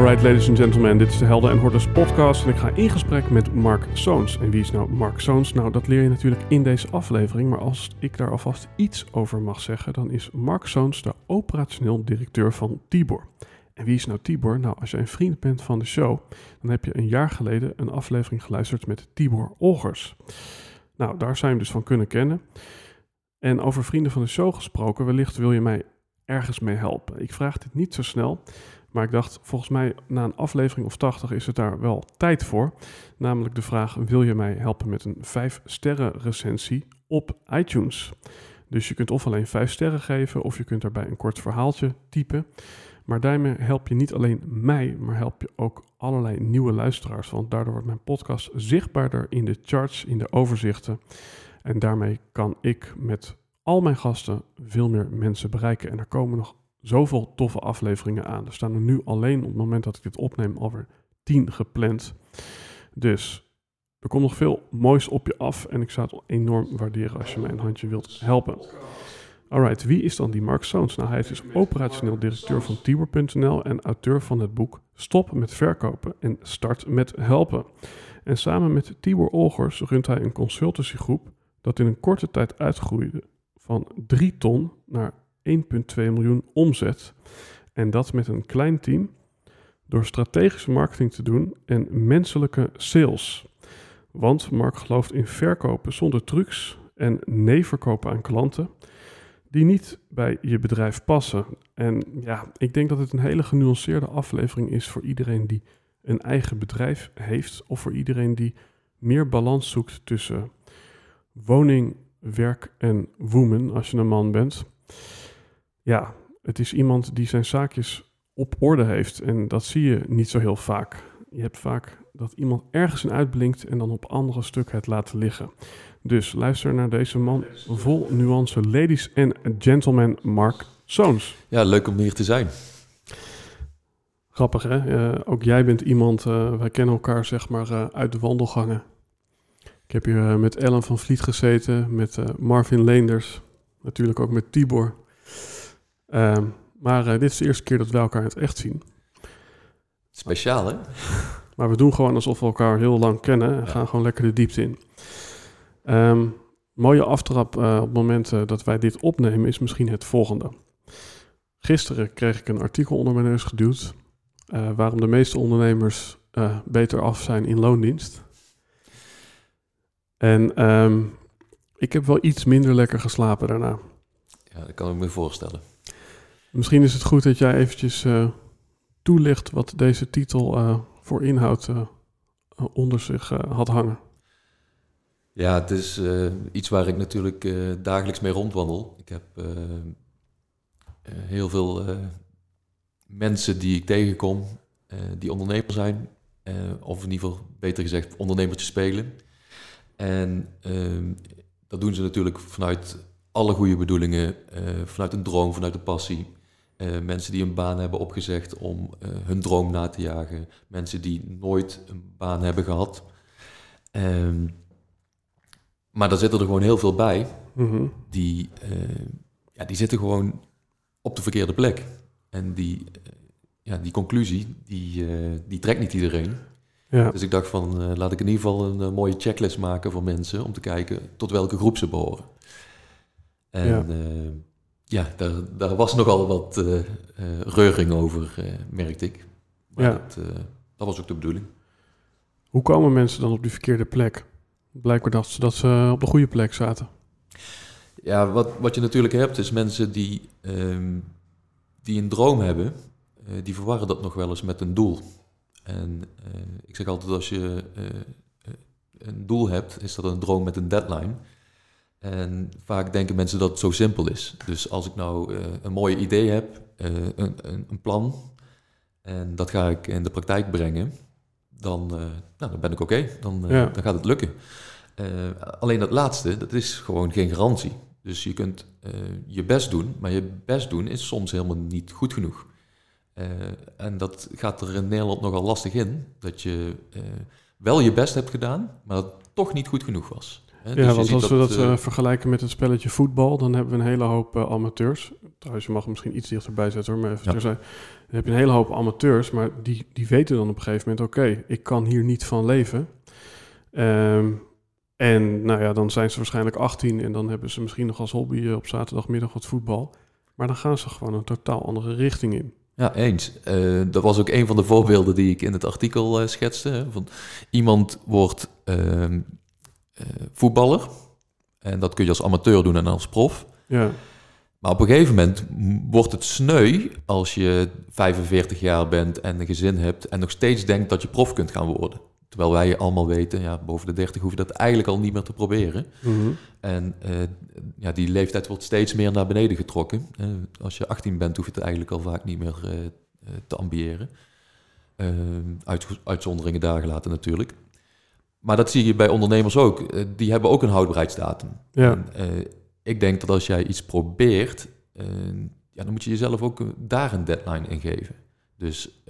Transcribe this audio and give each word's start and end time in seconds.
Alright, 0.00 0.22
ladies 0.22 0.48
and 0.48 0.58
gentlemen, 0.58 0.98
dit 0.98 1.08
is 1.08 1.18
de 1.18 1.24
Helden 1.24 1.50
en 1.50 1.58
Hordes 1.58 1.88
podcast 1.88 2.44
en 2.44 2.50
ik 2.50 2.56
ga 2.56 2.70
in 2.70 2.90
gesprek 2.90 3.30
met 3.30 3.54
Mark 3.54 3.86
Zoons. 3.92 4.38
En 4.38 4.50
wie 4.50 4.60
is 4.60 4.70
nou 4.70 4.90
Mark 4.90 5.20
Zoons? 5.20 5.52
Nou, 5.52 5.72
dat 5.72 5.86
leer 5.86 6.02
je 6.02 6.08
natuurlijk 6.08 6.42
in 6.48 6.62
deze 6.62 6.90
aflevering, 6.90 7.50
maar 7.50 7.58
als 7.58 7.90
ik 7.98 8.16
daar 8.16 8.30
alvast 8.30 8.68
iets 8.76 9.06
over 9.12 9.40
mag 9.40 9.60
zeggen, 9.60 9.92
dan 9.92 10.10
is 10.10 10.30
Mark 10.30 10.66
Zoons 10.66 11.02
de 11.02 11.14
operationeel 11.26 12.04
directeur 12.04 12.52
van 12.52 12.80
Tibor. 12.88 13.26
En 13.74 13.84
wie 13.84 13.94
is 13.94 14.06
nou 14.06 14.18
Tibor? 14.22 14.60
Nou, 14.60 14.76
als 14.80 14.90
je 14.90 14.96
een 14.96 15.08
vriend 15.08 15.40
bent 15.40 15.62
van 15.62 15.78
de 15.78 15.84
show, 15.84 16.18
dan 16.60 16.70
heb 16.70 16.84
je 16.84 16.96
een 16.96 17.08
jaar 17.08 17.30
geleden 17.30 17.72
een 17.76 17.90
aflevering 17.90 18.44
geluisterd 18.44 18.86
met 18.86 19.08
Tibor 19.14 19.54
Olgers. 19.58 20.16
Nou, 20.96 21.18
daar 21.18 21.36
zijn 21.36 21.52
we 21.52 21.58
dus 21.58 21.70
van 21.70 21.82
kunnen 21.82 22.06
kennen. 22.06 22.40
En 23.38 23.60
over 23.60 23.84
vrienden 23.84 24.12
van 24.12 24.22
de 24.22 24.28
show 24.28 24.54
gesproken, 24.54 25.04
wellicht 25.04 25.36
wil 25.36 25.52
je 25.52 25.60
mij 25.60 25.82
ergens 26.24 26.58
mee 26.58 26.76
helpen. 26.76 27.22
Ik 27.22 27.32
vraag 27.32 27.58
dit 27.58 27.74
niet 27.74 27.94
zo 27.94 28.02
snel, 28.02 28.42
maar 28.90 29.04
ik 29.04 29.10
dacht, 29.10 29.38
volgens 29.42 29.70
mij 29.70 29.94
na 30.06 30.24
een 30.24 30.36
aflevering 30.36 30.86
of 30.86 30.96
80 30.96 31.30
is 31.30 31.46
het 31.46 31.56
daar 31.56 31.80
wel 31.80 32.04
tijd 32.16 32.44
voor. 32.44 32.72
Namelijk 33.16 33.54
de 33.54 33.62
vraag, 33.62 33.94
wil 33.94 34.22
je 34.22 34.34
mij 34.34 34.52
helpen 34.52 34.88
met 34.88 35.04
een 35.04 35.16
5 35.20 35.60
sterren 35.64 36.12
recensie 36.12 36.86
op 37.06 37.36
iTunes? 37.50 38.12
Dus 38.68 38.88
je 38.88 38.94
kunt 38.94 39.10
of 39.10 39.26
alleen 39.26 39.46
5 39.46 39.70
sterren 39.70 40.00
geven, 40.00 40.42
of 40.42 40.56
je 40.56 40.64
kunt 40.64 40.82
daarbij 40.82 41.06
een 41.06 41.16
kort 41.16 41.38
verhaaltje 41.38 41.94
typen. 42.08 42.46
Maar 43.04 43.20
daarmee 43.20 43.54
help 43.58 43.88
je 43.88 43.94
niet 43.94 44.12
alleen 44.12 44.40
mij, 44.46 44.96
maar 44.98 45.16
help 45.16 45.40
je 45.40 45.50
ook 45.56 45.84
allerlei 45.96 46.40
nieuwe 46.40 46.72
luisteraars. 46.72 47.30
Want 47.30 47.50
daardoor 47.50 47.72
wordt 47.72 47.88
mijn 47.88 48.04
podcast 48.04 48.50
zichtbaarder 48.54 49.26
in 49.28 49.44
de 49.44 49.58
charts, 49.62 50.04
in 50.04 50.18
de 50.18 50.32
overzichten. 50.32 51.00
En 51.62 51.78
daarmee 51.78 52.20
kan 52.32 52.56
ik 52.60 52.94
met 52.96 53.36
al 53.62 53.80
mijn 53.80 53.96
gasten 53.96 54.42
veel 54.62 54.88
meer 54.88 55.08
mensen 55.10 55.50
bereiken. 55.50 55.90
En 55.90 55.98
er 55.98 56.06
komen 56.06 56.38
nog 56.38 56.54
zoveel 56.80 57.32
toffe 57.34 57.58
afleveringen 57.58 58.24
aan. 58.24 58.46
Er 58.46 58.52
staan 58.52 58.74
er 58.74 58.80
nu 58.80 59.00
alleen 59.04 59.38
op 59.38 59.46
het 59.46 59.56
moment 59.56 59.84
dat 59.84 59.96
ik 59.96 60.02
dit 60.02 60.16
opneem 60.16 60.56
alweer 60.56 60.86
10 61.22 61.52
gepland. 61.52 62.14
Dus 62.94 63.50
er 63.98 64.08
komt 64.08 64.22
nog 64.22 64.36
veel 64.36 64.62
moois 64.70 65.08
op 65.08 65.26
je 65.26 65.38
af. 65.38 65.64
En 65.64 65.80
ik 65.80 65.90
zou 65.90 66.08
het 66.10 66.22
enorm 66.26 66.76
waarderen 66.76 67.18
als 67.20 67.34
je 67.34 67.40
mij 67.40 67.50
een 67.50 67.58
handje 67.58 67.88
wilt 67.88 68.20
helpen. 68.20 68.58
Alright, 69.48 69.84
wie 69.84 70.02
is 70.02 70.16
dan 70.16 70.30
die 70.30 70.42
Mark 70.42 70.62
Soons? 70.62 70.96
Nou, 70.96 71.08
hij 71.08 71.18
is 71.18 71.28
dus 71.28 71.42
operationeel 71.54 72.18
directeur 72.18 72.62
van 72.62 72.82
Tibor.nl 72.82 73.64
en 73.64 73.80
auteur 73.80 74.22
van 74.22 74.40
het 74.40 74.54
boek 74.54 74.80
Stop 74.94 75.32
met 75.32 75.54
verkopen 75.54 76.14
en 76.18 76.38
start 76.40 76.86
met 76.86 77.12
helpen. 77.20 77.64
En 78.24 78.38
samen 78.38 78.72
met 78.72 78.96
Tibor 79.00 79.28
Olgers 79.28 79.80
runt 79.80 80.06
hij 80.06 80.20
een 80.20 80.32
consultancygroep 80.32 81.30
dat 81.60 81.78
in 81.78 81.86
een 81.86 82.00
korte 82.00 82.30
tijd 82.30 82.58
uitgroeide 82.58 83.22
van 83.54 83.86
3 84.06 84.36
ton 84.36 84.72
naar 84.86 85.14
1,2 85.42 85.62
miljoen 85.96 86.44
omzet. 86.52 87.14
En 87.72 87.90
dat 87.90 88.12
met 88.12 88.28
een 88.28 88.46
klein 88.46 88.80
team 88.80 89.10
door 89.86 90.04
strategische 90.04 90.70
marketing 90.70 91.12
te 91.12 91.22
doen 91.22 91.56
en 91.64 92.06
menselijke 92.06 92.70
sales. 92.76 93.46
Want 94.10 94.50
Mark 94.50 94.76
gelooft 94.76 95.12
in 95.12 95.26
verkopen 95.26 95.92
zonder 95.92 96.24
trucs 96.24 96.78
en 96.94 97.18
nee 97.24 97.66
verkopen 97.66 98.10
aan 98.10 98.20
klanten 98.20 98.70
die 99.50 99.64
niet 99.64 99.98
bij 100.08 100.38
je 100.40 100.58
bedrijf 100.58 101.04
passen. 101.04 101.44
En 101.74 102.04
ja, 102.20 102.52
ik 102.56 102.74
denk 102.74 102.88
dat 102.88 102.98
het 102.98 103.12
een 103.12 103.18
hele 103.18 103.42
genuanceerde 103.42 104.06
aflevering 104.06 104.70
is 104.70 104.88
voor 104.88 105.02
iedereen 105.02 105.46
die 105.46 105.62
een 106.02 106.20
eigen 106.20 106.58
bedrijf 106.58 107.10
heeft 107.14 107.62
of 107.66 107.80
voor 107.80 107.92
iedereen 107.92 108.34
die 108.34 108.54
meer 108.98 109.28
balans 109.28 109.70
zoekt 109.70 110.00
tussen 110.04 110.50
woning, 111.32 111.96
werk 112.18 112.72
en 112.78 113.08
woman 113.18 113.74
als 113.74 113.90
je 113.90 113.96
een 113.96 114.08
man 114.08 114.30
bent. 114.30 114.66
Ja, 115.82 116.14
het 116.42 116.58
is 116.58 116.72
iemand 116.72 117.16
die 117.16 117.26
zijn 117.26 117.44
zaakjes 117.44 118.12
op 118.34 118.54
orde 118.58 118.84
heeft 118.84 119.20
en 119.20 119.48
dat 119.48 119.64
zie 119.64 119.82
je 119.82 120.00
niet 120.08 120.28
zo 120.28 120.38
heel 120.38 120.56
vaak. 120.56 121.04
Je 121.30 121.40
hebt 121.40 121.58
vaak 121.58 121.98
dat 122.12 122.32
iemand 122.32 122.62
ergens 122.70 123.04
in 123.04 123.12
uitblinkt 123.12 123.64
en 123.64 123.78
dan 123.78 123.90
op 123.90 124.04
andere 124.04 124.42
stuk 124.42 124.72
het 124.72 124.86
laat 124.86 125.12
liggen. 125.12 125.50
Dus 126.02 126.32
luister 126.32 126.74
naar 126.74 126.90
deze 126.90 127.18
man 127.18 127.44
vol 127.68 128.06
nuance. 128.10 128.60
Ladies 128.60 129.10
and 129.14 129.34
gentlemen, 129.58 130.18
Mark 130.22 130.64
Soons. 130.84 131.36
Ja, 131.48 131.64
leuk 131.64 131.88
om 131.88 131.98
hier 131.98 132.12
te 132.12 132.24
zijn. 132.24 132.48
Grappig 134.30 134.62
hè? 134.62 135.10
Uh, 135.12 135.20
ook 135.24 135.42
jij 135.42 135.64
bent 135.64 135.80
iemand, 135.80 136.24
uh, 136.24 136.58
wij 136.58 136.70
kennen 136.70 136.94
elkaar 136.94 137.24
zeg 137.24 137.48
maar 137.48 137.70
uh, 137.70 137.86
uit 137.92 138.12
de 138.12 138.18
wandelgangen. 138.18 138.82
Ik 139.62 139.92
heb 139.92 140.04
hier 140.04 140.38
met 140.38 140.56
Ellen 140.56 140.82
van 140.82 140.98
Vliet 140.98 141.20
gezeten, 141.20 141.94
met 141.94 142.38
Marvin 142.38 142.84
Leenders, 142.84 143.42
natuurlijk 143.82 144.20
ook 144.20 144.30
met 144.30 144.52
Tibor. 144.52 144.94
Ehm, 146.10 146.44
maar 146.80 147.04
dit 147.04 147.30
is 147.30 147.36
de 147.36 147.44
eerste 147.44 147.62
keer 147.62 147.78
dat 147.78 147.90
we 147.90 147.98
elkaar 147.98 148.22
in 148.22 148.28
het 148.28 148.36
echt 148.36 148.56
zien. 148.56 148.82
Speciaal 150.10 150.66
hè? 150.66 150.76
Maar 151.56 151.70
we 151.70 151.76
doen 151.76 151.94
gewoon 151.94 152.14
alsof 152.14 152.40
we 152.40 152.46
elkaar 152.46 152.78
heel 152.78 152.98
lang 152.98 153.20
kennen 153.20 153.54
en 153.54 153.60
ja. 153.60 153.66
gaan 153.66 153.88
gewoon 153.88 154.04
lekker 154.04 154.24
de 154.24 154.32
diepte 154.32 154.62
in. 154.62 154.78
Um, 155.84 156.36
mooie 156.72 157.04
aftrap 157.04 157.56
uh, 157.56 157.76
op 157.76 157.86
het 157.86 157.92
moment 157.92 158.32
uh, 158.32 158.42
dat 158.46 158.64
wij 158.64 158.78
dit 158.78 159.00
opnemen 159.00 159.48
is 159.48 159.58
misschien 159.58 159.88
het 159.88 160.04
volgende. 160.04 160.50
Gisteren 161.58 162.12
kreeg 162.12 162.40
ik 162.40 162.48
een 162.48 162.60
artikel 162.60 162.96
onder 162.96 163.14
mijn 163.14 163.26
neus 163.26 163.42
geduwd 163.42 163.94
waarom 164.76 165.00
de 165.00 165.06
meeste 165.06 165.38
ondernemers 165.38 166.18
beter 166.64 167.00
af 167.00 167.20
zijn 167.20 167.44
in 167.44 167.58
loondienst. 167.58 168.22
En 170.16 170.70
um, 170.70 171.16
ik 171.76 171.92
heb 171.92 172.04
wel 172.04 172.18
iets 172.20 172.44
minder 172.44 172.74
lekker 172.74 173.00
geslapen 173.00 173.48
daarna. 173.48 173.78
Ja, 174.44 174.64
dat 174.64 174.74
kan 174.74 174.90
ik 174.90 174.96
me 174.96 175.08
voorstellen. 175.08 175.60
Misschien 176.52 176.82
is 176.82 176.92
het 176.92 177.02
goed 177.02 177.22
dat 177.22 177.38
jij 177.38 177.54
eventjes 177.54 178.06
toelicht 179.02 179.50
wat 179.50 179.72
deze 179.76 180.10
titel 180.10 180.84
voor 181.02 181.24
inhoud 181.24 181.68
onder 182.72 183.00
zich 183.00 183.28
had 183.28 183.68
hangen. 183.68 183.98
Ja, 185.32 185.54
het 185.54 185.70
is 185.70 186.00
iets 186.52 186.68
waar 186.68 186.88
ik 186.88 186.96
natuurlijk 186.96 187.54
dagelijks 187.84 188.20
mee 188.20 188.32
rondwandel. 188.32 188.94
Ik 188.98 189.08
heb 189.08 189.22
heel 191.08 191.48
veel 191.48 191.84
mensen 193.06 193.58
die 193.58 193.76
ik 193.76 193.86
tegenkom, 193.86 194.44
die 195.18 195.32
ondernemer 195.32 195.72
zijn, 195.72 196.08
of 196.80 197.04
in 197.04 197.10
ieder 197.10 197.28
geval 197.28 197.46
beter 197.58 197.82
gezegd 197.82 198.16
ondernemertjes 198.16 198.68
spelen. 198.68 199.12
En 199.96 200.48
ehm, 200.60 201.12
dat 201.68 201.80
doen 201.80 201.94
ze 201.94 202.02
natuurlijk 202.02 202.38
vanuit 202.38 202.96
alle 203.32 203.52
goede 203.52 203.76
bedoelingen, 203.76 204.34
vanuit 204.84 205.12
een 205.12 205.22
droom, 205.22 205.54
vanuit 205.54 205.74
een 205.74 205.82
passie. 205.82 206.26
Mensen 207.02 207.32
die 207.32 207.42
een 207.42 207.54
baan 207.54 207.78
hebben 207.78 207.98
opgezegd 207.98 208.56
om 208.56 208.90
hun 209.24 209.40
droom 209.40 209.70
na 209.70 209.88
te 209.88 210.02
jagen. 210.02 210.48
Mensen 210.66 211.00
die 211.00 211.36
nooit 211.40 211.80
een 211.86 212.14
baan 212.16 212.42
hebben 212.42 212.64
gehad. 212.64 213.02
Ehm, 213.90 214.46
maar 215.90 216.08
daar 216.08 216.18
zitten 216.18 216.38
er 216.38 216.44
gewoon 216.44 216.62
heel 216.62 216.78
veel 216.78 216.94
bij. 216.94 217.26
Mm 217.52 217.92
die, 218.10 218.48
uh, 218.64 218.70
ja, 219.52 219.64
die 219.64 219.76
zitten 219.76 219.98
gewoon 219.98 220.40
op 221.00 221.16
de 221.16 221.22
verkeerde 221.22 221.54
plek. 221.54 221.84
En 222.28 222.54
die, 222.54 222.84
ja, 223.62 223.76
die 223.76 223.92
conclusie, 223.92 224.56
die, 224.64 225.06
die 225.48 225.58
trekt 225.58 225.80
niet 225.80 225.92
iedereen. 225.92 226.34
Ja. 226.90 227.10
Dus 227.10 227.22
ik 227.22 227.30
dacht 227.30 227.48
van, 227.48 227.96
laat 227.96 228.12
ik 228.12 228.20
in 228.20 228.26
ieder 228.28 228.42
geval 228.42 228.64
een 228.64 228.94
mooie 228.94 229.14
checklist 229.18 229.58
maken 229.58 229.92
voor 229.92 230.02
mensen... 230.02 230.44
om 230.44 230.52
te 230.52 230.60
kijken 230.60 230.98
tot 231.16 231.30
welke 231.30 231.56
groep 231.56 231.78
ze 231.78 231.88
behoren. 231.88 232.24
En 233.50 233.66
ja, 233.66 233.84
ja 234.90 235.06
daar, 235.16 235.32
daar 235.56 235.76
was 235.76 235.94
nogal 235.94 236.26
wat 236.26 236.56
reuring 237.46 237.92
over, 237.92 238.34
merkte 238.70 239.04
ik. 239.04 239.26
Maar 239.74 239.84
Ja. 239.84 239.90
dat, 239.92 240.16
eh, 240.24 240.34
dat 240.76 240.86
was 240.86 241.00
ook 241.00 241.08
de 241.08 241.14
bedoeling. 241.14 241.44
Hoe 242.50 242.62
komen 242.62 242.92
mensen 242.92 243.20
dan 243.20 243.32
op 243.32 243.42
die 243.42 243.50
verkeerde 243.50 243.84
plek? 243.84 244.24
Blijkbaar 244.70 245.10
dat 245.10 245.26
ze, 245.26 245.40
dat 245.40 245.54
ze 245.54 245.88
op 245.92 246.00
de 246.00 246.06
goede 246.06 246.26
plek 246.26 246.54
zaten. 246.54 246.88
Ja, 248.02 248.30
wat, 248.30 248.48
wat 248.60 248.74
je 248.74 248.80
natuurlijk 248.80 249.14
hebt 249.14 249.38
is 249.38 249.50
mensen 249.50 249.92
die, 249.92 250.28
ehm, 250.40 250.98
die 251.82 252.02
een 252.02 252.08
droom 252.08 252.40
hebben, 252.40 252.72
eh, 253.26 253.34
die 253.44 253.54
verwarren 253.54 253.86
dat 253.88 254.02
nog 254.02 254.14
wel 254.14 254.28
eens 254.28 254.42
met 254.42 254.60
een 254.60 254.74
doel. 254.74 254.98
En 255.62 256.04
eh, 256.24 256.40
ik 256.64 256.76
zeg 256.76 256.86
altijd, 256.86 257.10
als 257.12 257.28
je 257.28 257.64
eh, 257.74 257.84
eh, 257.86 257.92
een 258.98 259.26
doel 259.26 259.48
hebt, 259.48 259.82
is 259.82 259.94
dat 259.94 260.04
een 260.04 260.18
droom 260.18 260.42
met 260.42 260.56
een 260.56 260.68
deadline. 260.68 261.14
En 262.00 262.50
vaak 262.64 262.92
denken 262.92 263.14
mensen 263.16 263.38
dat 263.38 263.50
het 263.50 263.58
zo 263.58 263.70
simpel 263.70 264.08
is. 264.10 264.34
Dus 264.46 264.70
als 264.70 264.86
ik 264.86 264.94
nou 264.94 265.34
eh, 265.36 265.44
een 265.62 265.72
mooi 265.72 265.96
idee 265.96 266.30
heb, 266.30 266.60
eh, 266.76 266.94
een, 266.94 267.34
een, 267.42 267.66
een 267.68 267.80
plan, 267.80 268.14
en 269.02 269.34
dat 269.36 269.50
ga 269.50 269.68
ik 269.68 269.86
in 269.86 270.02
de 270.02 270.10
praktijk 270.10 270.50
brengen, 270.50 270.92
dan, 271.48 271.82
eh, 271.82 272.00
nou, 272.38 272.50
dan 272.50 272.60
ben 272.60 272.72
ik 272.72 272.80
oké, 272.80 273.08
dan, 273.20 273.44
Ja. 273.48 273.66
dan 273.66 273.82
gaat 273.82 273.94
het 273.94 274.04
lukken. 274.04 274.30
Alleen 275.60 275.78
dat 275.78 275.90
laatste, 275.90 276.36
dat 276.36 276.52
is 276.52 276.74
gewoon 276.74 277.12
geen 277.12 277.28
garantie. 277.28 277.72
Dus 278.02 278.24
je 278.24 278.32
kunt 278.32 278.64
je 279.26 279.44
best 279.44 279.70
doen, 279.70 279.94
maar 279.98 280.10
je 280.10 280.22
best 280.44 280.70
doen 280.70 280.86
is 280.88 281.06
soms 281.06 281.30
helemaal 281.30 281.56
niet 281.56 281.90
goed 281.90 282.12
genoeg. 282.12 282.46
En 283.76 283.98
dat 283.98 284.28
gaat 284.34 284.60
er 284.60 284.74
in 284.74 284.88
Nederland 284.88 285.20
nogal 285.20 285.42
lastig 285.42 285.72
in, 285.72 286.04
dat 286.18 286.42
je 286.42 286.74
wel 287.56 287.80
je 287.80 287.92
best 287.92 288.14
hebt 288.14 288.30
gedaan, 288.30 288.80
maar 288.84 288.96
dat 288.96 289.04
het 289.04 289.30
toch 289.34 289.52
niet 289.52 289.68
goed 289.68 289.84
genoeg 289.84 290.08
was. 290.08 290.44
Hè, 290.62 290.74
dus 290.74 290.84
Ja, 290.84 290.90
je 290.90 290.96
want 290.96 291.12
als 291.12 291.28
we 291.28 291.36
dat 291.36 291.56
eh, 291.56 291.72
eh, 291.72 291.76
vergelijken 291.76 292.28
met 292.30 292.40
het 292.40 292.50
spelletje 292.50 292.88
voetbal, 292.88 293.38
dan 293.38 293.54
hebben 293.54 293.72
we 293.72 293.80
een 293.80 293.88
hele 293.88 294.04
hoop 294.04 294.36
eh, 294.36 294.50
amateurs. 294.50 295.12
Trouwens, 295.38 295.66
je 295.66 295.72
mag 295.72 295.82
hem 295.82 295.90
misschien 295.90 296.16
iets 296.16 296.28
dichterbij 296.28 296.70
zetten 296.70 296.92
hoor, 296.92 297.02
maar 297.02 297.12
even 297.12 297.24
Ja. 297.24 297.30
terzijde. 297.30 297.58
Dan 298.06 298.16
heb 298.16 298.24
je 298.24 298.30
een 298.30 298.36
hele 298.36 298.52
hoop 298.52 298.72
amateurs, 298.72 299.30
maar 299.30 299.50
die, 299.62 299.86
die 299.92 300.06
weten 300.08 300.36
dan 300.36 300.48
op 300.48 300.56
een 300.56 300.62
gegeven 300.62 300.88
moment, 300.88 301.06
oké, 301.06 301.44
ik 301.48 301.62
kan 301.62 301.84
hier 301.84 302.04
niet 302.04 302.24
van 302.24 302.44
leven. 302.44 302.88
Ehm, 303.72 304.32
en 304.96 305.42
nou 305.44 305.62
ja, 305.62 305.72
dan 305.72 305.90
zijn 305.90 306.10
ze 306.10 306.16
waarschijnlijk 306.16 306.56
18 306.56 307.00
en 307.00 307.12
dan 307.12 307.28
hebben 307.28 307.50
ze 307.50 307.60
misschien 307.60 307.86
nog 307.86 308.00
als 308.00 308.10
hobby 308.12 308.48
op 308.48 308.66
zaterdagmiddag 308.66 309.32
wat 309.32 309.46
voetbal. 309.46 309.94
Maar 310.34 310.46
dan 310.46 310.56
gaan 310.56 310.78
ze 310.78 310.88
gewoon 310.88 311.14
een 311.14 311.24
totaal 311.24 311.66
andere 311.66 311.94
richting 311.94 312.34
in. 312.34 312.52
Ja, 312.74 312.94
eens. 312.94 313.32
Dat 313.90 314.02
was 314.02 314.18
ook 314.18 314.28
een 314.28 314.46
van 314.46 314.56
de 314.56 314.62
voorbeelden 314.64 315.14
die 315.14 315.30
ik 315.30 315.42
in 315.42 315.52
het 315.52 315.64
artikel 315.64 316.28
schetste. 316.28 316.68
Hè, 316.68 316.90
van 316.90 317.06
iemand 317.50 317.98
wordt 318.06 318.48
ehm, 318.64 319.12
eh, 319.12 319.18
voetballer. 320.32 320.88
En 321.58 321.80
dat 321.80 321.94
kun 321.94 322.04
je 322.04 322.10
als 322.10 322.22
amateur 322.22 322.62
doen 322.62 322.76
en 322.76 322.86
als 322.86 323.08
prof. 323.08 323.46
Ja, 323.68 323.90
Maar 324.58 324.72
op 324.72 324.80
een 324.80 324.86
gegeven 324.86 325.14
moment 325.14 325.44
wordt 325.90 326.12
het 326.12 326.24
sneu 326.24 326.88
als 327.04 327.34
je 327.34 327.68
45 327.90 328.60
jaar 328.60 328.88
bent 328.88 329.20
en 329.20 329.40
een 329.40 329.46
gezin 329.46 329.76
hebt 329.76 330.08
en 330.08 330.20
nog 330.20 330.30
steeds 330.30 330.64
denkt 330.64 330.88
dat 330.88 331.02
je 331.02 331.08
prof 331.08 331.32
kunt 331.32 331.50
gaan 331.50 331.66
worden. 331.66 332.00
Terwijl 332.28 332.52
wij 332.52 332.78
allemaal 332.78 333.06
weten, 333.06 333.40
ja, 333.40 333.58
boven 333.58 333.86
de 333.86 333.92
30 333.92 334.22
hoef 334.22 334.30
je 334.30 334.36
dat 334.36 334.50
eigenlijk 334.50 334.88
al 334.88 334.98
niet 334.98 335.12
meer 335.12 335.22
te 335.22 335.32
proberen. 335.32 335.86
Mhm. 336.00 336.30
En 336.60 336.94
eh, 336.98 337.12
ja, 337.76 337.92
die 337.92 338.08
leeftijd 338.08 338.46
wordt 338.46 338.62
steeds 338.62 338.94
meer 338.94 339.12
naar 339.12 339.26
beneden 339.26 339.56
getrokken. 339.56 340.06
Eh, 340.18 340.26
als 340.60 340.76
je 340.76 340.88
18 340.88 341.18
bent, 341.18 341.36
hoef 341.36 341.46
je 341.46 341.52
het 341.54 341.60
eigenlijk 341.60 341.92
al 341.92 342.00
vaak 342.00 342.24
niet 342.24 342.38
meer 342.38 342.58
eh, 342.64 342.70
eh, 342.70 342.90
te 343.46 343.56
ambiëren. 343.56 344.10
Eh, 344.96 345.08
uit, 345.64 345.86
uitzonderingen 346.04 346.60
daar 346.60 346.80
gelaten 346.80 347.10
natuurlijk. 347.10 347.54
Maar 348.40 348.56
dat 348.56 348.70
zie 348.70 348.84
je 348.84 348.94
bij 348.94 349.08
ondernemers 349.08 349.56
ook. 349.56 349.80
Eh, 349.80 350.04
die 350.16 350.30
hebben 350.30 350.50
ook 350.50 350.62
een 350.62 350.68
houdbaarheidsdatum. 350.68 351.50
ja. 351.72 352.04
En, 352.12 352.14
eh, 352.14 352.44
ik 352.82 353.00
denk 353.00 353.20
dat 353.20 353.30
als 353.30 353.46
jij 353.46 353.66
iets 353.66 353.82
probeert, 353.82 354.68
eh, 354.92 355.06
ja, 355.72 355.82
dan 355.84 355.92
moet 355.92 356.04
je 356.04 356.10
jezelf 356.10 356.42
ook 356.42 356.60
daar 356.76 357.12
een 357.12 357.24
deadline 357.24 357.68
in 357.68 357.80
geven. 357.80 358.14
Dus, 358.56 359.02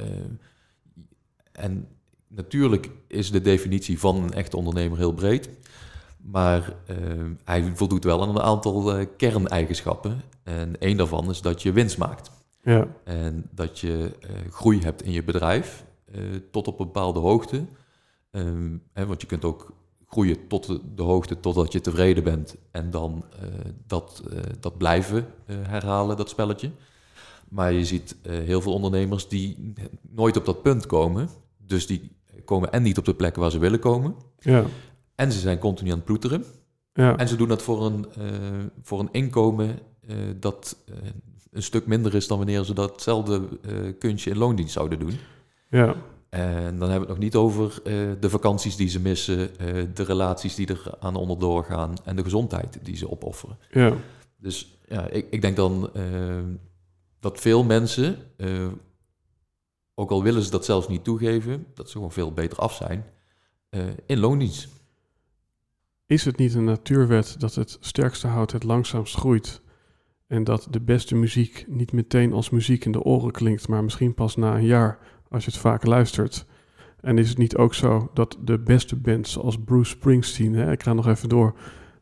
en 1.53 1.89
natuurlijk 2.29 2.91
is 3.07 3.31
de 3.31 3.41
definitie 3.41 3.99
van 3.99 4.17
een 4.17 4.33
echte 4.33 4.57
ondernemer 4.57 4.99
heel 4.99 5.13
breed. 5.13 5.49
Maar 6.17 6.75
hij 7.45 7.73
voldoet 7.75 8.05
wel 8.05 8.23
aan 8.23 8.29
een 8.29 8.41
aantal 8.41 9.07
kerneigenschappen. 9.17 10.21
En 10.43 10.81
één 10.81 10.97
daarvan 10.97 11.31
is 11.31 11.41
dat 11.41 11.63
je 11.63 11.73
winst 11.73 11.99
maakt. 11.99 12.31
ja. 12.63 12.87
En 13.05 13.49
dat 13.55 13.79
je 13.79 14.13
groei 14.51 14.81
hebt 14.81 15.03
in 15.03 15.13
je 15.13 15.25
bedrijf 15.25 15.85
tot 16.51 16.69
op 16.69 16.81
een 16.81 16.87
bepaalde 16.87 17.21
hoogte. 17.21 17.65
Ehm, 18.31 18.77
hè, 18.93 19.07
want 19.07 19.21
je 19.21 19.27
kunt 19.27 19.45
ook 19.45 19.73
groeien 20.11 20.47
tot 20.49 20.67
de, 20.67 20.81
de 20.95 21.03
hoogte 21.03 21.41
totdat 21.41 21.73
je 21.73 21.81
tevreden 21.81 22.25
bent. 22.25 22.57
En 22.71 22.91
dan 22.91 23.25
eh, 23.41 23.49
dat, 23.87 24.23
eh, 24.31 24.39
dat 24.61 24.79
blijven 24.79 25.27
eh, 25.47 25.57
herhalen, 25.63 26.17
dat 26.17 26.29
spelletje. 26.29 26.71
Maar 27.49 27.73
je 27.73 27.85
ziet 27.85 28.17
heel 28.23 28.61
veel 28.61 28.73
ondernemers 28.73 29.29
die 29.29 29.73
nooit 30.11 30.37
op 30.37 30.45
dat 30.45 30.63
punt 30.63 30.87
komen. 30.87 31.29
Dus 31.67 31.87
die 31.87 32.11
komen 32.45 32.73
en 32.73 32.83
niet 32.83 32.99
op 32.99 33.05
de 33.05 33.15
plekken 33.15 33.43
waar 33.43 33.51
ze 33.51 33.59
willen 33.59 33.79
komen. 33.79 34.15
ja. 34.39 34.65
En 35.15 35.33
ze 35.33 35.39
zijn 35.39 35.59
continu 35.59 35.91
aan 35.91 35.97
het 35.97 36.05
ploeteren. 36.05 36.45
ja. 36.93 37.17
En 37.17 37.29
ze 37.29 37.37
doen 37.37 37.49
dat 37.49 37.63
voor 37.63 37.87
een, 37.87 38.07
voor 38.83 39.01
een 39.01 39.09
inkomen 39.13 39.79
dat 40.37 40.77
een 41.51 41.63
stuk 41.63 41.87
minder 41.87 42.15
is 42.15 42.27
dan 42.27 42.39
wanneer 42.39 42.65
ze 42.65 42.75
datzelfde 42.75 43.49
kunstje 43.99 44.31
in 44.31 44.39
loondienst 44.39 44.73
zouden 44.73 44.99
doen. 44.99 45.15
ja. 45.71 45.97
En 46.31 46.79
dan 46.79 46.91
hebben 46.91 46.91
we 46.91 46.99
het 46.99 47.09
nog 47.09 47.19
niet 47.19 47.35
over 47.35 47.81
eh, 47.85 48.11
de 48.21 48.31
vakanties 48.31 48.77
die 48.77 48.89
ze 48.89 49.01
missen, 49.01 49.59
eh, 49.59 49.87
de 49.95 50.03
relaties 50.03 50.55
die 50.55 50.67
er 50.67 50.83
aan 51.01 51.17
onderdoor 51.17 51.65
gaan 51.65 51.95
en 52.05 52.17
de 52.17 52.23
gezondheid 52.23 52.79
die 52.83 52.97
ze 52.97 53.11
opofferen. 53.11 53.59
ja. 53.71 53.97
Dus 54.37 54.79
ja, 54.89 55.09
ik, 55.09 55.27
ik 55.31 55.43
denk 55.43 55.57
dan 55.57 55.91
eh, 55.95 56.03
dat 57.21 57.41
veel 57.41 57.65
mensen, 57.65 58.17
ook 59.95 60.11
al 60.11 60.23
willen 60.23 60.43
ze 60.43 60.51
dat 60.51 60.65
zelfs 60.65 60.89
niet 60.89 61.05
toegeven, 61.05 61.67
dat 61.75 61.87
ze 61.87 61.93
gewoon 61.93 62.13
veel 62.13 62.33
beter 62.33 62.59
af 62.59 62.75
zijn 62.75 63.05
in 64.07 64.19
loondienst. 64.19 64.69
Is 66.07 66.25
het 66.25 66.37
niet 66.37 66.55
een 66.55 66.65
natuurwet 66.65 67.41
dat 67.41 67.55
het 67.55 67.77
sterkste 67.81 68.27
hout 68.27 68.53
het 68.53 68.65
langzaamst 68.65 69.15
groeit? 69.15 69.61
En 70.27 70.45
dat 70.45 70.67
de 70.71 70.81
beste 70.81 71.15
muziek 71.15 71.65
niet 71.69 71.93
meteen 71.93 72.33
als 72.33 72.51
muziek 72.51 72.85
in 72.85 72.93
de 72.93 73.03
oren 73.03 73.31
klinkt, 73.31 73.69
maar 73.69 73.85
misschien 73.85 74.15
pas 74.15 74.37
na 74.37 74.55
een 74.55 74.65
jaar 74.65 74.99
als 75.31 75.45
je 75.45 75.51
het 75.51 75.61
vaak 75.61 75.85
luistert? 75.85 76.47
En 77.01 77.19
is 77.19 77.29
het 77.29 77.39
niet 77.39 77.57
ook 77.57 77.75
zo 77.75 78.11
dat 78.15 78.37
de 78.45 78.59
beste 78.59 78.97
bands 78.97 79.33
zoals 79.33 79.59
Bruce 79.59 79.91
Springsteen, 79.91 80.55
hè, 80.55 80.73
ik 80.73 80.83
ga 80.83 80.93
nog 80.93 81.07
even 81.07 81.29
door, 81.29 81.55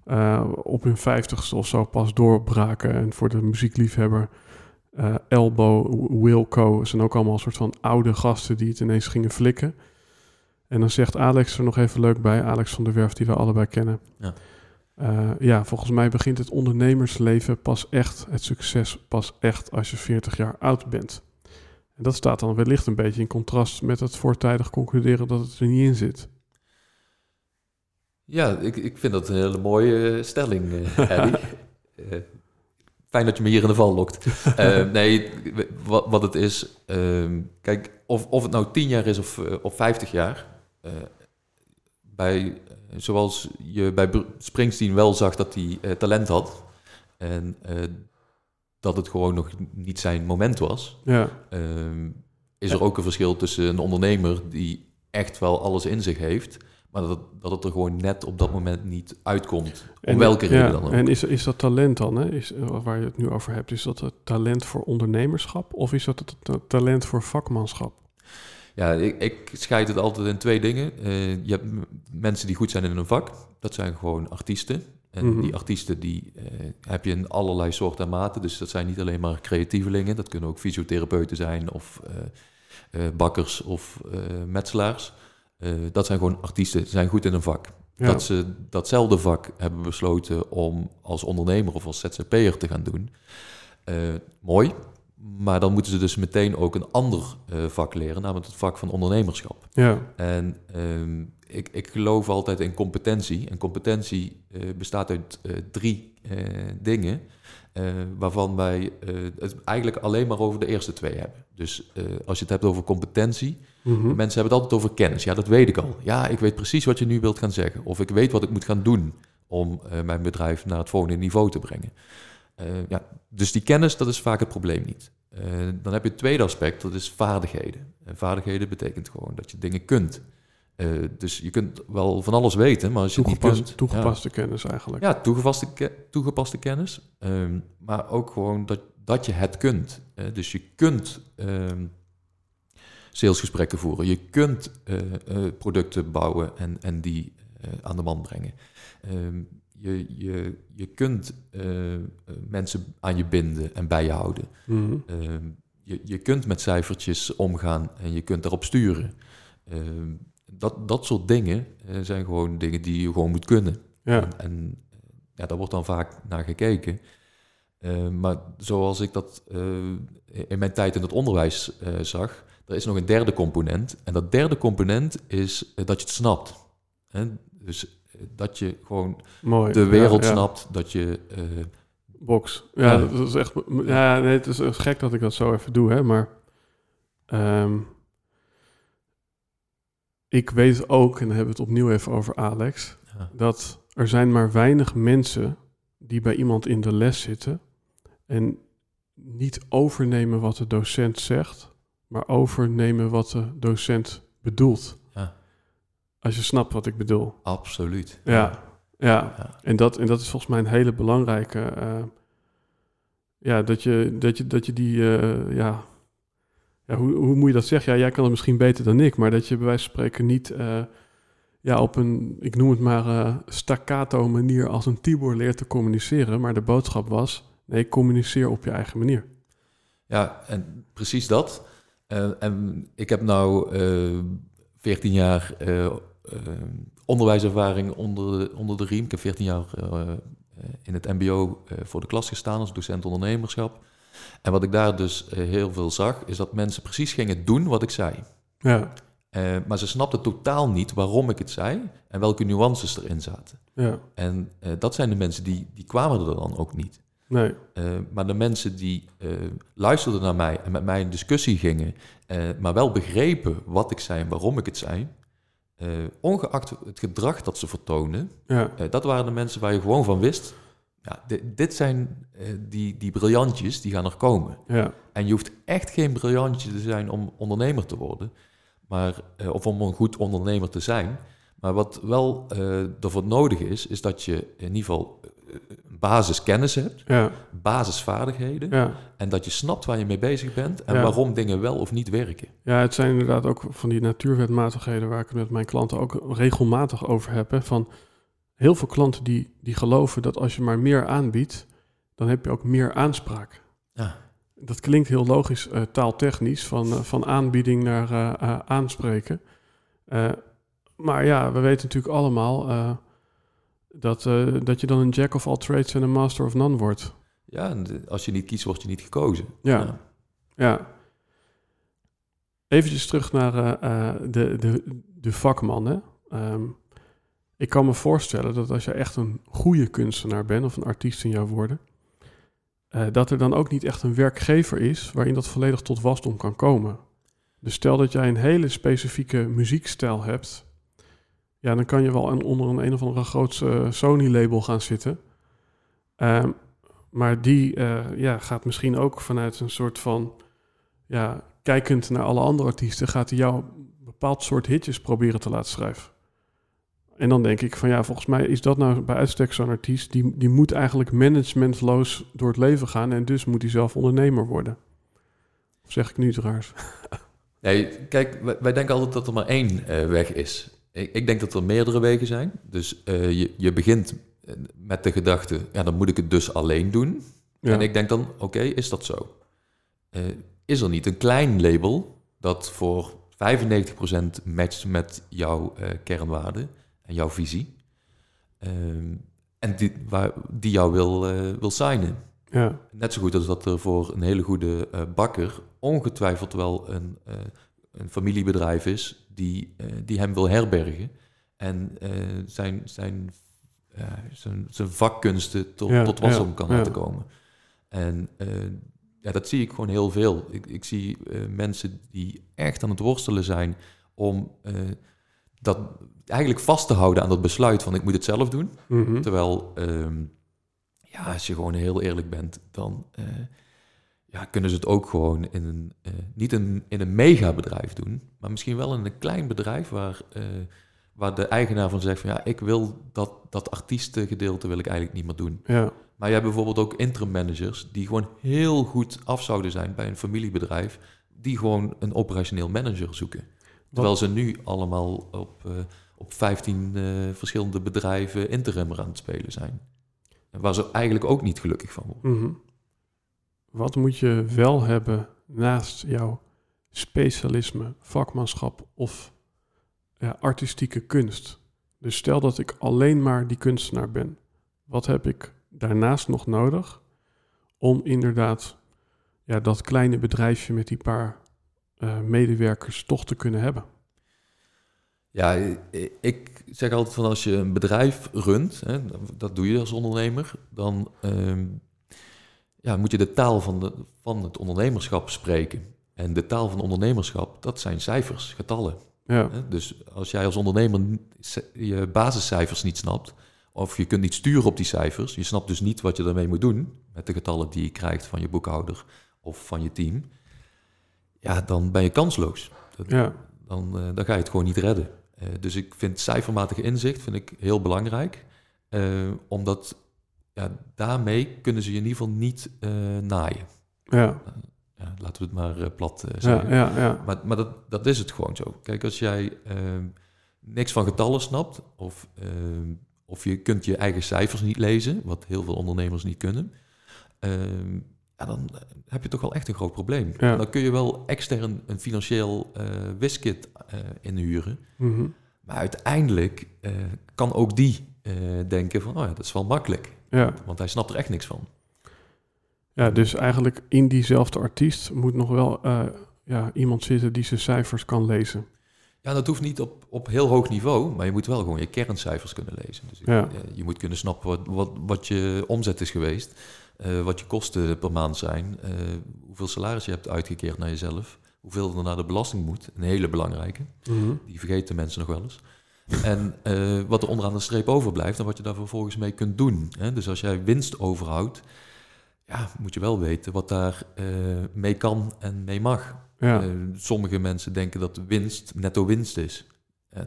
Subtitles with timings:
[0.04, 2.92] eh, op hun vijftigste of zo pas doorbraken?
[2.92, 4.28] En voor de muziekliefhebber,
[4.90, 9.30] eh, Elbow, Wilco, zijn ook allemaal een soort van oude gasten die het ineens gingen
[9.30, 9.74] flikken.
[10.68, 13.34] En dan zegt Alex er nog even leuk bij, Alex van der Werf, die we
[13.34, 14.00] allebei kennen.
[14.18, 14.34] Ja.
[14.94, 19.96] Eh, ja, volgens mij begint het ondernemersleven pas echt, het succes pas echt als je
[19.96, 21.22] 40 jaar oud bent.
[21.98, 25.58] En dat staat dan wellicht een beetje in contrast met het voortijdig concluderen dat het
[25.60, 26.28] er niet in zit.
[28.24, 31.32] Ja, ik, ik vind dat een hele mooie eh, stelling, eh.
[32.10, 32.18] Eh,
[33.08, 34.26] fijn dat je me hier in de val lokt.
[34.92, 35.30] Nee,
[35.84, 36.68] wat, wat het is...
[36.86, 40.46] ehm, kijk, of, of het nou tien jaar is of, of 50 jaar...
[42.00, 42.60] bij,
[42.96, 46.62] zoals je bij Springsteen wel zag dat hij talent had...
[47.16, 47.56] en
[48.80, 51.00] dat het gewoon nog niet zijn moment was...
[51.04, 52.08] Ja, Ehm,
[52.58, 56.56] is er ook een verschil tussen een ondernemer die echt wel alles in zich heeft,
[56.90, 59.84] maar dat, dat het er gewoon net op dat moment niet uitkomt.
[59.94, 60.92] Om En- welke reden ja, dan ook.
[60.92, 62.30] En is, is dat talent dan, hè?
[62.32, 65.92] Is, eh, waar je het nu over hebt, is dat het talent voor ondernemerschap of
[65.92, 67.92] is dat het ta- talent voor vakmanschap?
[68.74, 70.92] Ja, ik, ik scheid het altijd in twee dingen.
[71.02, 71.64] Eh, je hebt
[72.12, 73.30] mensen die goed zijn in een vak,
[73.60, 74.82] dat zijn gewoon artiesten.
[75.10, 75.40] En Mhm.
[75.40, 76.44] die artiesten die eh,
[76.80, 78.42] heb je in allerlei soorten en maten.
[78.42, 83.12] Dus dat zijn niet alleen maar creatievelingen, dat kunnen ook fysiotherapeuten zijn of eh, eh,
[83.14, 84.00] bakkers of
[84.46, 85.12] metselaars.
[85.92, 87.66] Dat zijn gewoon artiesten, die zijn goed in een vak.
[87.96, 92.82] Ja, Dat ze datzelfde vak hebben besloten om als ondernemer of als ZZP'er te gaan
[92.82, 93.10] doen.
[94.40, 94.72] Mooi,
[95.38, 98.78] maar dan moeten ze dus meteen ook een ander eh, vak leren, namelijk het vak
[98.78, 99.66] van ondernemerschap.
[99.72, 103.48] Ja, En ehm, ik, ik geloof altijd in competentie.
[103.48, 106.16] En competentie eh, bestaat uit eh, drie
[106.80, 107.20] dingen,
[108.18, 108.90] waarvan wij
[109.36, 111.44] het eigenlijk alleen maar over de eerste twee hebben.
[111.54, 111.92] Dus
[112.26, 114.06] als je het hebt over competentie, mhm.
[114.06, 115.24] mensen hebben het altijd over kennis.
[115.24, 115.96] Ja, dat weet ik al.
[116.02, 117.84] Ja, ik weet precies wat je nu wilt gaan zeggen.
[117.84, 119.14] Of ik weet wat ik moet gaan doen
[119.46, 121.92] om mijn bedrijf naar het volgende niveau te brengen.
[122.58, 125.10] Eh, ja, dus die kennis, dat is vaak het probleem niet.
[125.28, 125.42] Eh,
[125.82, 127.94] dan heb je het tweede aspect, dat is vaardigheden.
[128.04, 130.20] En vaardigheden betekent gewoon dat je dingen kunt.
[130.76, 130.88] Eh,
[131.18, 133.76] dus je kunt wel van alles weten, maar als je niet kunt...
[133.76, 135.02] toegepaste kennis eigenlijk.
[135.02, 137.00] Ja, toegepaste, ke- toegepaste kennis.
[137.18, 140.00] Ehm, maar ook gewoon dat, dat je het kunt.
[140.32, 141.86] Dus je kunt ehm,
[143.10, 144.06] salesgesprekken voeren.
[144.06, 144.70] Je kunt
[145.58, 147.32] producten bouwen en, en die
[147.82, 148.52] aan de man brengen.
[149.02, 149.40] Ehm,
[149.80, 152.00] je, je, je kunt eh, eh,
[152.48, 154.44] mensen aan je binden en bij je houden.
[154.66, 154.96] Mhm.
[155.06, 155.48] Ehm,
[155.82, 159.14] je, je kunt met cijfertjes omgaan en je kunt daarop sturen.
[159.68, 160.12] Ehm,
[160.46, 163.76] dat, dat soort dingen eh, zijn gewoon dingen die je gewoon moet kunnen.
[164.02, 164.82] Ja, En, en
[165.34, 167.00] ja, daar wordt dan vaak naar gekeken.
[167.78, 169.42] Eh, maar zoals ik dat
[170.48, 173.96] in mijn tijd in het onderwijs zag, er is nog een derde component.
[174.04, 176.54] En dat derde component is dat je het snapt.
[177.08, 177.26] Hè?
[177.50, 177.97] Dus
[178.34, 179.72] dat je gewoon mooi.
[179.72, 180.30] de wereld ja.
[180.30, 181.20] snapt, dat je...
[181.30, 181.42] eh,
[182.20, 182.68] Box.
[182.74, 182.98] Ja, Ja.
[183.06, 183.52] dat is echt.
[183.84, 186.28] Ja, nee, het is echt gek dat ik dat zo even doe, hè, maar.
[187.26, 187.78] ehm,
[190.28, 194.08] ik weet ook, en dan hebben we het opnieuw even over Alex, ja, dat er
[194.08, 195.56] zijn maar weinig mensen
[195.98, 197.60] die bij iemand in de les zitten
[198.26, 198.58] en
[199.14, 201.72] niet overnemen wat de docent zegt,
[202.06, 204.97] maar overnemen wat de docent bedoelt.
[206.20, 207.34] Als je snapt wat ik bedoel.
[207.42, 208.20] absoluut.
[208.24, 208.66] Ja, ja.
[208.98, 209.58] Ja.
[209.62, 211.60] En, dat, en dat is volgens mij een hele belangrijke.
[211.60, 212.02] eh,
[213.38, 215.16] ja, dat je, dat je, dat je die.
[215.18, 215.84] eh, ja,
[216.86, 217.92] ja hoe, hoe moet je dat zeggen?
[217.92, 220.26] Ja, jij kan het misschien beter dan ik, maar dat je bij wijze van spreken
[220.26, 220.50] niet.
[220.50, 220.82] eh,
[221.60, 226.40] ja, op een, ik noem het maar, staccato manier als een Tibor leert te communiceren.
[226.40, 229.24] Maar de boodschap was: nee, communiceer op je eigen manier.
[230.06, 231.66] Ja, en precies dat.
[232.38, 233.76] En ik heb nou
[234.80, 235.92] 14 jaar eh, eh,
[237.04, 239.04] onderwijservaring onder de, onder de riem.
[239.04, 240.00] Ik heb 14 jaar eh,
[240.82, 243.84] in het mbo voor de klas gestaan als docent ondernemerschap.
[244.42, 247.82] En wat ik daar dus heel veel zag, is dat mensen precies gingen doen wat
[247.82, 248.14] ik zei.
[248.58, 248.92] Ja,
[249.66, 253.58] maar ze snapten totaal niet waarom ik het zei en welke nuances erin zaten.
[253.74, 257.00] ja, En dat zijn de mensen die, die kwamen er dan ook niet.
[257.28, 259.28] Nee, Eh, maar de mensen die eh,
[259.74, 261.94] luisterden naar mij en met mij in discussie gingen,
[262.26, 265.08] eh, maar wel begrepen wat ik zei en waarom ik het zei,
[266.20, 270.18] ongeacht het gedrag dat ze vertoonden, ja, dat waren de mensen waar je gewoon van
[270.18, 270.54] wist,
[271.02, 272.26] ja, di- dit zijn
[272.68, 274.56] die, die briljantjes die gaan er komen.
[274.66, 278.32] ja, En je hoeft echt geen briljantje te zijn om ondernemer te worden,
[278.88, 279.20] maar,
[279.52, 281.18] of om een goed ondernemer te zijn.
[281.60, 282.46] Maar wat wel
[283.00, 285.20] ervoor nodig is, is dat je in ieder geval
[285.98, 288.70] basiskennis hebt, ja, basisvaardigheden.
[288.70, 288.92] ja.
[289.16, 291.02] En dat je snapt waar je mee bezig bent en Ja.
[291.02, 292.48] waarom dingen wel of niet werken.
[292.62, 296.36] Ja, het zijn inderdaad ook van die natuurwetmatigheden waar ik het met mijn klanten ook
[296.36, 297.50] regelmatig over heb.
[297.50, 297.88] Hè, van
[298.54, 301.66] heel veel klanten die, die geloven dat als je maar meer aanbiedt,
[302.14, 303.62] dan heb je ook meer aanspraak.
[303.92, 304.16] Ja.
[304.54, 309.40] Dat klinkt heel logisch eh, taaltechnisch, van, eh, van aanbieding naar eh, aanspreken.
[310.96, 312.68] Maar ja, we weten natuurlijk allemaal
[314.00, 316.76] dat, eh, dat je dan een jack of all trades en een master of none
[316.76, 317.14] wordt.
[317.44, 317.76] Ja,
[318.08, 319.44] als je niet kiest, word je niet gekozen.
[319.62, 319.98] Ja.
[320.56, 320.96] Ja.
[322.68, 326.02] Eventjes terug naar eh, eh, de, de, de vakman.
[326.28, 326.62] Ehm,
[327.56, 331.24] ik kan me voorstellen dat als je echt een goede kunstenaar bent, of een artiest
[331.24, 331.80] in jouw woorden,
[332.88, 336.36] eh, dat er dan ook niet echt een werkgever is waarin dat volledig tot wasdom
[336.36, 336.98] kan komen.
[337.60, 340.66] Dus stel dat jij een hele specifieke muziekstijl hebt,
[341.60, 345.20] ja, dan kan je wel onder een een of andere grootse Sony-label gaan zitten.
[346.16, 346.50] Ehm,
[347.10, 350.32] maar die eh, ja, gaat misschien ook vanuit een soort van,
[351.06, 355.50] ja, kijkend naar alle andere artiesten, gaat hij jou een bepaald soort hitjes proberen te
[355.50, 356.12] laten schrijven.
[357.16, 360.12] En dan denk ik van ja, volgens mij is dat nou bij uitstek zo'n artiest,
[360.12, 364.46] die, die moet eigenlijk managementloos door het leven gaan en dus moet hij zelf ondernemer
[364.46, 364.76] worden.
[365.84, 366.72] Of zeg ik nu iets raars?
[367.60, 370.77] Nee, kijk, wij, wij denken altijd dat er maar één eh, weg is.
[370.92, 372.52] Ik, ik denk dat er meerdere wegen zijn.
[372.62, 374.14] Dus eh, je, je begint
[374.48, 377.22] eh, met de gedachte, ja, dan moet ik het dus alleen doen.
[377.60, 379.36] Ja, En ik denk dan, oké, is dat zo?
[380.10, 380.22] Eh,
[380.64, 386.70] is er niet een klein label dat voor 95% matcht met jouw eh, kernwaarden
[387.02, 387.74] en jouw visie?
[388.58, 389.14] Ehm,
[389.58, 391.20] en die, waar, die jou wil,
[391.60, 392.16] wil signen?
[392.50, 397.18] Ja, Net zo goed als dat er voor een hele goede bakker ongetwijfeld wel een,
[397.98, 401.10] een familiebedrijf is die, eh, die hem wil herbergen
[401.56, 402.10] en eh,
[402.46, 403.30] zijn, zijn,
[404.32, 407.24] zijn, zijn vakkunsten tot, Ja, tot wasdom ja, kan laten komen.
[407.88, 408.48] En eh,
[409.20, 410.46] ja, dat zie ik gewoon heel veel.
[410.50, 411.16] Ik, ik zie
[411.50, 413.76] mensen die echt aan het worstelen zijn
[414.14, 414.50] om
[415.60, 415.78] dat
[416.26, 418.70] eigenlijk vast te houden aan dat besluit van ik moet het zelf doen.
[418.86, 419.20] mhm.
[419.20, 420.22] Terwijl, ehm,
[420.98, 423.06] ja, als je gewoon heel eerlijk bent, dan
[424.38, 428.22] ja, kunnen ze het ook gewoon in een, eh, niet in, in een megabedrijf doen,
[428.40, 430.42] maar misschien wel in een klein bedrijf waar, eh,
[431.12, 435.16] waar de eigenaar van zegt van ja, ik wil dat, dat artiestengedeelte wil ik eigenlijk
[435.16, 435.60] niet meer doen.
[435.66, 439.94] ja, Maar je hebt bijvoorbeeld ook interim managers die gewoon heel goed af zouden zijn
[439.94, 440.98] bij een familiebedrijf,
[441.40, 443.44] die gewoon een operationeel manager zoeken.
[443.92, 445.72] Terwijl ze nu allemaal op, eh,
[446.16, 447.02] op 15 eh,
[447.32, 449.80] verschillende bedrijven interimmer aan het spelen zijn.
[450.50, 452.30] Waar ze eigenlijk ook niet gelukkig van worden.
[452.32, 452.52] Mhm.
[453.78, 456.42] Wat moet je wel hebben naast jouw
[456.90, 459.32] specialisme, vakmanschap of
[460.18, 461.60] ja, artistieke kunst?
[461.98, 464.38] Dus stel dat ik alleen maar die kunstenaar ben.
[464.84, 467.02] Wat heb ik daarnaast nog nodig
[467.78, 468.76] om inderdaad
[469.44, 471.36] ja, dat kleine bedrijfje met die paar
[471.96, 473.84] eh, medewerkers toch te kunnen hebben?
[475.30, 475.76] Ja,
[476.20, 479.00] ik zeg altijd van als je een bedrijf runt, hè,
[479.36, 481.66] dat doe je als ondernemer, dan ehm,
[482.80, 483.92] ja, moet je de taal van, de,
[484.22, 485.94] van het ondernemerschap spreken.
[486.14, 488.96] En de taal van ondernemerschap, dat zijn cijfers, getallen.
[489.26, 489.50] Ja?
[489.68, 491.00] Dus als jij als ondernemer
[491.72, 493.34] je basiscijfers niet snapt,
[493.72, 496.48] of je kunt niet sturen op die cijfers, je snapt dus niet wat je daarmee
[496.48, 499.04] moet doen met de getallen die je krijgt van je boekhouder
[499.40, 500.24] of van je team,
[501.40, 502.70] ja, dan ben je kansloos.
[502.96, 503.34] Dat- ja,
[503.66, 505.08] Dan, eh, dan ga je het gewoon niet redden.
[505.34, 508.44] Eh, dus ik vind cijfermatig inzicht vind ik heel belangrijk,
[508.88, 509.02] eh,
[509.48, 509.96] omdat
[510.58, 513.66] ja, daarmee kunnen ze je in ieder geval niet eh, naaien.
[514.04, 514.42] ja,
[514.96, 516.74] Ja, laten we het maar eh, plat eh, ja, zeggen.
[516.74, 518.78] ja, ja, Maar, maar dat, dat is het gewoon zo.
[518.82, 520.04] Kijk, als jij ehm,
[520.60, 522.92] niks van getallen snapt, of, ehm,
[523.24, 526.72] of je kunt je eigen cijfers niet lezen, wat heel veel ondernemers niet kunnen,
[527.38, 527.94] ehm,
[528.36, 530.32] ja, dan eh, heb je toch wel echt een groot probleem.
[530.36, 532.84] Dan kun je wel extern een financieel eh
[533.18, 535.26] wiskit eh, inhuren, mhm.
[535.60, 536.92] maar uiteindelijk eh,
[537.34, 538.34] kan ook die eh,
[538.68, 540.54] denken van, oh ja, dat is wel makkelijk, ja.
[540.66, 541.60] want hij snapt er echt niks van.
[542.92, 546.06] Ja, dus eigenlijk in diezelfde artiest moet nog wel eh,
[546.44, 548.66] ja, iemand zitten die zijn cijfers kan lezen.
[549.22, 551.86] Ja, dat hoeft niet op, op heel hoog niveau, maar je moet wel gewoon je
[551.86, 553.04] kerncijfers kunnen lezen.
[553.08, 553.48] Dus Ja.
[553.52, 556.60] je, je moet kunnen snappen wat, wat, wat je omzet is geweest,
[556.96, 558.90] eh, wat je kosten per maand zijn, eh,
[559.46, 563.28] hoeveel salaris je hebt uitgekeerd naar jezelf, hoeveel er naar de belasting moet, een hele
[563.28, 564.32] belangrijke, Mhm.
[564.46, 565.58] die vergeten mensen nog wel eens.
[566.24, 569.58] En eh, wat er onderaan de streep overblijft en wat je daar vervolgens mee kunt
[569.58, 569.88] doen.
[569.98, 570.12] Hè?
[570.12, 571.62] Dus als jij winst overhoudt,
[572.46, 574.24] ja, moet je wel weten wat daar eh,
[574.72, 576.16] mee kan en mee mag.
[576.38, 579.66] Ja, Eh, sommige mensen denken dat winst netto winst is.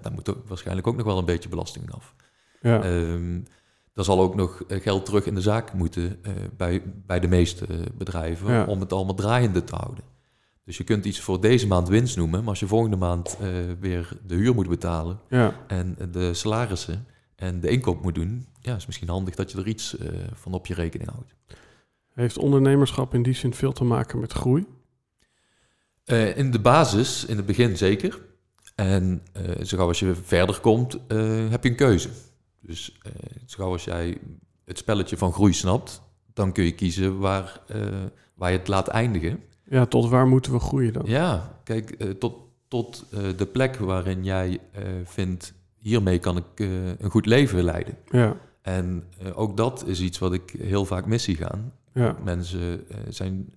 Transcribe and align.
Daar 0.02 0.12
moet 0.14 0.30
ook 0.30 0.48
waarschijnlijk 0.48 0.88
ook 0.88 0.96
nog 0.96 1.06
wel 1.06 1.18
een 1.18 1.26
beetje 1.26 1.50
belasting 1.50 1.92
af. 1.94 2.16
ja, 2.62 2.84
Ehm 2.84 3.40
er 3.94 4.04
zal 4.04 4.20
ook 4.20 4.36
nog 4.36 4.62
geld 4.68 5.06
terug 5.06 5.26
in 5.26 5.36
de 5.36 5.42
zaak 5.42 5.74
moeten 5.74 6.20
bij, 6.58 6.84
bij 7.06 7.20
de 7.20 7.28
meeste 7.28 7.66
bedrijven 7.98 8.52
Ja. 8.54 8.66
om 8.66 8.80
het 8.80 8.94
allemaal 8.94 9.16
draaiende 9.16 9.64
te 9.64 9.76
houden. 9.76 10.04
Dus 10.64 10.78
je 10.78 10.84
kunt 10.84 11.06
iets 11.06 11.20
voor 11.20 11.42
deze 11.42 11.68
maand 11.68 11.88
winst 11.88 12.18
noemen, 12.18 12.40
maar 12.40 12.50
als 12.50 12.60
je 12.60 12.68
volgende 12.68 12.96
maand 12.96 13.38
eh, 13.40 13.48
weer 13.80 14.18
de 14.26 14.36
huur 14.36 14.54
moet 14.54 14.68
betalen 14.68 15.20
ja, 15.30 15.66
en 15.68 15.98
de 16.12 16.34
salarissen 16.34 17.06
en 17.36 17.60
de 17.60 17.70
inkoop 17.70 18.02
moet 18.02 18.16
doen, 18.16 18.48
ja, 18.60 18.76
is 18.76 18.86
misschien 18.86 19.10
handig 19.10 19.36
dat 19.36 19.52
je 19.52 19.58
er 19.58 19.68
iets 19.68 19.98
eh, 19.98 20.08
van 20.34 20.54
op 20.54 20.66
je 20.66 20.74
rekening 20.74 21.10
houdt. 21.10 21.36
Heeft 22.14 22.38
ondernemerschap 22.38 23.14
in 23.14 23.24
die 23.24 23.34
zin 23.34 23.54
veel 23.54 23.72
te 23.72 23.84
maken 23.84 24.20
met 24.20 24.32
groei? 24.32 24.66
Eh, 26.04 26.38
in 26.38 26.52
de 26.52 26.60
basis, 26.60 27.26
in 27.26 27.38
het 27.38 27.46
begin 27.46 27.78
zeker. 27.78 28.20
En 28.76 29.24
zo 29.64 29.78
gauw 29.78 29.88
als 29.88 30.00
je 30.00 30.16
verder 30.16 30.60
komt, 30.60 30.94
heb 31.50 31.64
je 31.64 31.70
een 31.70 31.76
keuze. 31.76 32.10
Dus 32.62 33.00
zo 33.46 33.58
gauw 33.58 33.72
als 33.72 33.84
jij 33.84 34.18
het 34.66 34.78
spelletje 34.78 35.18
van 35.18 35.34
groei 35.34 35.54
snapt, 35.54 36.02
dan 36.34 36.52
kun 36.52 36.64
je 36.64 36.72
kiezen 36.72 37.20
waar, 37.20 37.62
waar 38.36 38.52
je 38.52 38.58
het 38.58 38.68
laat 38.68 38.88
eindigen. 38.88 39.40
Ja, 39.72 39.86
tot 39.86 40.10
waar 40.10 40.28
moeten 40.28 40.52
we 40.52 40.60
groeien 40.60 40.94
dan? 40.94 41.04
Ja, 41.06 41.60
kijk, 41.64 41.92
eh, 41.92 42.10
tot, 42.10 42.34
tot 42.68 43.06
eh, 43.12 43.20
de 43.38 43.46
plek 43.46 43.76
waarin 43.76 44.24
jij 44.24 44.60
eh, 44.72 44.84
vindt, 45.04 45.54
hiermee 45.78 46.20
kan 46.20 46.38
ik 46.38 46.60
een 47.00 47.10
goed 47.10 47.26
leven 47.26 47.64
leiden. 47.64 47.98
Ja, 48.10 48.36
En 48.62 49.04
ook 49.34 49.58
dat 49.58 49.84
is 49.88 50.02
iets 50.02 50.20
wat 50.20 50.34
ik 50.34 50.56
heel 50.60 50.86
vaak 50.86 51.06
mis 51.06 51.24
zie 51.24 51.36
gaan. 51.36 51.74
ja, 51.94 52.16
Mensen 52.24 52.86
zijn 53.10 53.54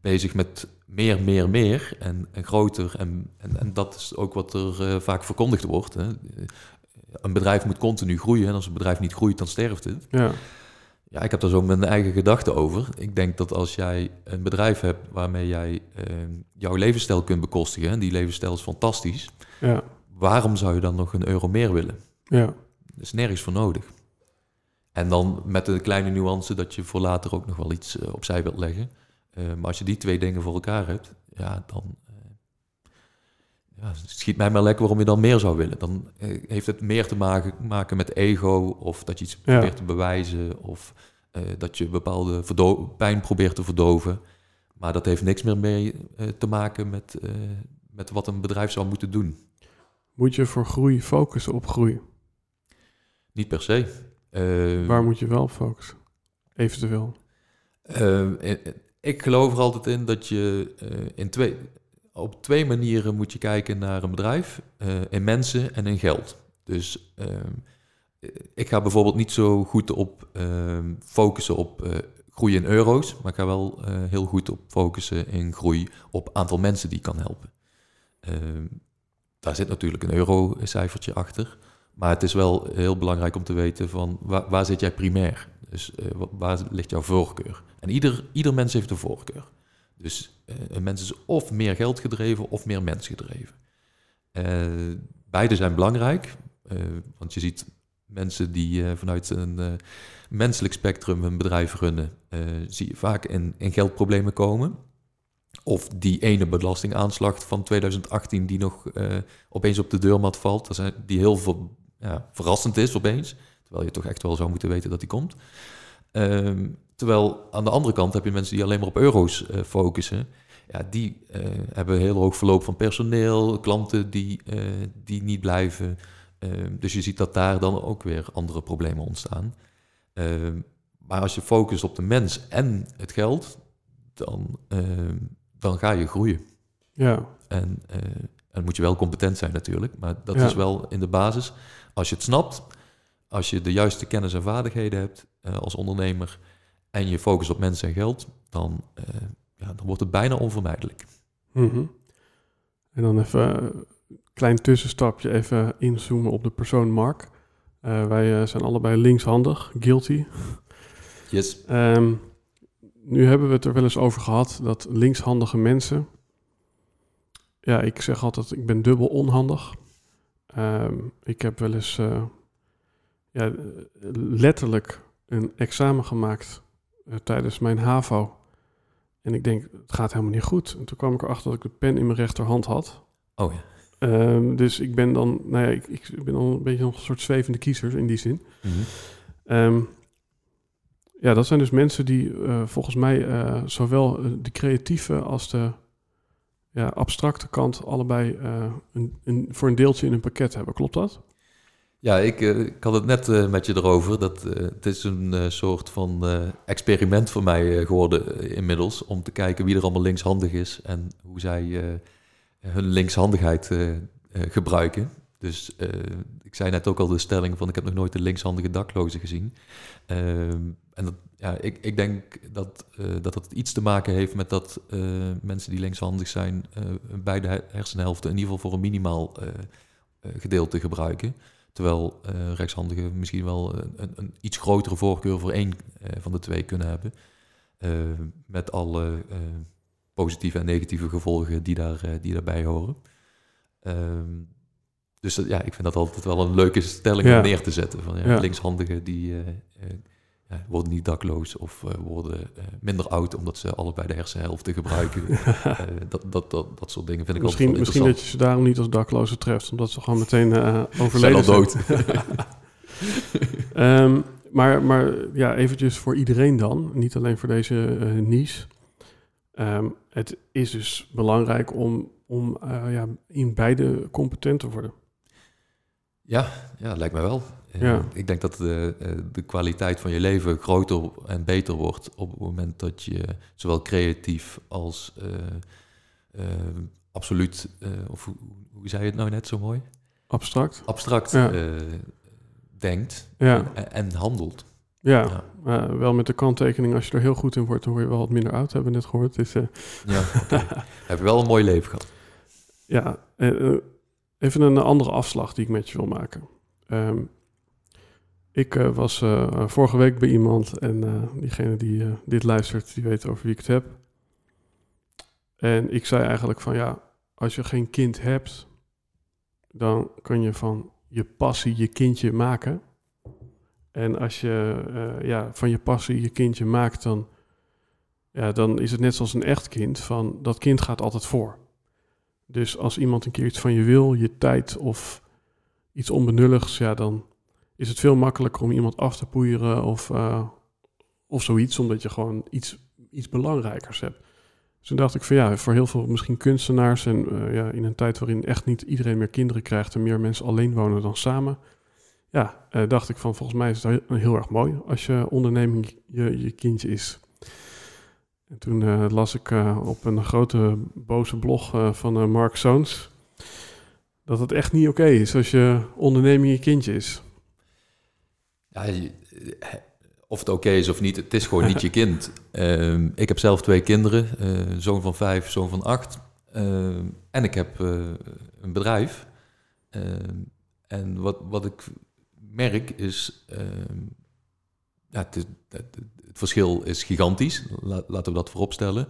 bezig 0.00 0.34
met 0.34 0.68
meer, 0.86 1.20
meer, 1.20 1.48
meer 1.48 1.96
en, 1.98 2.28
en 2.32 2.44
groter. 2.44 2.94
En, 2.98 3.30
en, 3.36 3.60
en 3.60 3.74
dat 3.74 3.94
is 3.94 4.16
ook 4.16 4.34
wat 4.34 4.54
er 4.54 5.00
vaak 5.00 5.24
verkondigd 5.24 5.64
wordt. 5.64 5.94
Hè. 5.94 6.06
Een 7.12 7.32
bedrijf 7.32 7.64
moet 7.64 7.78
continu 7.78 8.18
groeien 8.18 8.48
en 8.48 8.54
als 8.54 8.66
een 8.66 8.72
bedrijf 8.72 9.00
niet 9.00 9.14
groeit, 9.14 9.38
dan 9.38 9.46
sterft 9.46 9.84
het. 9.84 10.06
ja, 10.10 10.30
Ja, 11.10 11.20
ik 11.22 11.30
heb 11.30 11.40
daar 11.40 11.50
zo 11.50 11.62
mijn 11.62 11.84
eigen 11.84 12.12
gedachten 12.12 12.54
over. 12.54 12.88
Ik 12.96 13.16
denk 13.16 13.36
dat 13.36 13.52
als 13.52 13.74
jij 13.74 14.10
een 14.24 14.42
bedrijf 14.42 14.80
hebt 14.80 15.06
waarmee 15.10 15.48
jij 15.48 15.80
eh, 15.94 16.04
jouw 16.52 16.74
levensstijl 16.74 17.22
kunt 17.22 17.40
bekostigen, 17.40 17.90
en 17.90 17.98
die 17.98 18.10
levensstijl 18.12 18.52
is 18.52 18.60
fantastisch, 18.60 19.28
ja, 19.60 19.82
waarom 20.14 20.56
zou 20.56 20.74
je 20.74 20.80
dan 20.80 20.94
nog 20.94 21.12
een 21.12 21.28
euro 21.28 21.48
meer 21.48 21.72
willen? 21.72 21.98
ja, 22.24 22.44
Er 22.86 23.00
is 23.00 23.12
nergens 23.12 23.40
voor 23.40 23.52
nodig. 23.52 23.84
En 24.92 25.08
dan 25.08 25.42
met 25.44 25.66
de 25.66 25.80
kleine 25.80 26.10
nuance 26.10 26.54
dat 26.54 26.74
je 26.74 26.82
voor 26.84 27.00
later 27.00 27.34
ook 27.34 27.46
nog 27.46 27.56
wel 27.56 27.72
iets 27.72 27.98
eh, 27.98 28.14
opzij 28.14 28.42
wilt 28.42 28.58
leggen. 28.58 28.90
Eh, 29.30 29.44
maar 29.44 29.66
als 29.66 29.78
je 29.78 29.84
die 29.84 29.96
twee 29.96 30.18
dingen 30.18 30.42
voor 30.42 30.54
elkaar 30.54 30.86
hebt, 30.86 31.12
ja, 31.36 31.64
dan 31.66 31.96
ja, 33.80 33.92
schiet 34.06 34.36
mij 34.36 34.50
maar 34.50 34.62
lekker 34.62 34.80
waarom 34.80 34.98
je 34.98 35.04
dan 35.04 35.20
meer 35.20 35.38
zou 35.38 35.56
willen. 35.56 35.78
Dan 35.78 36.10
eh, 36.18 36.42
heeft 36.48 36.66
het 36.66 36.80
meer 36.80 37.06
te 37.06 37.16
maken, 37.16 37.54
maken 37.68 37.96
met 37.96 38.16
ego 38.16 38.76
of 38.80 39.04
dat 39.04 39.18
je 39.18 39.24
iets 39.24 39.34
Ja. 39.34 39.40
probeert 39.42 39.76
te 39.76 39.84
bewijzen 39.84 40.58
of 40.62 40.94
eh, 41.30 41.42
dat 41.58 41.78
je 41.78 41.88
bepaalde 41.88 42.42
pijn 42.96 43.20
probeert 43.20 43.54
te 43.54 43.64
verdoven. 43.64 44.20
Maar 44.74 44.92
dat 44.92 45.04
heeft 45.04 45.22
niks 45.22 45.42
meer 45.42 45.58
mee 45.58 45.94
eh, 46.16 46.26
te 46.26 46.46
maken 46.46 46.90
met, 46.90 47.14
met 47.90 48.10
wat 48.10 48.26
een 48.26 48.40
bedrijf 48.40 48.70
zou 48.70 48.86
moeten 48.86 49.10
doen. 49.10 49.38
Moet 50.14 50.34
je 50.34 50.46
voor 50.46 50.66
groei 50.66 51.02
focussen 51.02 51.52
op 51.52 51.66
groei? 51.66 52.00
Niet 53.32 53.48
per 53.48 53.62
se. 53.62 53.86
Waar 54.86 55.02
moet 55.02 55.18
je 55.18 55.26
wel 55.26 55.42
op 55.42 55.50
focussen? 55.50 55.96
Eventueel. 56.54 57.16
Ik 59.00 59.22
geloof 59.22 59.52
er 59.52 59.58
altijd 59.58 59.86
in 59.86 60.04
dat 60.04 60.26
je 60.26 60.74
in 61.14 61.30
twee, 61.30 61.56
op 62.18 62.42
twee 62.42 62.66
manieren 62.66 63.14
moet 63.14 63.32
je 63.32 63.38
kijken 63.38 63.78
naar 63.78 64.02
een 64.02 64.10
bedrijf. 64.10 64.62
Uh, 64.78 65.00
in 65.10 65.24
mensen 65.24 65.74
en 65.74 65.86
in 65.86 65.98
geld. 65.98 66.36
Dus 66.64 67.12
ehm, 67.16 67.52
ik 68.54 68.68
ga 68.68 68.80
bijvoorbeeld 68.80 69.14
niet 69.14 69.32
zo 69.32 69.64
goed 69.64 69.90
op 69.90 70.28
ehm, 70.32 70.94
focussen 71.04 71.56
op 71.56 71.98
groei 72.30 72.54
in 72.54 72.64
euro's. 72.64 73.16
Maar 73.22 73.32
ik 73.32 73.38
ga 73.38 73.46
wel 73.46 73.78
heel 73.84 74.24
goed 74.24 74.50
op 74.50 74.60
focussen 74.66 75.28
in 75.28 75.52
groei 75.52 75.88
op 76.10 76.30
aantal 76.32 76.58
mensen 76.58 76.88
die 76.88 76.98
ik 76.98 77.04
kan 77.04 77.18
helpen. 77.18 77.50
Ehm, 78.20 78.66
daar 79.40 79.54
zit 79.56 79.68
natuurlijk 79.68 80.02
een 80.02 80.14
euro-cijfertje 80.14 81.14
achter. 81.14 81.58
Maar 81.94 82.10
het 82.10 82.22
is 82.22 82.32
wel 82.32 82.68
heel 82.74 82.96
belangrijk 82.96 83.36
om 83.36 83.44
te 83.44 83.52
weten 83.52 83.88
van 83.88 84.18
waar, 84.48 84.66
zit 84.66 84.80
jij 84.80 84.92
primair? 84.92 85.48
Dus 85.70 85.92
waar 86.30 86.58
ligt 86.70 86.90
jouw 86.90 87.02
voorkeur? 87.02 87.62
En 87.80 87.88
ieder, 87.88 88.24
ieder 88.32 88.54
mens 88.54 88.72
heeft 88.72 88.90
een 88.90 88.96
voorkeur. 88.96 89.48
Dus 89.98 90.42
uh, 90.46 90.56
een 90.68 90.82
mens 90.82 91.02
is 91.02 91.24
of 91.24 91.50
meer 91.50 91.76
geld 91.76 92.00
gedreven 92.00 92.50
of 92.50 92.66
meer 92.66 92.82
mens 92.82 93.06
gedreven. 93.06 93.54
Uh, 94.32 94.94
beide 95.30 95.56
zijn 95.56 95.74
belangrijk, 95.74 96.36
want 97.18 97.34
je 97.34 97.40
ziet 97.40 97.66
mensen 98.06 98.52
die 98.52 98.84
vanuit 98.96 99.30
een 99.30 99.78
menselijk 100.28 100.74
spectrum 100.74 101.24
een 101.24 101.38
bedrijf 101.38 101.74
runnen, 101.74 102.12
zie 102.68 102.88
je 102.88 102.96
vaak 102.96 103.26
in, 103.26 103.54
in 103.58 103.72
geldproblemen 103.72 104.32
komen. 104.32 104.76
Of 105.62 105.88
die 105.88 106.18
ene 106.18 106.46
belastingaanslag 106.46 107.46
van 107.46 107.62
2018 107.62 108.46
die 108.46 108.58
nog 108.58 108.86
opeens 109.48 109.78
op 109.78 109.90
de 109.90 109.98
deurmat 109.98 110.36
valt, 110.36 110.80
die 111.06 111.18
heel 111.18 111.76
ja, 111.98 112.28
verrassend 112.32 112.76
is 112.76 112.96
opeens. 112.96 113.36
Terwijl 113.62 113.86
je 113.86 113.92
toch 113.92 114.06
echt 114.06 114.22
wel 114.22 114.36
zou 114.36 114.50
moeten 114.50 114.68
weten 114.68 114.90
dat 114.90 115.00
die 115.00 115.08
komt. 115.08 115.36
Um, 116.12 116.78
terwijl 116.98 117.48
aan 117.50 117.64
de 117.64 117.70
andere 117.70 117.94
kant 117.94 118.12
heb 118.12 118.24
je 118.24 118.30
mensen 118.30 118.54
die 118.54 118.64
alleen 118.64 118.78
maar 118.78 118.88
op 118.88 118.96
euro's 118.96 119.46
uh, 119.50 119.62
focussen. 119.62 120.26
Ja, 120.68 120.86
die 120.90 121.26
uh, 121.30 121.44
hebben 121.72 121.98
heel 121.98 122.14
hoog 122.14 122.36
verloop 122.36 122.64
van 122.64 122.76
personeel, 122.76 123.60
klanten 123.60 124.10
die, 124.10 124.40
uh, 124.44 124.62
die 125.04 125.22
niet 125.22 125.40
blijven. 125.40 125.98
Ehm, 126.38 126.76
dus 126.78 126.92
je 126.92 127.02
ziet 127.02 127.16
dat 127.16 127.34
daar 127.34 127.58
dan 127.58 127.82
ook 127.82 128.02
weer 128.02 128.26
andere 128.32 128.62
problemen 128.62 129.04
ontstaan. 129.04 129.54
Ehm, 130.12 130.60
maar 130.98 131.20
als 131.20 131.34
je 131.34 131.40
focust 131.40 131.84
op 131.84 131.96
de 131.96 132.02
mens 132.02 132.48
en 132.48 132.86
het 132.96 133.12
geld, 133.12 133.58
dan, 134.14 134.58
dan 135.58 135.78
ga 135.78 135.90
je 135.90 136.06
groeien. 136.06 136.40
Ja. 136.92 137.26
En, 137.48 137.82
en 138.50 138.64
moet 138.64 138.76
je 138.76 138.82
wel 138.82 138.96
competent 138.96 139.38
zijn 139.38 139.52
natuurlijk, 139.52 139.92
maar 139.98 140.14
dat 140.24 140.34
ja. 140.34 140.46
is 140.46 140.54
wel 140.54 140.88
in 140.88 141.00
de 141.00 141.08
basis. 141.08 141.52
Als 141.94 142.08
je 142.08 142.14
het 142.14 142.24
snapt, 142.24 142.62
als 143.28 143.50
je 143.50 143.60
de 143.60 143.72
juiste 143.72 144.06
kennis 144.06 144.34
en 144.34 144.42
vaardigheden 144.42 144.98
hebt 144.98 145.26
als 145.60 145.74
ondernemer 145.74 146.38
en 146.90 147.08
je 147.08 147.18
focust 147.18 147.50
op 147.50 147.58
mensen 147.58 147.88
en 147.88 147.94
geld, 147.94 148.28
dan, 148.48 148.80
uh, 148.94 149.04
ja, 149.56 149.72
dan 149.72 149.86
wordt 149.86 150.00
het 150.00 150.10
bijna 150.10 150.34
onvermijdelijk. 150.34 151.04
Mm 151.52 151.70
-hmm. 151.70 151.90
En 152.92 153.02
dan 153.02 153.18
even 153.18 153.62
een 153.62 153.84
klein 154.32 154.56
tussenstapje, 154.56 155.32
even 155.32 155.74
inzoomen 155.78 156.30
op 156.30 156.42
de 156.42 156.50
persoon 156.50 156.90
Mark. 156.90 157.28
Uh, 157.82 158.06
wij 158.06 158.46
zijn 158.46 158.62
allebei 158.62 158.96
linkshandig, 158.96 159.72
guilty. 159.78 160.24
Yes. 161.30 161.64
Um, 161.70 162.20
nu 163.02 163.26
hebben 163.26 163.48
we 163.48 163.54
het 163.54 163.64
er 163.64 163.72
wel 163.72 163.82
eens 163.82 163.96
over 163.96 164.20
gehad 164.20 164.60
dat 164.62 164.86
linkshandige 164.90 165.56
mensen. 165.56 166.08
Ja, 167.60 167.80
ik 167.80 168.00
zeg 168.00 168.22
altijd, 168.22 168.52
ik 168.52 168.66
ben 168.66 168.82
dubbel 168.82 169.06
onhandig. 169.06 169.74
Um, 170.58 171.12
ik 171.22 171.42
heb 171.42 171.58
wel 171.58 171.74
eens 171.74 171.98
uh, 171.98 172.22
ja, 173.30 173.52
letterlijk 174.14 175.00
een 175.26 175.52
examen 175.56 176.04
gemaakt 176.04 176.62
uh, 177.08 177.14
tijdens 177.24 177.58
mijn 177.58 177.78
HAVO. 177.78 178.36
En 179.22 179.34
ik 179.34 179.44
denk, 179.44 179.62
het 179.62 179.92
gaat 179.92 180.12
helemaal 180.12 180.34
niet 180.34 180.42
goed. 180.42 180.76
En 180.78 180.84
toen 180.84 180.96
kwam 180.96 181.14
ik 181.14 181.22
erachter 181.22 181.44
dat 181.44 181.64
ik 181.64 181.70
de 181.70 181.76
pen 181.78 181.98
in 181.98 182.06
mijn 182.06 182.18
rechterhand 182.18 182.64
had. 182.64 183.02
Oh 183.34 183.52
ja. 183.52 183.62
Um, 184.08 184.56
dus 184.56 184.80
ik 184.80 184.94
ben 184.94 185.12
dan, 185.12 185.40
nou 185.44 185.64
ja, 185.64 185.70
ik, 185.70 185.86
ik, 185.86 186.24
ben 186.24 186.34
dan 186.34 186.42
een 186.42 186.62
beetje 186.62 186.84
een 186.84 186.92
soort 186.94 187.20
zwevende 187.20 187.58
kiezer 187.58 187.98
in 187.98 188.06
die 188.06 188.16
zin. 188.16 188.42
Mm 188.62 188.70
-hmm. 188.70 189.56
um, 189.56 189.88
ja, 191.20 191.34
dat 191.34 191.46
zijn 191.46 191.58
dus 191.58 191.70
mensen 191.70 192.04
die 192.04 192.30
uh, 192.30 192.66
volgens 192.66 192.94
mij 192.94 193.26
uh, 193.26 193.62
zowel 193.66 194.20
de 194.42 194.50
creatieve 194.50 195.20
als 195.20 195.50
de 195.50 195.70
ja, 196.70 196.86
abstracte 196.88 197.48
kant 197.48 197.84
allebei 197.84 198.38
een, 198.92 199.18
een, 199.24 199.48
voor 199.50 199.68
een 199.68 199.74
deeltje 199.74 200.06
in 200.06 200.12
een 200.12 200.20
pakket 200.20 200.54
hebben. 200.54 200.74
Klopt 200.74 200.94
dat? 200.94 201.20
Ja, 202.00 202.18
ik, 202.18 202.40
uh, 202.40 202.58
ik 202.58 202.84
had 202.84 202.94
het 202.94 203.04
net 203.04 203.28
uh, 203.28 203.48
met 203.48 203.66
je 203.66 203.76
erover. 203.76 204.18
Dat, 204.18 204.44
uh, 204.44 204.52
het 204.54 204.86
is 204.86 205.04
een 205.04 205.52
soort 205.52 205.90
van 205.90 206.24
experiment 206.64 207.30
voor 207.30 207.42
mij 207.42 207.86
geworden 207.86 208.50
inmiddels. 208.50 209.04
Om 209.04 209.22
te 209.22 209.30
kijken 209.30 209.64
wie 209.64 209.76
er 209.76 209.82
allemaal 209.82 210.02
linkshandig 210.02 210.52
is 210.52 210.80
en 210.82 211.10
hoe 211.22 211.40
zij 211.40 211.62
hun 212.60 212.86
linkshandigheid 212.86 213.70
gebruiken. 214.32 215.10
Dus 215.38 215.76
ik 216.42 216.54
zei 216.54 216.70
net 216.70 216.86
ook 216.86 217.00
al 217.00 217.06
de 217.06 217.18
stelling 217.18 217.58
van 217.58 217.68
ik 217.68 217.74
heb 217.74 217.84
nog 217.84 217.94
nooit 217.94 218.14
een 218.14 218.22
linkshandige 218.22 218.70
dakloze 218.70 219.18
gezien. 219.18 219.54
Ehm, 220.06 220.60
en 220.94 221.04
dat, 221.04 221.14
ja, 221.36 221.58
ik, 221.60 221.78
ik 221.80 221.96
denk 221.96 222.52
dat, 222.52 222.84
dat 223.22 223.34
het 223.34 223.52
iets 223.52 223.72
te 223.72 223.82
maken 223.82 224.14
heeft 224.14 224.34
met 224.34 224.50
dat 224.50 224.80
mensen 225.42 225.70
die 225.70 225.80
linkshandig 225.80 226.28
zijn 226.28 226.64
beide 227.22 227.64
hersenhelften 227.70 228.30
in 228.30 228.36
ieder 228.36 228.52
geval 228.52 228.70
voor 228.70 228.78
een 228.78 228.84
minimaal 228.84 229.32
gedeelte 230.38 230.80
gebruiken. 230.80 231.34
Terwijl 231.78 232.20
uh, 232.34 232.52
rechtshandigen 232.54 233.18
misschien 233.18 233.44
wel 233.44 233.74
een, 233.74 233.92
een, 233.96 234.12
een, 234.14 234.34
iets 234.40 234.56
grotere 234.56 234.96
voorkeur 234.96 235.38
voor 235.38 235.50
één 235.50 235.68
uh, 235.68 236.08
van 236.20 236.32
de 236.32 236.38
twee 236.38 236.62
kunnen 236.62 236.88
hebben. 236.88 237.14
Uh, 237.78 237.90
met 238.46 238.72
alle 238.72 239.22
positieve 240.14 240.58
en 240.58 240.64
negatieve 240.64 241.08
gevolgen 241.08 241.62
die, 241.62 241.74
daar, 241.74 242.00
die 242.20 242.32
daarbij 242.32 242.64
horen. 242.64 242.96
Ehm, 243.80 244.34
dus 245.20 245.36
ja, 245.36 245.62
ik 245.62 245.74
vind 245.74 245.84
dat 245.84 245.96
altijd 245.96 246.24
wel 246.24 246.40
een 246.40 246.54
leuke 246.54 246.80
stelling 246.80 247.28
ja. 247.28 247.36
om 247.36 247.42
neer 247.42 247.62
te 247.62 247.70
zetten. 247.70 248.02
Van, 248.02 248.16
ja, 248.16 248.26
ja. 248.26 248.38
Linkshandigen 248.38 249.04
die 249.04 249.34
worden 250.68 250.92
niet 250.92 251.04
dakloos 251.04 251.56
of 251.56 251.82
uh, 251.86 251.90
worden 251.94 252.50
uh, 252.58 252.64
minder 252.80 253.08
oud 253.08 253.34
omdat 253.34 253.56
ze 253.56 253.74
allebei 253.74 254.06
de 254.06 254.14
hersenhelften 254.14 254.74
gebruiken. 254.74 255.22
uh, 255.30 255.56
dat, 256.08 256.24
dat, 256.26 256.50
dat, 256.50 256.78
dat 256.78 256.90
soort 256.90 257.06
dingen 257.06 257.24
vind 257.24 257.36
ik 257.36 257.42
misschien, 257.42 257.70
wel 257.70 257.78
Misschien 257.78 258.04
dat 258.04 258.20
je 258.20 258.26
ze 258.26 258.36
daarom 258.36 258.64
niet 258.64 258.78
als 258.78 258.90
daklozen 258.90 259.38
treft, 259.38 259.70
omdat 259.70 259.90
ze 259.90 260.00
gewoon 260.00 260.18
meteen 260.18 260.56
overleden 261.02 261.44
zijn. 261.44 261.56
dood. 261.56 261.76
um, 263.76 264.24
maar, 264.58 264.82
maar 264.82 265.14
ja, 265.32 265.54
eventjes 265.54 265.98
voor 265.98 266.16
iedereen 266.16 266.56
dan, 266.56 266.90
niet 266.94 267.16
alleen 267.16 267.38
voor 267.38 267.48
deze 267.48 267.74
niche. 268.24 268.66
Um, 269.54 269.94
het 270.10 270.36
is 270.52 270.70
dus 270.70 271.10
belangrijk 271.12 271.74
om, 271.74 272.10
om 272.26 272.58
ja, 272.88 273.06
in 273.26 273.54
beide 273.54 274.08
competent 274.10 274.60
te 274.60 274.68
worden. 274.68 274.92
Ja, 276.22 276.48
ja, 276.78 276.96
lijkt 276.96 277.14
me 277.14 277.20
wel. 277.20 277.42
Ja. 277.80 278.04
Ik 278.12 278.26
denk 278.26 278.40
dat 278.40 278.54
de, 278.54 278.94
de 279.32 279.42
kwaliteit 279.42 280.00
van 280.00 280.10
je 280.10 280.20
leven 280.20 280.58
groter 280.58 281.10
en 281.26 281.44
beter 281.44 281.74
wordt 281.74 282.10
op 282.14 282.30
het 282.30 282.40
moment 282.40 282.78
dat 282.78 283.02
je 283.02 283.24
zowel 283.54 283.82
creatief 283.82 284.60
als 284.68 285.14
uh, 285.18 285.24
uh, 286.32 286.44
absoluut, 287.12 287.68
uh, 287.78 287.88
of 288.10 288.24
hoe, 288.24 288.34
hoe, 288.72 288.88
zei 288.88 289.02
je 289.02 289.08
het 289.08 289.18
nou 289.18 289.30
net 289.30 289.46
zo 289.46 289.58
mooi? 289.58 289.82
Abstract. 290.26 290.82
Abstract 290.84 291.30
ja. 291.30 291.50
denkt 292.78 293.28
ja. 293.38 293.70
en, 293.74 293.92
en, 293.92 294.12
handelt. 294.12 294.64
Ja, 295.00 295.44
ja. 295.64 295.96
wel 295.96 296.14
met 296.14 296.26
de 296.26 296.32
kanttekening, 296.32 296.94
als 296.94 297.06
je 297.06 297.12
er 297.12 297.20
heel 297.20 297.34
goed 297.34 297.56
in 297.56 297.64
wordt, 297.64 297.84
dan 297.84 297.92
word 297.92 298.04
je 298.04 298.10
wel 298.10 298.18
wat 298.18 298.30
minder 298.30 298.52
oud, 298.52 298.72
hebben 298.72 298.92
we 298.92 298.98
net 298.98 299.06
gehoord. 299.06 299.34
Dus, 299.34 299.52
ja, 299.52 300.22
okay. 300.42 300.66
heb 301.06 301.18
je 301.18 301.24
wel 301.24 301.40
een 301.40 301.46
mooi 301.46 301.64
leven 301.64 301.90
gehad. 301.90 302.06
Ja, 302.86 303.18
even 304.38 304.60
een 304.60 304.78
andere 304.78 305.10
afslag 305.10 305.54
die 305.54 305.64
ik 305.64 305.70
met 305.70 305.90
je 305.90 305.98
wil 305.98 306.06
maken. 306.06 306.48
Um, 306.88 307.30
ik 308.58 308.74
uh, 308.74 308.94
was 308.94 309.22
uh, 309.22 309.68
vorige 309.68 309.96
week 309.96 310.18
bij 310.18 310.28
iemand 310.28 310.78
en 310.78 311.04
uh, 311.04 311.22
diegene 311.40 311.76
die 311.76 312.04
dit 312.24 312.42
luistert, 312.42 312.94
die 312.94 313.04
weet 313.04 313.26
over 313.26 313.42
wie 313.42 313.52
ik 313.52 313.58
het 313.58 313.66
heb. 313.66 313.84
En 315.56 315.90
ik 315.90 316.06
zei 316.06 316.24
eigenlijk 316.24 316.60
van 316.60 316.74
ja, 316.74 317.02
als 317.34 317.54
je 317.54 317.64
geen 317.64 317.90
kind 317.90 318.22
hebt, 318.22 318.66
dan 319.70 320.10
kun 320.22 320.42
je 320.42 320.54
van 320.54 320.90
je 321.08 321.24
passie 321.24 321.76
je 321.76 321.86
kindje 321.86 322.32
maken. 322.32 322.82
En 323.90 324.18
als 324.18 324.40
je 324.40 324.84
ja, 325.22 325.50
van 325.52 325.70
je 325.70 325.78
passie 325.78 326.20
je 326.20 326.28
kindje 326.30 326.64
maakt, 326.64 327.02
dan, 327.02 327.28
ja, 328.30 328.52
dan 328.52 328.80
is 328.80 328.90
het 328.90 329.00
net 329.00 329.14
zoals 329.14 329.34
een 329.34 329.42
echt 329.42 329.68
kind, 329.68 329.98
van 329.98 330.38
dat 330.42 330.58
kind 330.58 330.80
gaat 330.80 331.00
altijd 331.00 331.26
voor. 331.26 331.58
Dus 332.46 332.78
als 332.78 332.98
iemand 332.98 333.24
een 333.24 333.32
keer 333.32 333.46
iets 333.46 333.60
van 333.60 333.72
je 333.72 333.82
wil, 333.82 334.14
je 334.14 334.38
tijd 334.38 334.76
of 334.76 335.22
iets 335.92 336.10
onbenulligs, 336.10 336.78
ja, 336.78 336.94
dan 336.94 337.24
is 337.78 337.88
het 337.88 338.00
veel 338.00 338.16
makkelijker 338.16 338.62
om 338.62 338.70
iemand 338.70 338.96
af 338.96 339.16
te 339.16 339.26
poeieren 339.26 339.82
of, 339.82 340.08
uh, 340.10 340.48
of 341.26 341.42
zoiets, 341.42 341.78
omdat 341.78 342.02
je 342.02 342.08
gewoon 342.08 342.46
iets, 342.50 342.78
iets 343.10 343.28
belangrijkers 343.28 344.00
hebt. 344.00 344.18
Dus 344.78 344.88
toen 344.88 344.96
dacht 344.96 345.14
ik 345.14 345.22
van 345.22 345.36
ja, 345.36 345.56
voor 345.56 345.72
heel 345.72 345.86
veel 345.86 346.06
misschien 346.06 346.36
kunstenaars 346.36 347.06
en 347.06 347.32
uh, 347.32 347.54
ja, 347.54 347.70
in 347.70 347.84
een 347.84 347.94
tijd 347.94 348.18
waarin 348.18 348.44
echt 348.44 348.64
niet 348.64 348.82
iedereen 348.82 349.18
meer 349.18 349.28
kinderen 349.28 349.62
krijgt 349.62 349.94
en 349.94 350.02
meer 350.02 350.20
mensen 350.20 350.46
alleen 350.46 350.74
wonen 350.74 351.02
dan 351.02 351.16
samen, 351.16 351.58
ja, 352.30 352.66
uh, 352.72 352.88
dacht 352.88 353.08
ik 353.08 353.16
van 353.16 353.34
volgens 353.34 353.58
mij 353.58 353.70
is 353.70 353.82
het 353.82 354.02
heel 354.08 354.36
erg 354.36 354.48
mooi 354.48 354.80
als 354.86 355.06
je 355.06 355.26
onderneming 355.28 355.96
je, 356.06 356.38
je 356.38 356.50
kindje 356.50 356.88
is. 356.88 357.20
En 358.48 358.58
toen 358.58 358.82
eh, 358.82 359.04
las 359.08 359.34
ik 359.34 359.50
eh, 359.50 359.80
op 359.84 360.04
een 360.04 360.24
grote 360.24 360.78
boze 360.94 361.36
blog 361.36 361.74
eh, 361.74 361.92
van 361.92 362.16
eh, 362.16 362.26
Mark 362.26 362.56
Zoons 362.56 363.10
dat 364.24 364.38
het 364.38 364.52
echt 364.52 364.72
niet 364.72 364.88
oké 364.88 365.06
is 365.06 365.34
als 365.34 365.50
je 365.50 365.80
onderneming 365.96 366.52
je 366.52 366.58
kindje 366.58 366.94
is. 366.94 367.22
Ja, 368.86 368.92
eh, 368.92 369.74
of 370.28 370.38
het 370.38 370.48
oké 370.48 370.70
is 370.70 370.88
of 370.88 371.00
niet, 371.00 371.16
het 371.16 371.34
is 371.34 371.46
gewoon 371.46 371.66
niet 371.66 371.80
je 371.80 371.90
kind. 371.90 372.30
Ehm, 372.50 373.08
ik 373.14 373.28
heb 373.28 373.38
zelf 373.38 373.62
twee 373.62 373.80
kinderen, 373.80 374.46
een 374.46 374.82
zoon 374.82 375.02
van 375.02 375.14
vijf, 375.14 375.50
zoon 375.50 375.68
van 375.68 375.82
acht. 375.82 376.18
Ehm, 376.52 377.06
en 377.30 377.44
ik 377.44 377.54
heb 377.54 377.80
eh, 377.80 378.10
een 378.60 378.72
bedrijf. 378.72 379.26
Ehm, 379.90 380.34
en 380.86 381.20
wat, 381.20 381.36
wat 381.42 381.64
ik 381.64 381.84
merk 382.50 382.90
is, 382.90 383.44
ja, 385.10 385.18
het, 385.24 385.36
is- 385.36 385.44
het, 385.68 385.96
het 386.26 386.38
verschil 386.38 386.82
is 386.82 387.02
gigantisch, 387.04 387.64
La- 387.80 388.02
laten 388.06 388.32
we 388.32 388.38
dat 388.38 388.50
vooropstellen. 388.50 389.06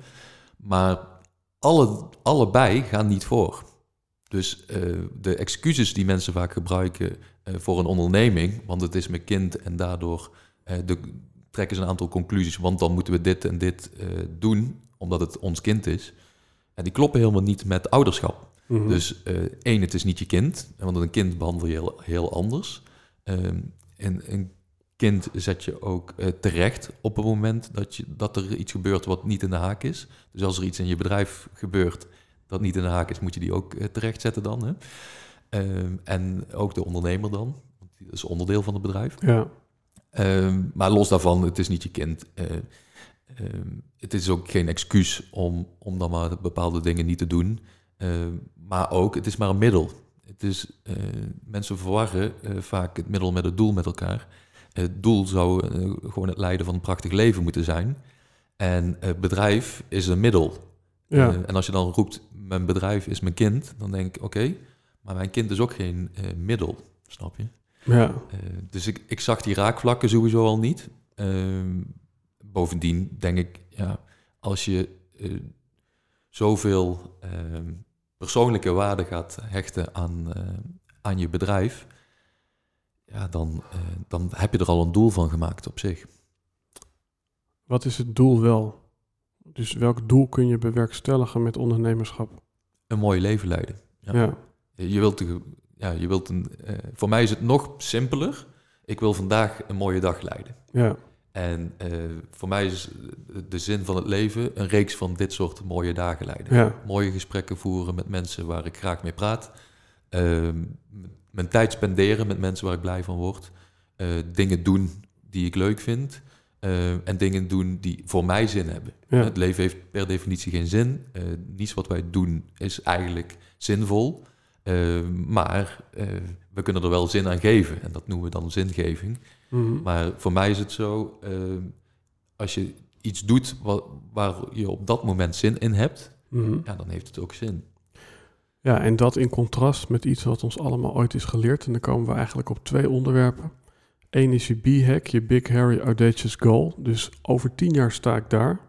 Maar 0.57 0.99
alle, 1.59 2.09
allebei 2.23 2.83
gaan 2.83 3.07
niet 3.09 3.25
voor. 3.25 3.65
Dus 4.29 4.65
de 5.21 5.35
excuses 5.37 5.95
die 5.95 6.05
mensen 6.05 6.33
vaak 6.33 6.53
gebruiken 6.53 7.17
voor 7.57 7.79
een 7.79 7.87
onderneming, 7.87 8.67
want 8.67 8.81
het 8.81 8.95
is 8.95 9.09
mijn 9.09 9.25
kind 9.25 9.57
en 9.57 9.77
daardoor 9.77 10.37
eh, 10.65 10.77
de, 10.85 10.99
trekken 11.51 11.77
ze 11.77 11.83
een 11.83 11.89
aantal 11.89 12.09
conclusies, 12.09 12.57
want 12.57 12.79
dan 12.79 12.93
moeten 12.93 13.13
we 13.13 13.21
dit 13.21 13.45
en 13.45 13.59
dit 13.59 13.91
eh, 13.99 14.07
doen, 14.39 14.81
omdat 14.99 15.21
het 15.21 15.39
ons 15.39 15.61
kind 15.61 15.87
is. 15.87 16.13
En 16.75 16.85
die 16.85 16.93
kloppen 16.93 17.21
helemaal 17.21 17.43
niet 17.43 17.65
met 17.65 17.91
ouderschap. 17.91 18.49
Mhm. 18.67 18.89
Dus 18.89 19.23
eh, 19.23 19.35
één, 19.63 19.81
het 19.81 19.95
is 19.95 20.05
niet 20.05 20.19
je 20.19 20.27
kind, 20.27 20.73
want 20.79 20.97
een 20.97 21.11
kind 21.11 21.39
behandel 21.39 21.67
je 21.67 21.73
heel, 21.73 22.01
heel 22.03 22.33
anders. 22.33 22.83
Ehm, 23.25 23.61
en 23.97 24.33
een 24.33 24.53
kind 24.99 25.29
zet 25.33 25.65
je 25.65 25.83
ook 25.83 26.13
eh, 26.17 26.29
terecht 26.41 26.91
op 27.01 27.17
het 27.17 27.25
moment 27.25 27.71
dat, 27.73 27.97
je, 27.97 28.05
dat 28.07 28.37
er 28.37 28.57
iets 28.57 28.73
gebeurt 28.73 29.05
wat 29.05 29.25
niet 29.25 29.43
in 29.43 29.51
de 29.51 29.57
haak 29.57 29.83
is. 29.83 30.07
Dus 30.33 30.43
als 30.43 30.59
er 30.59 30.65
iets 30.65 30.79
in 30.79 30.87
je 30.87 30.97
bedrijf 30.97 31.49
gebeurt 31.53 32.07
dat 32.47 32.61
niet 32.61 32.77
in 32.77 32.83
de 32.83 32.89
haak 32.89 33.11
is, 33.11 33.21
moet 33.21 33.35
je 33.35 33.41
die 33.41 33.53
ook 33.53 33.75
eh, 33.75 33.87
terecht 33.87 34.21
zetten 34.21 34.43
dan. 34.43 34.65
Hè? 34.65 34.73
Ehm, 35.49 35.97
en 36.05 36.45
ook 36.53 36.75
de 36.75 36.85
ondernemer 36.85 37.31
dan, 37.31 37.57
want 37.79 37.91
die 37.99 38.09
is 38.11 38.25
onderdeel 38.25 38.63
van 38.63 38.75
het 38.75 38.83
bedrijf. 38.83 39.15
ja. 39.21 39.51
Ehm, 40.11 40.63
maar 40.75 40.91
los 40.91 41.09
daarvan, 41.09 41.43
het 41.43 41.59
is 41.59 41.69
niet 41.69 41.83
je 41.83 41.91
kind. 41.91 42.25
Eh, 42.35 42.45
ehm, 43.35 43.69
het 43.97 44.15
is 44.15 44.29
ook 44.29 44.51
geen 44.51 44.69
excuus 44.69 45.29
om, 45.31 45.67
om 45.79 45.99
dan 45.99 46.11
maar 46.11 46.41
bepaalde 46.41 46.81
dingen 46.81 47.07
niet 47.07 47.19
te 47.19 47.27
doen. 47.27 47.61
Maar 48.55 48.91
ook, 48.91 49.15
het 49.15 49.27
is 49.27 49.37
maar 49.37 49.49
een 49.49 49.59
middel. 49.59 49.91
Het 50.25 50.43
is, 50.43 50.71
eh, 50.83 50.95
mensen 51.45 51.79
verwarren 51.79 52.43
eh, 52.43 52.57
vaak 52.59 52.97
het 52.97 53.09
middel 53.09 53.33
met 53.33 53.45
het 53.45 53.57
doel 53.57 53.73
met 53.73 53.87
elkaar. 53.87 54.27
Het 54.73 55.03
doel 55.03 55.27
zou 55.27 55.69
gewoon 56.11 56.29
het 56.29 56.39
leiden 56.39 56.67
van 56.67 56.75
een 56.75 56.81
prachtig 56.81 57.13
leven 57.13 57.43
moeten 57.43 57.65
zijn. 57.65 57.97
En 58.57 58.97
het 59.01 59.21
bedrijf 59.21 59.83
is 59.89 60.07
een 60.07 60.21
middel. 60.21 60.57
Ja. 61.07 61.35
En 61.47 61.55
als 61.55 61.67
je 61.67 61.73
dan 61.73 61.93
roept, 61.93 62.21
mijn 62.33 62.67
bedrijf 62.67 63.07
is 63.07 63.21
mijn 63.21 63.35
kind, 63.35 63.75
dan 63.79 63.91
denk 63.91 64.17
ik, 64.17 64.23
oké, 64.23 64.55
maar 65.09 65.17
mijn 65.17 65.31
kind 65.31 65.51
is 65.51 65.61
ook 65.61 65.75
geen 65.75 66.11
eh, 66.15 66.35
middel, 66.37 66.77
snap 67.07 67.37
je? 67.37 67.47
ja. 67.85 68.15
Eh, 68.31 68.39
dus 68.71 68.87
ik, 68.87 69.05
ik 69.07 69.21
zag 69.21 69.41
die 69.41 69.55
raakvlakken 69.55 70.09
sowieso 70.09 70.45
al 70.45 70.59
niet. 70.59 70.89
Ehm, 71.15 71.83
bovendien 72.45 73.17
denk 73.19 73.39
ik, 73.39 73.61
ja, 73.69 74.01
als 74.39 74.65
je 74.65 74.89
eh, 75.19 75.41
zoveel 76.29 77.17
ehm, 77.21 77.73
persoonlijke 78.17 78.71
waarde 78.71 79.05
gaat 79.05 79.39
hechten 79.43 79.95
aan, 79.95 80.33
aan 81.01 81.19
je 81.19 81.29
bedrijf, 81.29 81.87
ja, 83.05 83.29
dan, 83.29 83.63
dan 84.09 84.31
heb 84.35 84.53
je 84.53 84.59
er 84.59 84.67
al 84.67 84.83
een 84.83 84.93
doel 84.93 85.11
van 85.11 85.31
gemaakt 85.31 85.67
op 85.67 85.79
zich. 85.79 86.07
Wat 87.65 87.85
is 87.85 87.99
het 87.99 88.17
doel 88.17 88.41
wel? 88.41 88.91
Dus 89.37 89.73
welk 89.73 90.09
doel 90.09 90.29
kun 90.29 90.47
je 90.47 90.59
bewerkstelligen 90.59 91.43
met 91.43 91.57
ondernemerschap? 91.57 92.43
Een 92.87 92.99
mooi 92.99 93.21
leven 93.21 93.49
leiden. 93.49 93.81
Ja. 94.01 94.13
Ja. 94.13 94.48
Je 94.87 95.01
wilt, 95.01 95.23
ja, 95.77 95.91
je 95.91 96.09
wilt 96.09 96.29
een, 96.29 96.47
eh, 96.65 96.75
voor 96.95 97.09
mij 97.09 97.23
is 97.23 97.31
het 97.31 97.43
nog 97.43 97.75
simpeler. 97.79 98.47
Ik 98.85 99.01
wil 99.01 99.15
vandaag 99.15 99.61
een 99.69 99.77
mooie 99.77 100.01
dag 100.01 100.21
leiden. 100.21 100.55
Ja. 100.73 100.97
En 101.33 101.73
eh, 101.77 101.89
voor 102.31 102.49
mij 102.49 102.67
is 102.67 102.89
de 103.49 103.59
zin 103.59 103.85
van 103.85 103.97
het 103.97 104.07
leven 104.07 104.51
een 104.55 104.67
reeks 104.67 104.97
van 104.97 105.15
dit 105.15 105.33
soort 105.33 105.65
mooie 105.65 105.93
dagen 105.93 106.27
leiden. 106.27 106.55
Ja. 106.57 106.75
Mooie 106.87 107.11
gesprekken 107.11 107.57
voeren 107.57 107.95
met 107.95 108.09
mensen 108.09 108.47
waar 108.47 108.67
ik 108.67 108.77
graag 108.77 109.03
mee 109.03 109.13
praat. 109.13 109.51
Ehm, 110.09 110.63
mijn 111.31 111.49
tijd 111.49 111.73
spenderen 111.73 112.27
met 112.27 112.39
mensen 112.39 112.67
waar 112.67 112.75
ik 112.75 112.81
blij 112.81 113.05
van 113.05 113.17
word. 113.17 113.51
Eh, 113.97 114.09
dingen 114.33 114.63
doen 114.63 114.91
die 115.31 115.47
ik 115.47 115.55
leuk 115.55 115.81
vind. 115.81 116.21
Eh, 116.59 117.09
en 117.09 117.17
dingen 117.17 117.49
doen 117.49 117.79
die 117.81 118.03
voor 118.05 118.25
mij 118.25 118.47
zin 118.47 118.69
hebben. 118.69 118.93
Ja. 119.09 119.25
Het 119.25 119.37
leven 119.37 119.63
heeft 119.63 119.91
per 119.91 120.07
definitie 120.07 120.53
geen 120.53 120.67
zin. 120.67 121.07
Niets 121.57 121.75
wat 121.75 121.87
wij 121.87 122.05
doen 122.11 122.45
is 122.57 122.83
eigenlijk 122.83 123.37
zinvol. 123.57 124.25
Eh, 124.69 125.01
maar 125.27 125.85
eh, 125.95 126.07
we 126.55 126.63
kunnen 126.63 126.83
er 126.83 126.89
wel 126.91 127.07
zin 127.07 127.29
aan 127.29 127.39
geven. 127.41 127.83
En 127.83 127.93
dat 127.93 128.07
noemen 128.09 128.25
we 128.25 128.31
dan 128.39 128.51
zingeving. 128.51 129.19
Mhm. 129.51 129.83
Maar 129.83 130.13
voor 130.17 130.33
mij 130.33 130.51
is 130.51 130.59
het 130.59 130.73
zo, 130.73 131.19
eh, 131.23 131.31
als 132.37 132.55
je 132.55 132.75
iets 133.01 133.25
doet 133.25 133.57
wa- 133.63 133.81
waar 134.13 134.35
je 134.53 134.71
op 134.71 134.87
dat 134.87 135.05
moment 135.05 135.37
zin 135.37 135.59
in 135.59 135.73
hebt, 135.73 136.11
Mhm. 136.29 136.59
ja, 136.65 136.75
dan 136.75 136.89
heeft 136.89 137.07
het 137.07 137.19
ook 137.19 137.33
zin. 137.33 137.65
Ja, 138.61 138.81
en 138.81 138.97
dat 138.97 139.17
in 139.17 139.29
contrast 139.29 139.89
met 139.89 140.05
iets 140.05 140.25
wat 140.25 140.45
ons 140.45 140.59
allemaal 140.59 140.95
ooit 140.95 141.15
is 141.15 141.25
geleerd. 141.25 141.67
En 141.67 141.73
dan 141.73 141.81
komen 141.81 142.09
we 142.09 142.15
eigenlijk 142.15 142.49
op 142.49 142.65
twee 142.65 142.89
onderwerpen. 142.89 143.51
Eén 144.11 144.33
is 144.33 144.47
je 144.47 144.55
B-hack, 144.55 145.07
je 145.07 145.23
Big 145.23 145.49
Harry 145.49 145.79
Audacious 145.79 146.35
Goal. 146.35 146.75
Dus 146.79 147.11
over 147.23 147.55
tien 147.55 147.71
jaar 147.73 147.93
sta 147.93 148.17
ik 148.17 148.31
daar. 148.31 148.61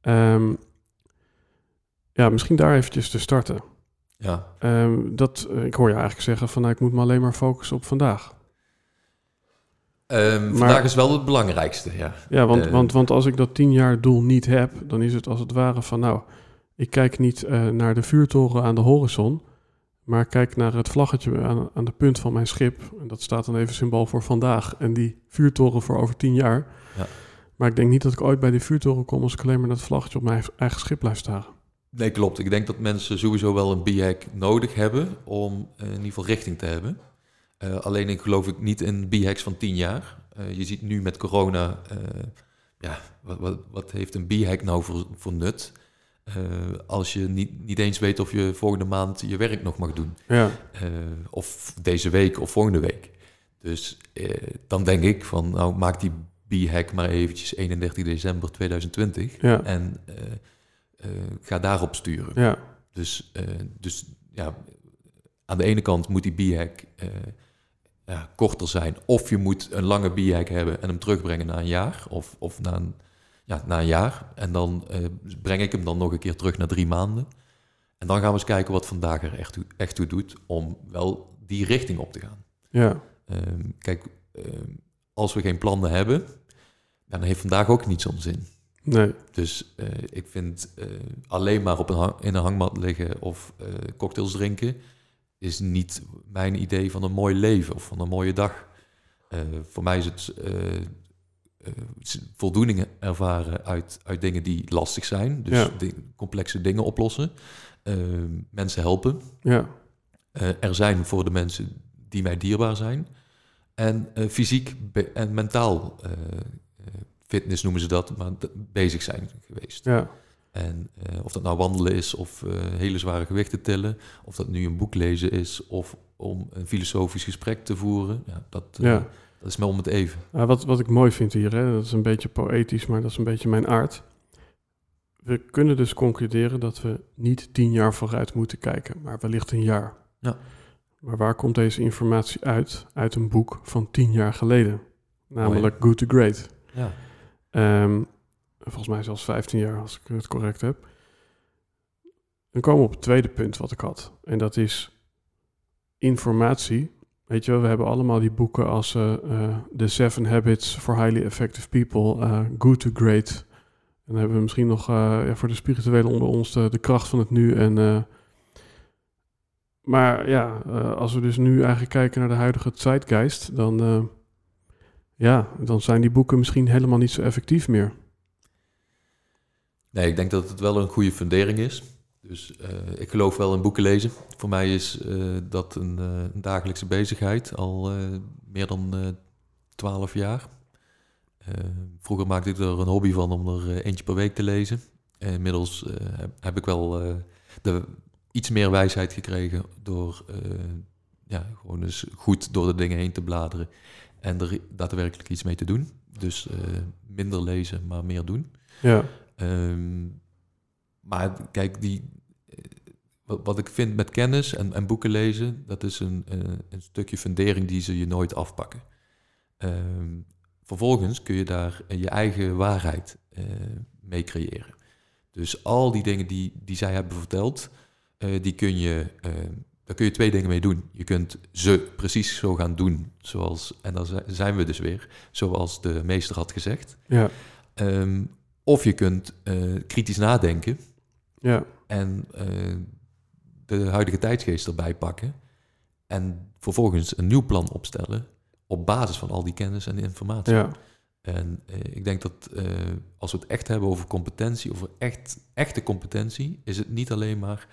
Ehm, 0.00 0.52
ja, 2.12 2.28
misschien 2.28 2.56
daar 2.56 2.76
eventjes 2.76 3.10
te 3.10 3.18
starten. 3.18 3.72
Ja, 4.24 4.46
Ehm, 4.58 4.98
dat, 5.10 5.46
eh, 5.50 5.64
ik 5.64 5.74
hoor 5.74 5.88
je 5.88 5.94
eigenlijk 5.94 6.24
zeggen 6.24 6.48
van 6.48 6.62
nou, 6.62 6.74
ik 6.74 6.80
moet 6.80 6.92
me 6.92 7.00
alleen 7.00 7.20
maar 7.20 7.32
focussen 7.32 7.76
op 7.76 7.84
vandaag. 7.84 8.34
Ehm, 10.06 10.48
Maar- 10.48 10.56
vandaag 10.58 10.84
is 10.84 10.94
wel 10.94 11.12
het 11.12 11.24
belangrijkste, 11.24 11.96
ja. 11.96 12.14
Ja, 12.28 12.46
want, 12.46 12.66
Eh. 12.66 12.72
want, 12.72 12.92
want 12.92 13.10
als 13.10 13.26
ik 13.26 13.36
dat 13.36 13.54
tien 13.54 13.72
jaar 13.72 14.00
doel 14.00 14.22
niet 14.22 14.46
heb, 14.46 14.72
dan 14.84 15.02
is 15.02 15.14
het 15.14 15.28
als 15.28 15.40
het 15.40 15.52
ware 15.52 15.82
van 15.82 16.00
nou, 16.00 16.20
ik 16.76 16.90
kijk 16.90 17.18
niet 17.18 17.42
eh, 17.42 17.68
naar 17.68 17.94
de 17.94 18.02
vuurtoren 18.02 18.62
aan 18.62 18.74
de 18.74 18.80
horizon, 18.80 19.42
maar 20.04 20.24
kijk 20.26 20.56
naar 20.56 20.74
het 20.74 20.88
vlaggetje 20.88 21.40
aan, 21.42 21.68
aan 21.74 21.84
de 21.84 21.92
punt 21.92 22.18
van 22.18 22.32
mijn 22.32 22.46
schip. 22.46 22.80
En 23.00 23.08
dat 23.08 23.22
staat 23.22 23.44
dan 23.46 23.56
even 23.56 23.74
symbool 23.74 24.06
voor 24.06 24.22
vandaag 24.22 24.74
en 24.78 24.92
die 24.92 25.22
vuurtoren 25.28 25.82
voor 25.82 25.98
over 26.00 26.16
tien 26.16 26.34
jaar. 26.34 26.66
Ja. 26.96 27.06
Maar 27.56 27.68
ik 27.68 27.76
denk 27.76 27.90
niet 27.90 28.02
dat 28.02 28.12
ik 28.12 28.20
ooit 28.20 28.40
bij 28.40 28.50
die 28.50 28.62
vuurtoren 28.62 29.04
kom 29.04 29.22
als 29.22 29.32
ik 29.32 29.42
alleen 29.42 29.60
maar 29.60 29.68
dat 29.68 29.80
vlaggetje 29.80 30.18
op 30.18 30.24
mijn 30.24 30.42
eigen 30.56 30.80
schip 30.80 30.98
blijf 30.98 31.18
staren. 31.18 31.52
Nee, 31.96 32.10
klopt. 32.10 32.38
Ik 32.38 32.50
denk 32.50 32.66
dat 32.66 32.78
mensen 32.78 33.18
sowieso 33.18 33.54
wel 33.54 33.72
een 33.72 33.82
b-hack 33.82 34.26
nodig 34.32 34.74
hebben 34.74 35.16
om 35.24 35.68
eh, 35.76 35.86
in 35.86 35.92
ieder 35.92 36.06
geval 36.06 36.26
richting 36.26 36.58
te 36.58 36.66
hebben. 36.66 36.98
Eh, 37.58 37.76
alleen 37.76 38.08
ik 38.08 38.20
geloof 38.20 38.46
ik 38.48 38.60
niet 38.60 38.80
in 38.80 39.08
b-hacks 39.08 39.42
van 39.42 39.56
10 39.56 39.76
jaar. 39.76 40.16
Eh, 40.36 40.56
je 40.56 40.64
ziet 40.64 40.82
nu 40.82 41.02
met 41.02 41.16
corona, 41.16 41.80
ja, 42.78 43.00
wat, 43.20 43.38
wat, 43.38 43.58
wat 43.70 43.90
heeft 43.90 44.14
een 44.14 44.26
b-hack 44.26 44.62
nou 44.62 44.82
voor, 44.82 45.06
voor 45.16 45.32
nut? 45.32 45.72
Als 46.86 47.12
je 47.12 47.28
niet, 47.28 47.64
niet 47.64 47.78
eens 47.78 47.98
weet 47.98 48.20
of 48.20 48.32
je 48.32 48.54
volgende 48.54 48.84
maand 48.84 49.24
je 49.26 49.36
werk 49.36 49.62
nog 49.62 49.78
mag 49.78 49.92
doen. 49.92 50.14
Ja, 50.28 50.50
of 51.30 51.74
deze 51.82 52.10
week 52.10 52.40
of 52.40 52.50
volgende 52.50 52.80
week. 52.80 53.10
Dus 53.60 53.98
dan 54.66 54.84
denk 54.84 55.02
ik 55.02 55.24
van, 55.24 55.50
nou 55.50 55.74
maak 55.76 56.00
die 56.00 56.12
b-hack 56.48 56.92
maar 56.92 57.08
eventjes 57.08 57.56
31 57.56 58.04
december 58.04 58.50
2020. 58.50 59.40
ja, 59.40 59.62
En 59.62 60.00
ga 61.40 61.58
daarop 61.58 61.94
sturen. 61.94 62.42
ja, 62.42 62.58
Dus, 62.92 63.30
eh, 63.32 63.44
dus 63.80 64.04
ja, 64.32 64.54
aan 65.44 65.58
de 65.58 65.64
ene 65.64 65.80
kant 65.80 66.08
moet 66.08 66.22
die 66.22 66.32
b-hack 66.54 66.84
eh, 66.96 67.08
ja, 68.06 68.28
korter 68.36 68.68
zijn. 68.68 68.96
Of 69.06 69.30
je 69.30 69.36
moet 69.36 69.68
een 69.72 69.84
lange 69.84 70.10
b-hack 70.10 70.48
hebben 70.48 70.82
en 70.82 70.88
hem 70.88 70.98
terugbrengen 70.98 71.46
na 71.46 71.58
een 71.58 71.66
jaar. 71.66 72.04
Of, 72.08 72.36
of 72.38 72.60
na, 72.60 72.74
een, 72.76 72.94
ja, 73.44 73.62
na 73.66 73.78
een 73.80 73.86
jaar. 73.86 74.32
En 74.34 74.52
dan 74.52 74.84
eh, 74.88 74.98
breng 75.42 75.62
ik 75.62 75.72
hem 75.72 75.84
dan 75.84 75.98
nog 75.98 76.12
een 76.12 76.18
keer 76.18 76.36
terug 76.36 76.58
naar 76.58 76.66
drie 76.68 76.86
maanden. 76.86 77.26
En 77.98 78.06
dan 78.06 78.16
gaan 78.18 78.26
we 78.28 78.32
eens 78.34 78.44
kijken 78.44 78.72
wat 78.72 78.86
vandaag 78.86 79.22
er 79.22 79.38
echt, 79.38 79.52
toe- 79.52 79.66
echt 79.76 79.94
toe 79.96 80.06
doet 80.06 80.36
om 80.46 80.76
wel 80.90 81.36
die 81.46 81.64
richting 81.64 81.98
op 81.98 82.12
te 82.12 82.20
gaan. 82.20 82.44
ja, 82.70 83.00
Ehm, 83.26 83.60
kijk, 83.78 84.04
ehm, 84.32 84.70
als 85.14 85.34
we 85.34 85.40
geen 85.40 85.58
plannen 85.58 85.90
hebben, 85.90 86.24
dan 87.06 87.22
heeft 87.22 87.40
vandaag 87.40 87.68
ook 87.68 87.86
niet 87.86 88.00
zo'n 88.02 88.18
zin. 88.20 88.46
Nee, 88.84 89.14
Dus 89.32 89.72
eh, 89.76 89.86
ik 90.04 90.26
vind 90.28 90.72
eh, 90.76 90.86
alleen 91.26 91.62
maar 91.62 91.78
op 91.78 91.90
een 91.90 91.96
hang- 91.96 92.20
in 92.20 92.34
een 92.34 92.42
hangmat 92.42 92.76
liggen 92.76 93.22
of 93.22 93.52
eh, 93.56 93.66
cocktails 93.96 94.32
drinken 94.32 94.76
is 95.38 95.58
niet 95.58 96.02
mijn 96.32 96.62
idee 96.62 96.90
van 96.90 97.02
een 97.02 97.12
mooi 97.12 97.34
leven 97.34 97.74
of 97.74 97.86
van 97.86 98.00
een 98.00 98.08
mooie 98.08 98.32
dag. 98.32 98.66
Voor 99.62 99.82
mij 99.82 99.98
is 99.98 100.04
het 100.04 100.34
voldoening 102.36 102.86
ervaren 103.00 103.64
uit, 103.64 103.98
uit 104.04 104.20
dingen 104.20 104.42
die 104.42 104.62
lastig 104.72 105.04
zijn. 105.04 105.42
Dus 105.42 105.58
Ja. 105.58 105.70
di- 105.78 105.94
complexe 106.16 106.60
dingen 106.60 106.84
oplossen. 106.84 107.30
Mensen 108.50 108.82
helpen. 108.82 109.20
ja, 109.40 109.68
er 110.60 110.74
zijn 110.74 111.04
voor 111.04 111.24
de 111.24 111.30
mensen 111.30 111.68
die 112.08 112.22
mij 112.22 112.36
dierbaar 112.36 112.76
zijn. 112.76 113.08
En 113.74 114.08
fysiek 114.28 114.74
en 115.14 115.34
mentaal 115.34 116.00
fitness 117.34 117.62
noemen 117.62 117.80
ze 117.80 117.88
dat, 117.88 118.16
maar 118.16 118.32
bezig 118.54 119.02
zijn 119.02 119.30
geweest. 119.46 119.84
Ja. 119.84 120.10
En 120.50 120.90
of 121.22 121.32
dat 121.32 121.42
nou 121.42 121.56
wandelen 121.56 121.92
is 121.92 122.14
of 122.14 122.44
hele 122.76 122.98
zware 122.98 123.26
gewichten 123.26 123.62
tillen, 123.62 123.98
of 124.24 124.36
dat 124.36 124.48
nu 124.48 124.66
een 124.66 124.76
boek 124.76 124.94
lezen 124.94 125.30
is 125.30 125.66
of 125.66 125.96
om 126.16 126.48
een 126.52 126.66
filosofisch 126.66 127.24
gesprek 127.24 127.64
te 127.64 127.76
voeren, 127.76 128.22
ja, 128.26 128.46
dat, 128.48 128.64
ja. 128.72 129.06
dat 129.40 129.48
is 129.48 129.56
me 129.56 129.66
om 129.66 129.76
het 129.76 129.86
even. 129.86 130.20
wat, 130.30 130.64
wat 130.64 130.80
ik 130.80 130.88
mooi 130.88 131.10
vind 131.10 131.32
hier, 131.32 131.54
hè, 131.54 131.72
dat 131.72 131.84
is 131.84 131.92
een 131.92 132.02
beetje 132.02 132.28
poëtisch, 132.28 132.86
maar 132.86 133.00
dat 133.00 133.10
is 133.10 133.16
een 133.16 133.24
beetje 133.24 133.48
mijn 133.48 133.66
aard. 133.66 134.02
We 135.16 135.38
kunnen 135.38 135.76
dus 135.76 135.94
concluderen 135.94 136.60
dat 136.60 136.82
we 136.82 137.00
niet 137.14 137.54
tien 137.54 137.72
jaar 137.72 137.94
vooruit 137.94 138.34
moeten 138.34 138.58
kijken, 138.58 139.02
maar 139.02 139.18
wellicht 139.20 139.50
een 139.50 139.62
jaar. 139.62 139.94
Ja. 140.18 140.36
Maar 141.00 141.16
waar 141.16 141.34
komt 141.34 141.54
deze 141.54 141.82
informatie 141.82 142.44
uit? 142.44 142.86
Uit 142.92 143.14
een 143.14 143.28
boek 143.28 143.60
van 143.62 143.90
tien 143.90 144.12
jaar 144.12 144.34
geleden. 144.34 144.80
Namelijk 145.26 145.76
Good 145.80 145.98
to 145.98 146.06
Great. 146.08 146.48
Ja. 146.72 146.92
Ehm, 147.54 148.02
volgens 148.58 148.88
mij 148.88 149.02
zelfs 149.02 149.24
15 149.24 149.58
jaar, 149.58 149.80
als 149.80 150.00
ik 150.00 150.08
het 150.08 150.28
correct 150.28 150.60
heb. 150.60 150.86
Dan 152.50 152.62
komen 152.62 152.80
we 152.80 152.86
op 152.86 152.92
het 152.92 153.02
tweede 153.02 153.28
punt 153.28 153.56
wat 153.56 153.72
ik 153.72 153.80
had. 153.80 154.12
En 154.24 154.38
dat 154.38 154.56
is 154.56 154.98
informatie. 155.98 156.90
Weet 157.24 157.44
je 157.44 157.50
wel, 157.50 157.60
we 157.60 157.66
hebben 157.66 157.86
allemaal 157.86 158.20
die 158.20 158.30
boeken 158.30 158.66
als 158.66 158.94
uh, 158.94 159.14
The 159.76 159.86
Seven 159.86 160.26
Habits 160.26 160.76
for 160.76 160.96
Highly 160.96 161.22
Effective 161.22 161.68
People, 161.68 162.16
uh, 162.16 162.40
Good 162.58 162.80
to 162.80 162.90
Great. 162.92 163.46
En 163.48 164.12
dan 164.12 164.16
hebben 164.16 164.36
we 164.36 164.42
misschien 164.42 164.66
nog 164.66 164.86
ja, 164.86 165.34
voor 165.36 165.48
de 165.48 165.54
spirituele 165.54 166.08
onder 166.08 166.28
ons 166.28 166.52
de, 166.52 166.78
kracht 166.80 167.08
van 167.08 167.18
het 167.18 167.30
nu 167.30 167.54
en 167.54 168.06
maar 169.82 170.28
ja, 170.28 170.56
als 170.96 171.14
we 171.14 171.20
dus 171.20 171.36
nu 171.36 171.60
eigenlijk 171.60 171.90
kijken 171.90 172.20
naar 172.20 172.28
de 172.28 172.34
huidige 172.34 172.70
zeitgeist, 172.74 173.56
dan, 173.56 174.10
ja, 175.16 175.48
dan 175.58 175.80
zijn 175.80 176.00
die 176.00 176.10
boeken 176.10 176.38
misschien 176.38 176.68
helemaal 176.68 176.98
niet 176.98 177.10
zo 177.10 177.22
effectief 177.22 177.68
meer. 177.68 177.92
Nee, 179.90 180.08
ik 180.08 180.16
denk 180.16 180.30
dat 180.30 180.48
het 180.48 180.60
wel 180.60 180.80
een 180.80 180.88
goede 180.88 181.12
fundering 181.12 181.58
is. 181.58 181.82
Dus 182.20 182.52
uh, 182.60 182.68
ik 183.00 183.10
geloof 183.10 183.36
wel 183.36 183.54
in 183.54 183.62
boeken 183.62 183.82
lezen. 183.82 184.10
Voor 184.36 184.48
mij 184.48 184.74
is 184.74 184.98
dat 185.42 185.74
een, 185.74 185.98
een, 185.98 186.40
dagelijkse 186.40 186.86
bezigheid, 186.86 187.56
al 187.56 187.92
meer 188.44 188.66
dan 188.66 188.94
twaalf 189.74 190.14
jaar. 190.14 190.48
vroeger 192.00 192.26
maakte 192.26 192.50
ik 192.50 192.58
er 192.58 192.80
een 192.80 192.86
hobby 192.86 193.12
van 193.12 193.32
om 193.32 193.48
er 193.48 193.84
eentje 193.84 194.04
per 194.04 194.14
week 194.14 194.34
te 194.34 194.42
lezen. 194.42 194.80
inmiddels 195.18 195.86
heb, 196.40 196.56
ik 196.56 196.64
wel 196.64 196.90
de 197.62 197.82
iets 198.30 198.50
meer 198.50 198.70
wijsheid 198.70 199.12
gekregen 199.12 199.64
door 199.82 200.24
ja, 201.26 201.50
gewoon 201.60 201.82
eens 201.82 202.06
goed 202.14 202.52
door 202.52 202.66
de 202.66 202.74
dingen 202.74 202.98
heen 202.98 203.12
te 203.12 203.22
bladeren 203.22 203.68
en 204.24 204.40
er 204.40 204.58
daadwerkelijk 204.70 205.28
iets 205.28 205.42
mee 205.42 205.54
te 205.54 205.64
doen. 205.64 205.88
Dus 206.18 206.46
uh, 206.50 206.56
minder 207.06 207.42
lezen, 207.42 207.86
maar 207.86 208.04
meer 208.04 208.24
doen. 208.24 208.52
Ja. 208.82 209.04
Um, 209.36 210.20
maar 211.00 211.50
kijk, 211.50 211.80
die, 211.80 212.10
eh, 212.46 212.58
wat, 213.24 213.40
wat, 213.42 213.58
ik 213.58 213.68
vind 213.68 213.96
met 213.96 214.10
kennis 214.10 214.54
en, 214.54 214.72
en 214.72 214.86
boeken 214.86 215.10
lezen, 215.10 215.64
dat 215.66 215.82
is 215.82 216.00
een, 216.00 216.24
uh, 216.32 216.38
een, 216.68 216.82
stukje 216.82 217.18
fundering 217.18 217.68
die 217.68 217.80
ze 217.80 217.98
je 217.98 218.06
nooit 218.06 218.34
afpakken. 218.34 218.82
Um, 219.58 220.26
vervolgens 220.62 221.22
kun 221.22 221.34
je 221.34 221.44
daar 221.44 221.82
je 221.88 222.08
eigen 222.08 222.56
waarheid 222.56 223.18
uh, 223.38 223.44
mee 224.00 224.22
creëren. 224.22 224.74
Dus 225.30 225.64
al 225.64 225.92
die 225.92 226.02
dingen 226.02 226.26
die, 226.26 226.52
die 226.64 226.76
zij 226.76 226.92
hebben 226.92 227.16
verteld, 227.16 227.70
die 228.40 228.52
kun 228.52 228.78
je, 228.78 229.06
uh, 229.26 229.32
daar 229.84 229.96
kun 229.96 230.04
je 230.04 230.10
twee 230.10 230.30
dingen 230.30 230.48
mee 230.48 230.60
doen. 230.60 230.88
Je 230.92 231.04
kunt 231.04 231.38
ze 231.52 231.92
precies 231.96 232.36
zo 232.36 232.54
gaan 232.54 232.74
doen, 232.74 233.12
zoals, 233.18 233.78
en 233.82 233.94
dan 233.94 234.06
zijn 234.26 234.56
we 234.56 234.64
dus 234.64 234.78
weer, 234.78 235.08
zoals 235.30 235.82
de 235.82 236.02
meester 236.04 236.36
had 236.36 236.52
gezegd. 236.52 236.96
Ja. 237.06 237.30
Um, 237.74 238.30
of 238.64 238.84
je 238.84 238.92
kunt 238.92 239.34
uh, 239.44 239.80
kritisch 239.86 240.16
nadenken 240.16 240.78
ja. 241.40 241.64
en 241.86 242.28
de 243.66 243.88
huidige 243.88 244.18
tijdsgeest 244.18 244.66
erbij 244.66 244.94
pakken 244.94 245.34
en 246.06 246.52
vervolgens 246.58 247.18
een 247.18 247.26
nieuw 247.26 247.46
plan 247.46 247.70
opstellen 247.70 248.26
op 248.66 248.86
basis 248.86 249.16
van 249.16 249.30
al 249.30 249.44
die 249.44 249.54
kennis 249.54 249.86
en 249.86 249.98
informatie. 249.98 250.54
Ja. 250.54 250.70
En 251.20 251.60
uh, 251.66 251.76
ik 251.76 252.04
denk 252.04 252.22
dat 252.22 252.48
uh, 252.52 252.64
als 253.18 253.32
we 253.32 253.38
het 253.38 253.46
echt 253.46 253.68
hebben 253.68 253.88
over 253.88 254.06
competentie, 254.06 254.72
over 254.72 254.88
echt, 254.98 255.38
echte 255.54 255.82
competentie, 255.82 256.60
is 256.64 256.78
het 256.78 256.88
niet 256.88 257.12
alleen 257.12 257.38
maar 257.38 257.68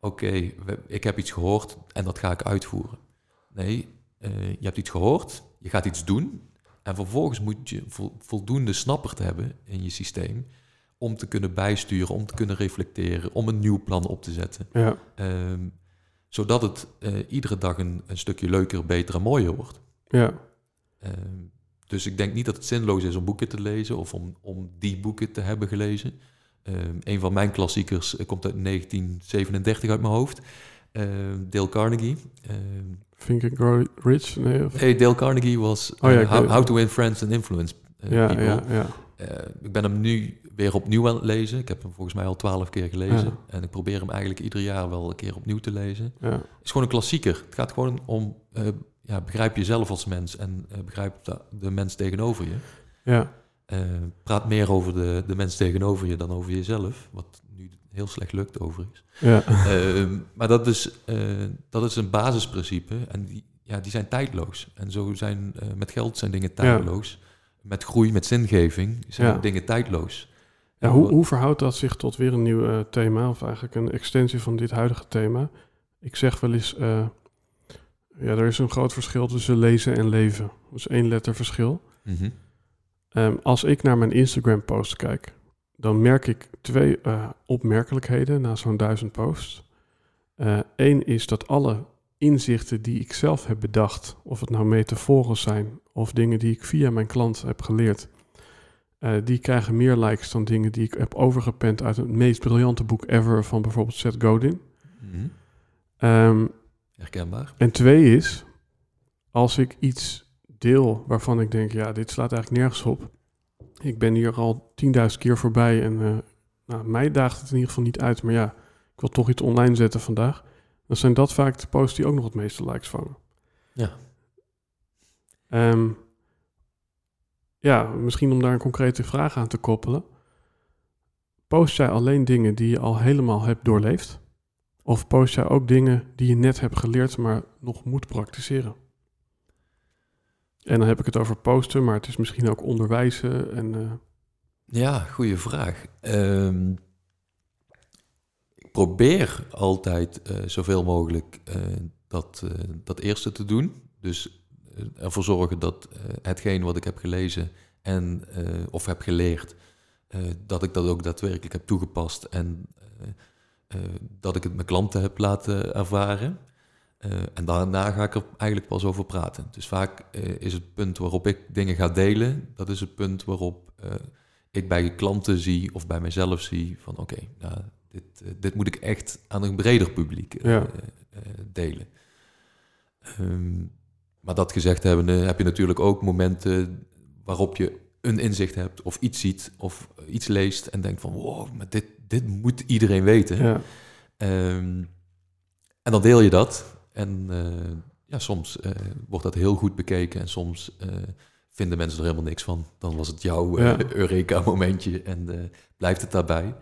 oké, 0.00 0.26
okay, 0.26 0.54
ik 0.86 1.04
heb 1.04 1.18
iets 1.18 1.30
gehoord 1.30 1.76
en 1.92 2.04
dat 2.04 2.18
ga 2.18 2.30
ik 2.30 2.42
uitvoeren. 2.42 2.98
Nee, 3.52 3.88
uh, 4.18 4.50
je 4.50 4.64
hebt 4.64 4.78
iets 4.78 4.90
gehoord, 4.90 5.42
je 5.58 5.68
gaat 5.68 5.84
iets 5.84 6.04
doen 6.04 6.50
en 6.82 6.94
vervolgens 6.94 7.40
moet 7.40 7.68
je 7.68 7.84
voldoende 8.18 8.72
snapper 8.72 9.14
te 9.14 9.22
hebben 9.22 9.58
in 9.64 9.82
je 9.82 9.90
systeem 9.90 10.46
om 10.98 11.16
te 11.16 11.26
kunnen 11.26 11.54
bijsturen, 11.54 12.14
om 12.14 12.26
te 12.26 12.34
kunnen 12.34 12.56
reflecteren, 12.56 13.32
om 13.32 13.48
een 13.48 13.58
nieuw 13.58 13.82
plan 13.84 14.06
op 14.06 14.22
te 14.22 14.32
zetten. 14.32 14.66
Ja. 14.72 14.98
Um, 15.16 15.72
zodat 16.28 16.62
het 16.62 16.86
uh, 17.00 17.18
iedere 17.28 17.58
dag 17.58 17.78
een, 17.78 18.02
een, 18.06 18.18
stukje 18.18 18.50
leuker, 18.50 18.86
beter 18.86 19.14
en 19.14 19.22
mooier 19.22 19.56
wordt. 19.56 19.80
Ja. 20.08 20.40
Um, 21.04 21.52
dus 21.86 22.06
ik 22.06 22.16
denk 22.16 22.34
niet 22.34 22.44
dat 22.44 22.56
het 22.56 22.64
zinloos 22.64 23.04
is 23.04 23.16
om 23.16 23.24
boeken 23.24 23.48
te 23.48 23.60
lezen 23.60 23.96
of 23.96 24.14
om, 24.14 24.36
om 24.40 24.70
die 24.78 25.00
boeken 25.00 25.32
te 25.32 25.40
hebben 25.40 25.68
gelezen. 25.68 26.20
Um, 26.68 26.98
een 27.04 27.20
van 27.20 27.32
mijn 27.32 27.50
klassiekers 27.50 28.14
uh, 28.14 28.26
komt 28.26 28.44
uit 28.44 28.64
1937 28.64 29.90
uit 29.90 30.00
mijn 30.00 30.12
hoofd. 30.12 30.40
Uh, 30.92 31.04
Dale 31.50 31.68
Carnegie. 31.68 32.16
Um, 32.50 32.98
Think 33.26 33.44
and 33.44 33.54
Grow 33.54 33.86
Rich? 34.02 34.36
Nee, 34.36 34.64
of... 34.64 34.80
hey, 34.80 34.96
Dale 34.96 35.14
Carnegie 35.14 35.60
was 35.60 35.92
uh, 35.94 36.10
oh, 36.10 36.12
ja, 36.12 36.24
how, 36.24 36.50
how, 36.50 36.64
to 36.64 36.74
Win 36.74 36.88
Friends 36.88 37.22
and 37.22 37.32
Influence 37.32 37.74
uh, 38.00 38.10
ja, 38.10 38.26
People. 38.26 38.44
Ja, 38.44 38.62
ja. 38.68 38.86
ik 39.62 39.72
ben 39.72 39.82
hem 39.82 40.00
nu 40.00 40.40
weer 40.56 40.74
opnieuw 40.74 41.08
aan 41.08 41.14
het 41.14 41.24
lezen. 41.24 41.58
Ik 41.58 41.68
heb 41.68 41.82
hem 41.82 41.92
volgens 41.92 42.16
mij 42.16 42.24
al 42.24 42.36
twaalf 42.36 42.70
keer 42.70 42.88
gelezen. 42.88 43.24
Ja. 43.24 43.38
En 43.46 43.62
ik 43.62 43.70
probeer 43.70 44.00
hem 44.00 44.10
eigenlijk 44.10 44.40
ieder 44.40 44.60
jaar 44.60 44.88
wel 44.88 45.08
een 45.08 45.16
keer 45.16 45.36
opnieuw 45.36 45.58
te 45.58 45.72
lezen. 45.72 46.14
Ja. 46.20 46.30
Het 46.30 46.42
is 46.62 46.70
gewoon 46.70 46.82
een 46.82 46.92
klassieker. 46.92 47.42
Het 47.46 47.54
gaat 47.54 47.72
gewoon 47.72 48.00
om... 48.06 48.36
uh, 48.52 48.68
ja, 49.10 49.20
begrijp 49.20 49.56
jezelf 49.56 49.90
als 49.90 50.04
mens 50.04 50.36
en 50.36 50.66
uh, 50.72 50.78
begrijp 50.84 51.24
de, 51.24 51.38
de, 51.50 51.70
mens 51.70 51.94
tegenover 51.94 52.44
je. 52.44 52.54
Ja. 53.04 53.32
Uh, 53.72 53.78
praat 54.22 54.48
meer 54.48 54.72
over 54.72 54.94
de, 54.94 55.24
de 55.26 55.36
mens 55.36 55.56
tegenover 55.56 56.06
je 56.06 56.16
dan 56.16 56.30
over 56.30 56.50
jezelf, 56.50 57.08
wat 57.12 57.42
nu 57.56 57.70
heel 57.90 58.06
slecht 58.06 58.32
lukt 58.32 58.60
overigens. 58.60 59.04
Ja. 59.20 59.42
Uh, 59.48 60.06
maar 60.34 60.48
dat 60.48 60.66
is, 60.66 60.90
dat 61.70 61.84
is 61.84 61.96
een 61.96 62.10
basisprincipe 62.10 62.94
en 63.08 63.24
die, 63.24 63.44
ja, 63.62 63.80
die 63.80 63.90
zijn 63.90 64.08
tijdloos. 64.08 64.70
En 64.74 64.90
zo 64.90 65.14
zijn 65.14 65.54
met 65.76 65.90
geld 65.90 66.18
zijn 66.18 66.30
dingen 66.30 66.54
tijdloos. 66.54 67.18
Ja. 67.20 67.26
Met 67.62 67.84
groei, 67.84 68.12
met 68.12 68.26
zingeving 68.26 69.04
zijn 69.08 69.28
Ja. 69.28 69.38
dingen 69.38 69.64
tijdloos. 69.64 70.32
Ja, 70.78 70.88
hoe, 70.90 71.08
hoe 71.08 71.24
verhoudt 71.24 71.58
dat 71.58 71.74
zich 71.76 71.96
tot 71.96 72.16
weer 72.16 72.32
een 72.32 72.42
nieuw 72.42 72.88
thema, 72.90 73.28
of 73.28 73.42
eigenlijk 73.42 73.74
een 73.74 73.90
extensie 73.90 74.40
van 74.40 74.56
dit 74.56 74.70
huidige 74.70 75.08
thema? 75.08 75.50
Ik 76.00 76.16
zeg 76.16 76.40
wel 76.40 76.52
eens, 76.52 76.74
ja, 76.78 77.12
er 78.20 78.46
is 78.46 78.58
een 78.58 78.70
groot 78.70 78.92
verschil 78.92 79.26
tussen 79.26 79.58
lezen 79.58 79.96
en 79.96 80.08
leven. 80.08 80.50
Dus 80.72 80.86
één 80.86 81.08
letter 81.08 81.34
verschil. 81.34 81.80
Mm 82.04 82.16
-hmm. 82.16 82.32
Um, 83.12 83.38
als 83.42 83.64
ik 83.64 83.82
naar 83.82 83.98
mijn 83.98 84.12
Instagram-post 84.12 84.96
kijk, 84.96 85.34
dan 85.76 86.02
merk 86.02 86.26
ik 86.26 86.48
twee 86.60 86.98
uh, 87.02 87.28
opmerkelijkheden 87.46 88.40
na 88.40 88.56
zo'n 88.56 88.76
duizend 88.76 89.12
posts. 89.12 89.68
Eén 90.76 91.06
is 91.06 91.26
dat 91.26 91.48
alle 91.48 91.84
inzichten 92.18 92.82
die 92.82 93.00
ik 93.00 93.12
zelf 93.12 93.46
heb 93.46 93.60
bedacht, 93.60 94.16
of 94.22 94.40
het 94.40 94.50
nou 94.50 94.64
metaforen 94.64 95.36
zijn 95.36 95.80
of 95.92 96.12
dingen 96.12 96.38
die 96.38 96.52
ik 96.52 96.64
via 96.64 96.90
mijn 96.90 97.06
klant 97.06 97.42
heb 97.42 97.62
geleerd, 97.62 98.08
uh, 99.00 99.14
die 99.24 99.38
krijgen 99.38 99.76
meer 99.76 99.96
likes 99.96 100.30
dan 100.30 100.44
dingen 100.44 100.72
die 100.72 100.84
ik 100.84 100.94
heb 100.94 101.14
overgepend 101.14 101.82
uit 101.82 101.96
het 101.96 102.08
meest 102.08 102.40
briljante 102.40 102.84
boek 102.84 103.04
ever 103.06 103.44
van 103.44 103.62
bijvoorbeeld 103.62 103.96
Seth 103.96 104.22
Godin. 104.22 104.60
Mm 105.00 105.10
-hmm. 105.10 106.08
um, 106.08 106.50
Herkenbaar. 106.96 107.54
En 107.56 107.70
twee 107.70 108.16
is, 108.16 108.44
als 109.30 109.58
ik 109.58 109.76
iets 109.78 110.29
deel 110.60 111.04
waarvan 111.06 111.40
ik 111.40 111.50
denk, 111.50 111.72
ja, 111.72 111.92
dit 111.92 112.10
slaat 112.10 112.32
eigenlijk 112.32 112.62
nergens 112.62 112.82
op. 112.82 113.10
Ik 113.82 113.98
ben 113.98 114.14
hier 114.14 114.34
al 114.34 114.72
10.000 114.84 114.90
keer 115.18 115.38
voorbij 115.38 115.82
en 115.82 115.92
uh, 115.92 116.18
nou, 116.66 116.88
mij 116.88 117.10
daagt 117.10 117.40
het 117.40 117.48
in 117.48 117.54
ieder 117.54 117.68
geval 117.68 117.84
niet 117.84 118.00
uit, 118.00 118.22
maar 118.22 118.32
ja, 118.32 118.54
ik 118.94 119.00
wil 119.00 119.08
toch 119.08 119.28
iets 119.28 119.42
online 119.42 119.74
zetten 119.74 120.00
vandaag. 120.00 120.44
Dan 120.86 120.96
zijn 120.96 121.14
dat 121.14 121.32
vaak 121.32 121.58
de 121.58 121.66
posts 121.66 121.96
die 121.96 122.06
ook 122.06 122.14
nog 122.14 122.24
het 122.24 122.34
meeste 122.34 122.64
likes 122.64 122.88
vangen. 122.88 123.16
Ja. 123.72 123.90
Um, 125.48 125.96
ja, 127.58 127.82
misschien 127.82 128.32
om 128.32 128.42
daar 128.42 128.52
een 128.52 128.58
concrete 128.58 129.04
vraag 129.04 129.36
aan 129.36 129.48
te 129.48 129.58
koppelen. 129.58 130.04
Post 131.48 131.76
jij 131.76 131.88
alleen 131.88 132.24
dingen 132.24 132.54
die 132.54 132.68
je 132.68 132.78
al 132.78 132.98
helemaal 132.98 133.42
hebt 133.42 133.64
doorleefd? 133.64 134.20
Of 134.82 135.06
post 135.06 135.34
jij 135.34 135.48
ook 135.48 135.68
dingen 135.68 136.12
die 136.16 136.28
je 136.28 136.36
net 136.36 136.60
hebt 136.60 136.78
geleerd, 136.78 137.16
maar 137.16 137.42
nog 137.60 137.84
moet 137.84 138.06
praktiseren? 138.06 138.74
En 140.70 140.78
dan 140.78 140.88
heb 140.88 140.98
ik 140.98 141.06
het 141.06 141.16
over 141.16 141.36
posten, 141.36 141.84
maar 141.84 141.94
het 141.94 142.06
is 142.06 142.16
misschien 142.16 142.50
ook 142.50 142.62
onderwijzen. 142.62 143.54
En, 143.54 143.74
uh... 143.74 143.92
Ja, 144.64 144.98
goede 144.98 145.36
vraag. 145.36 145.84
Um, 146.00 146.78
ik 148.54 148.72
probeer 148.72 149.46
altijd 149.50 150.20
uh, 150.30 150.36
zoveel 150.46 150.84
mogelijk 150.84 151.40
uh, 151.48 151.54
dat, 152.08 152.44
dat 152.84 152.98
eerste 152.98 153.32
te 153.32 153.44
doen. 153.44 153.82
Dus 154.00 154.44
ervoor 154.96 155.24
zorgen 155.24 155.58
dat 155.58 155.88
hetgeen 156.22 156.62
wat 156.62 156.76
ik 156.76 156.84
heb 156.84 156.98
gelezen 156.98 157.50
en, 157.82 158.24
of 158.70 158.86
heb 158.86 159.00
geleerd, 159.00 159.54
dat 160.46 160.62
ik 160.62 160.74
dat 160.74 160.88
ook 160.88 161.02
daadwerkelijk 161.02 161.52
heb 161.52 161.66
toegepast 161.66 162.24
en 162.24 162.66
dat 164.20 164.36
ik 164.36 164.42
het 164.42 164.54
mijn 164.54 164.66
klanten 164.66 165.02
heb 165.02 165.18
laten 165.18 165.74
ervaren. 165.74 166.38
En 167.34 167.44
daarna 167.44 167.90
ga 167.90 168.02
ik 168.02 168.14
er 168.14 168.24
eigenlijk 168.36 168.70
pas 168.70 168.84
over 168.84 169.04
praten. 169.04 169.46
Dus 169.50 169.68
vaak 169.68 170.04
is 170.38 170.52
het 170.52 170.74
punt 170.74 170.98
waarop 170.98 171.26
ik 171.26 171.38
dingen 171.48 171.74
ga 171.74 171.88
delen, 171.88 172.48
dat 172.54 172.68
is 172.68 172.80
het 172.80 172.94
punt 172.94 173.24
waarop 173.24 173.72
ik 174.50 174.68
bij 174.68 174.94
klanten 174.94 175.38
zie 175.38 175.74
of 175.74 175.86
bij 175.86 176.00
mezelf 176.00 176.40
zie 176.40 176.76
van 176.80 176.96
oké, 176.96 177.16
nou, 177.38 177.58
dit, 177.88 178.22
eh, 178.24 178.30
dit 178.38 178.54
moet 178.54 178.66
ik 178.66 178.76
echt 178.76 179.18
aan 179.28 179.42
een 179.42 179.56
breder 179.56 179.90
publiek 179.90 180.34
eh, 180.34 180.56
eh, 180.56 180.62
delen. 181.52 181.86
Ehm, 183.00 183.58
maar 184.20 184.34
dat 184.34 184.52
gezegd 184.52 184.82
hebbende 184.82 185.12
heb 185.12 185.38
je 185.38 185.44
natuurlijk 185.44 185.80
ook 185.80 186.02
momenten 186.02 186.86
waarop 187.24 187.56
je 187.56 187.78
een 188.00 188.18
inzicht 188.18 188.54
hebt 188.54 188.82
of 188.82 188.96
iets 189.00 189.20
ziet 189.20 189.52
of 189.56 189.88
iets 190.06 190.26
leest 190.26 190.66
en 190.66 190.80
denkt 190.80 191.00
van 191.00 191.12
wow, 191.12 191.52
maar 191.52 191.68
dit, 191.68 191.84
dit 192.08 192.26
moet 192.26 192.60
iedereen 192.66 193.04
weten. 193.04 193.36
Ja. 193.36 193.60
Ehm, 194.16 194.84
en 195.82 195.92
dan 195.92 196.02
deel 196.02 196.20
je 196.20 196.30
dat 196.30 196.78
en 196.92 197.28
ja, 198.06 198.18
soms 198.18 198.58
wordt 199.08 199.24
dat 199.24 199.34
heel 199.34 199.54
goed 199.54 199.74
bekeken 199.74 200.20
en 200.20 200.28
soms 200.28 200.76
vinden 201.50 201.78
mensen 201.78 201.98
er 201.98 202.04
helemaal 202.04 202.28
niks 202.28 202.42
van. 202.42 202.66
Dan 202.78 202.96
was 202.96 203.08
het 203.08 203.22
jouw 203.22 203.58
Eureka-momentje 203.92 205.02
en 205.02 205.50
blijft 205.76 206.00
het 206.00 206.10
daarbij. 206.10 206.54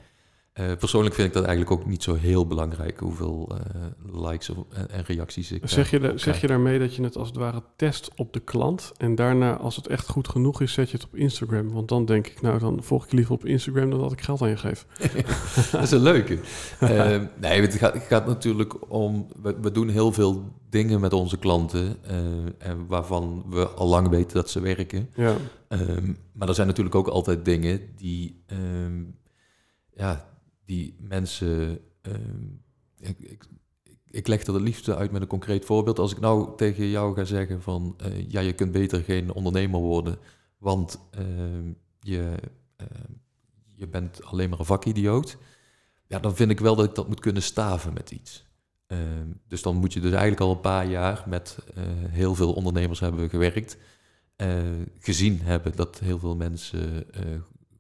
Uh, 0.60 0.76
persoonlijk 0.78 1.14
vind 1.14 1.28
ik 1.28 1.34
dat 1.34 1.44
eigenlijk 1.44 1.80
ook 1.80 1.86
niet 1.86 2.02
zo 2.02 2.14
heel 2.14 2.46
belangrijk 2.46 2.98
hoeveel 2.98 3.48
uh, 3.52 4.22
likes 4.22 4.48
en, 4.48 4.90
en, 4.90 5.04
reacties 5.04 5.52
ik 5.52 5.62
zeg 5.64 5.90
je, 5.90 6.12
zeg 6.16 6.40
je 6.40 6.46
daarmee 6.46 6.78
dat 6.78 6.94
je 6.94 7.02
het 7.02 7.16
als 7.16 7.28
het 7.28 7.36
ware 7.36 7.62
test 7.76 8.10
op 8.16 8.32
de 8.32 8.40
klant 8.40 8.92
en 8.96 9.14
daarna 9.14 9.56
als 9.56 9.76
het 9.76 9.86
echt 9.86 10.08
goed 10.08 10.28
genoeg 10.28 10.60
is, 10.60 10.72
zet 10.72 10.90
je 10.90 10.96
het 10.96 11.06
op 11.06 11.16
Instagram? 11.16 11.70
Want 11.70 11.88
dan 11.88 12.04
denk 12.04 12.26
ik, 12.26 12.40
nou 12.40 12.58
dan 12.58 12.82
volg 12.82 13.04
ik 13.04 13.10
je 13.10 13.16
liever 13.16 13.34
op 13.34 13.44
Instagram 13.44 13.90
dan 13.90 14.00
dat 14.00 14.12
ik 14.12 14.20
geld 14.20 14.42
aan 14.42 14.48
je 14.48 14.56
geef. 14.56 14.86
dat 15.72 15.82
is 15.82 15.90
een 15.90 16.02
leuke. 16.02 16.38
uh, 16.80 17.22
nee, 17.40 17.60
het 17.60 17.74
gaat, 17.74 17.92
het 17.92 18.02
gaat, 18.02 18.26
natuurlijk 18.26 18.92
om, 18.92 19.26
we, 19.42 19.56
we, 19.60 19.72
doen 19.72 19.88
heel 19.88 20.12
veel 20.12 20.52
dingen 20.70 21.00
met 21.00 21.12
onze 21.12 21.38
klanten 21.38 21.96
en 22.58 22.86
waarvan 22.86 23.44
we 23.48 23.68
al 23.68 23.88
lang 23.88 24.08
weten 24.08 24.34
dat 24.34 24.50
ze 24.50 24.60
werken. 24.60 25.10
Ja. 25.14 25.34
Um, 25.68 26.18
maar 26.32 26.48
er 26.48 26.54
zijn 26.54 26.66
natuurlijk 26.66 26.94
ook 26.94 27.08
altijd 27.08 27.44
dingen 27.44 27.80
die, 27.96 28.44
um, 28.84 29.16
ja, 29.94 30.26
die 30.68 30.94
mensen. 30.98 31.80
Ehm, 32.02 32.46
ik, 32.98 33.18
ik, 33.18 33.44
ik, 34.10 34.26
leg 34.26 34.44
dat 34.44 34.54
het 34.54 34.64
liefste 34.64 34.96
uit 34.96 35.10
met 35.10 35.22
een 35.22 35.28
concreet 35.28 35.64
voorbeeld. 35.64 35.98
Als 35.98 36.12
ik 36.12 36.20
nou 36.20 36.56
tegen 36.56 36.88
jou 36.88 37.14
ga 37.14 37.24
zeggen 37.24 37.62
van 37.62 37.96
uh, 38.02 38.30
ja, 38.30 38.40
je 38.40 38.52
kunt 38.52 38.72
beter 38.72 39.02
geen 39.02 39.32
ondernemer 39.32 39.80
worden, 39.80 40.18
want 40.58 41.00
ehm, 41.10 41.72
je, 42.00 42.34
ehm, 42.76 43.12
je 43.74 43.86
bent 43.86 44.24
alleen 44.24 44.50
maar 44.50 44.58
een 44.58 44.64
vakidioot. 44.64 45.36
Ja, 46.06 46.18
dan 46.18 46.36
vind 46.36 46.50
ik 46.50 46.60
wel 46.60 46.76
dat 46.76 46.84
ik 46.84 46.94
dat 46.94 47.08
moet 47.08 47.20
kunnen 47.20 47.42
staven 47.42 47.92
met 47.92 48.10
iets. 48.10 48.46
dus 49.48 49.62
dan 49.62 49.76
moet 49.76 49.92
je 49.92 50.00
dus 50.00 50.10
eigenlijk 50.10 50.40
al 50.40 50.50
een 50.50 50.60
paar 50.60 50.86
jaar 50.86 51.24
met 51.26 51.58
uh, 51.78 51.84
heel 52.10 52.34
veel 52.34 52.52
ondernemers 52.52 53.00
hebben 53.00 53.30
gewerkt. 53.30 53.76
Uh, 54.36 54.62
gezien 54.98 55.40
hebben 55.40 55.76
dat 55.76 55.98
heel 55.98 56.18
veel 56.18 56.36
mensen 56.36 57.06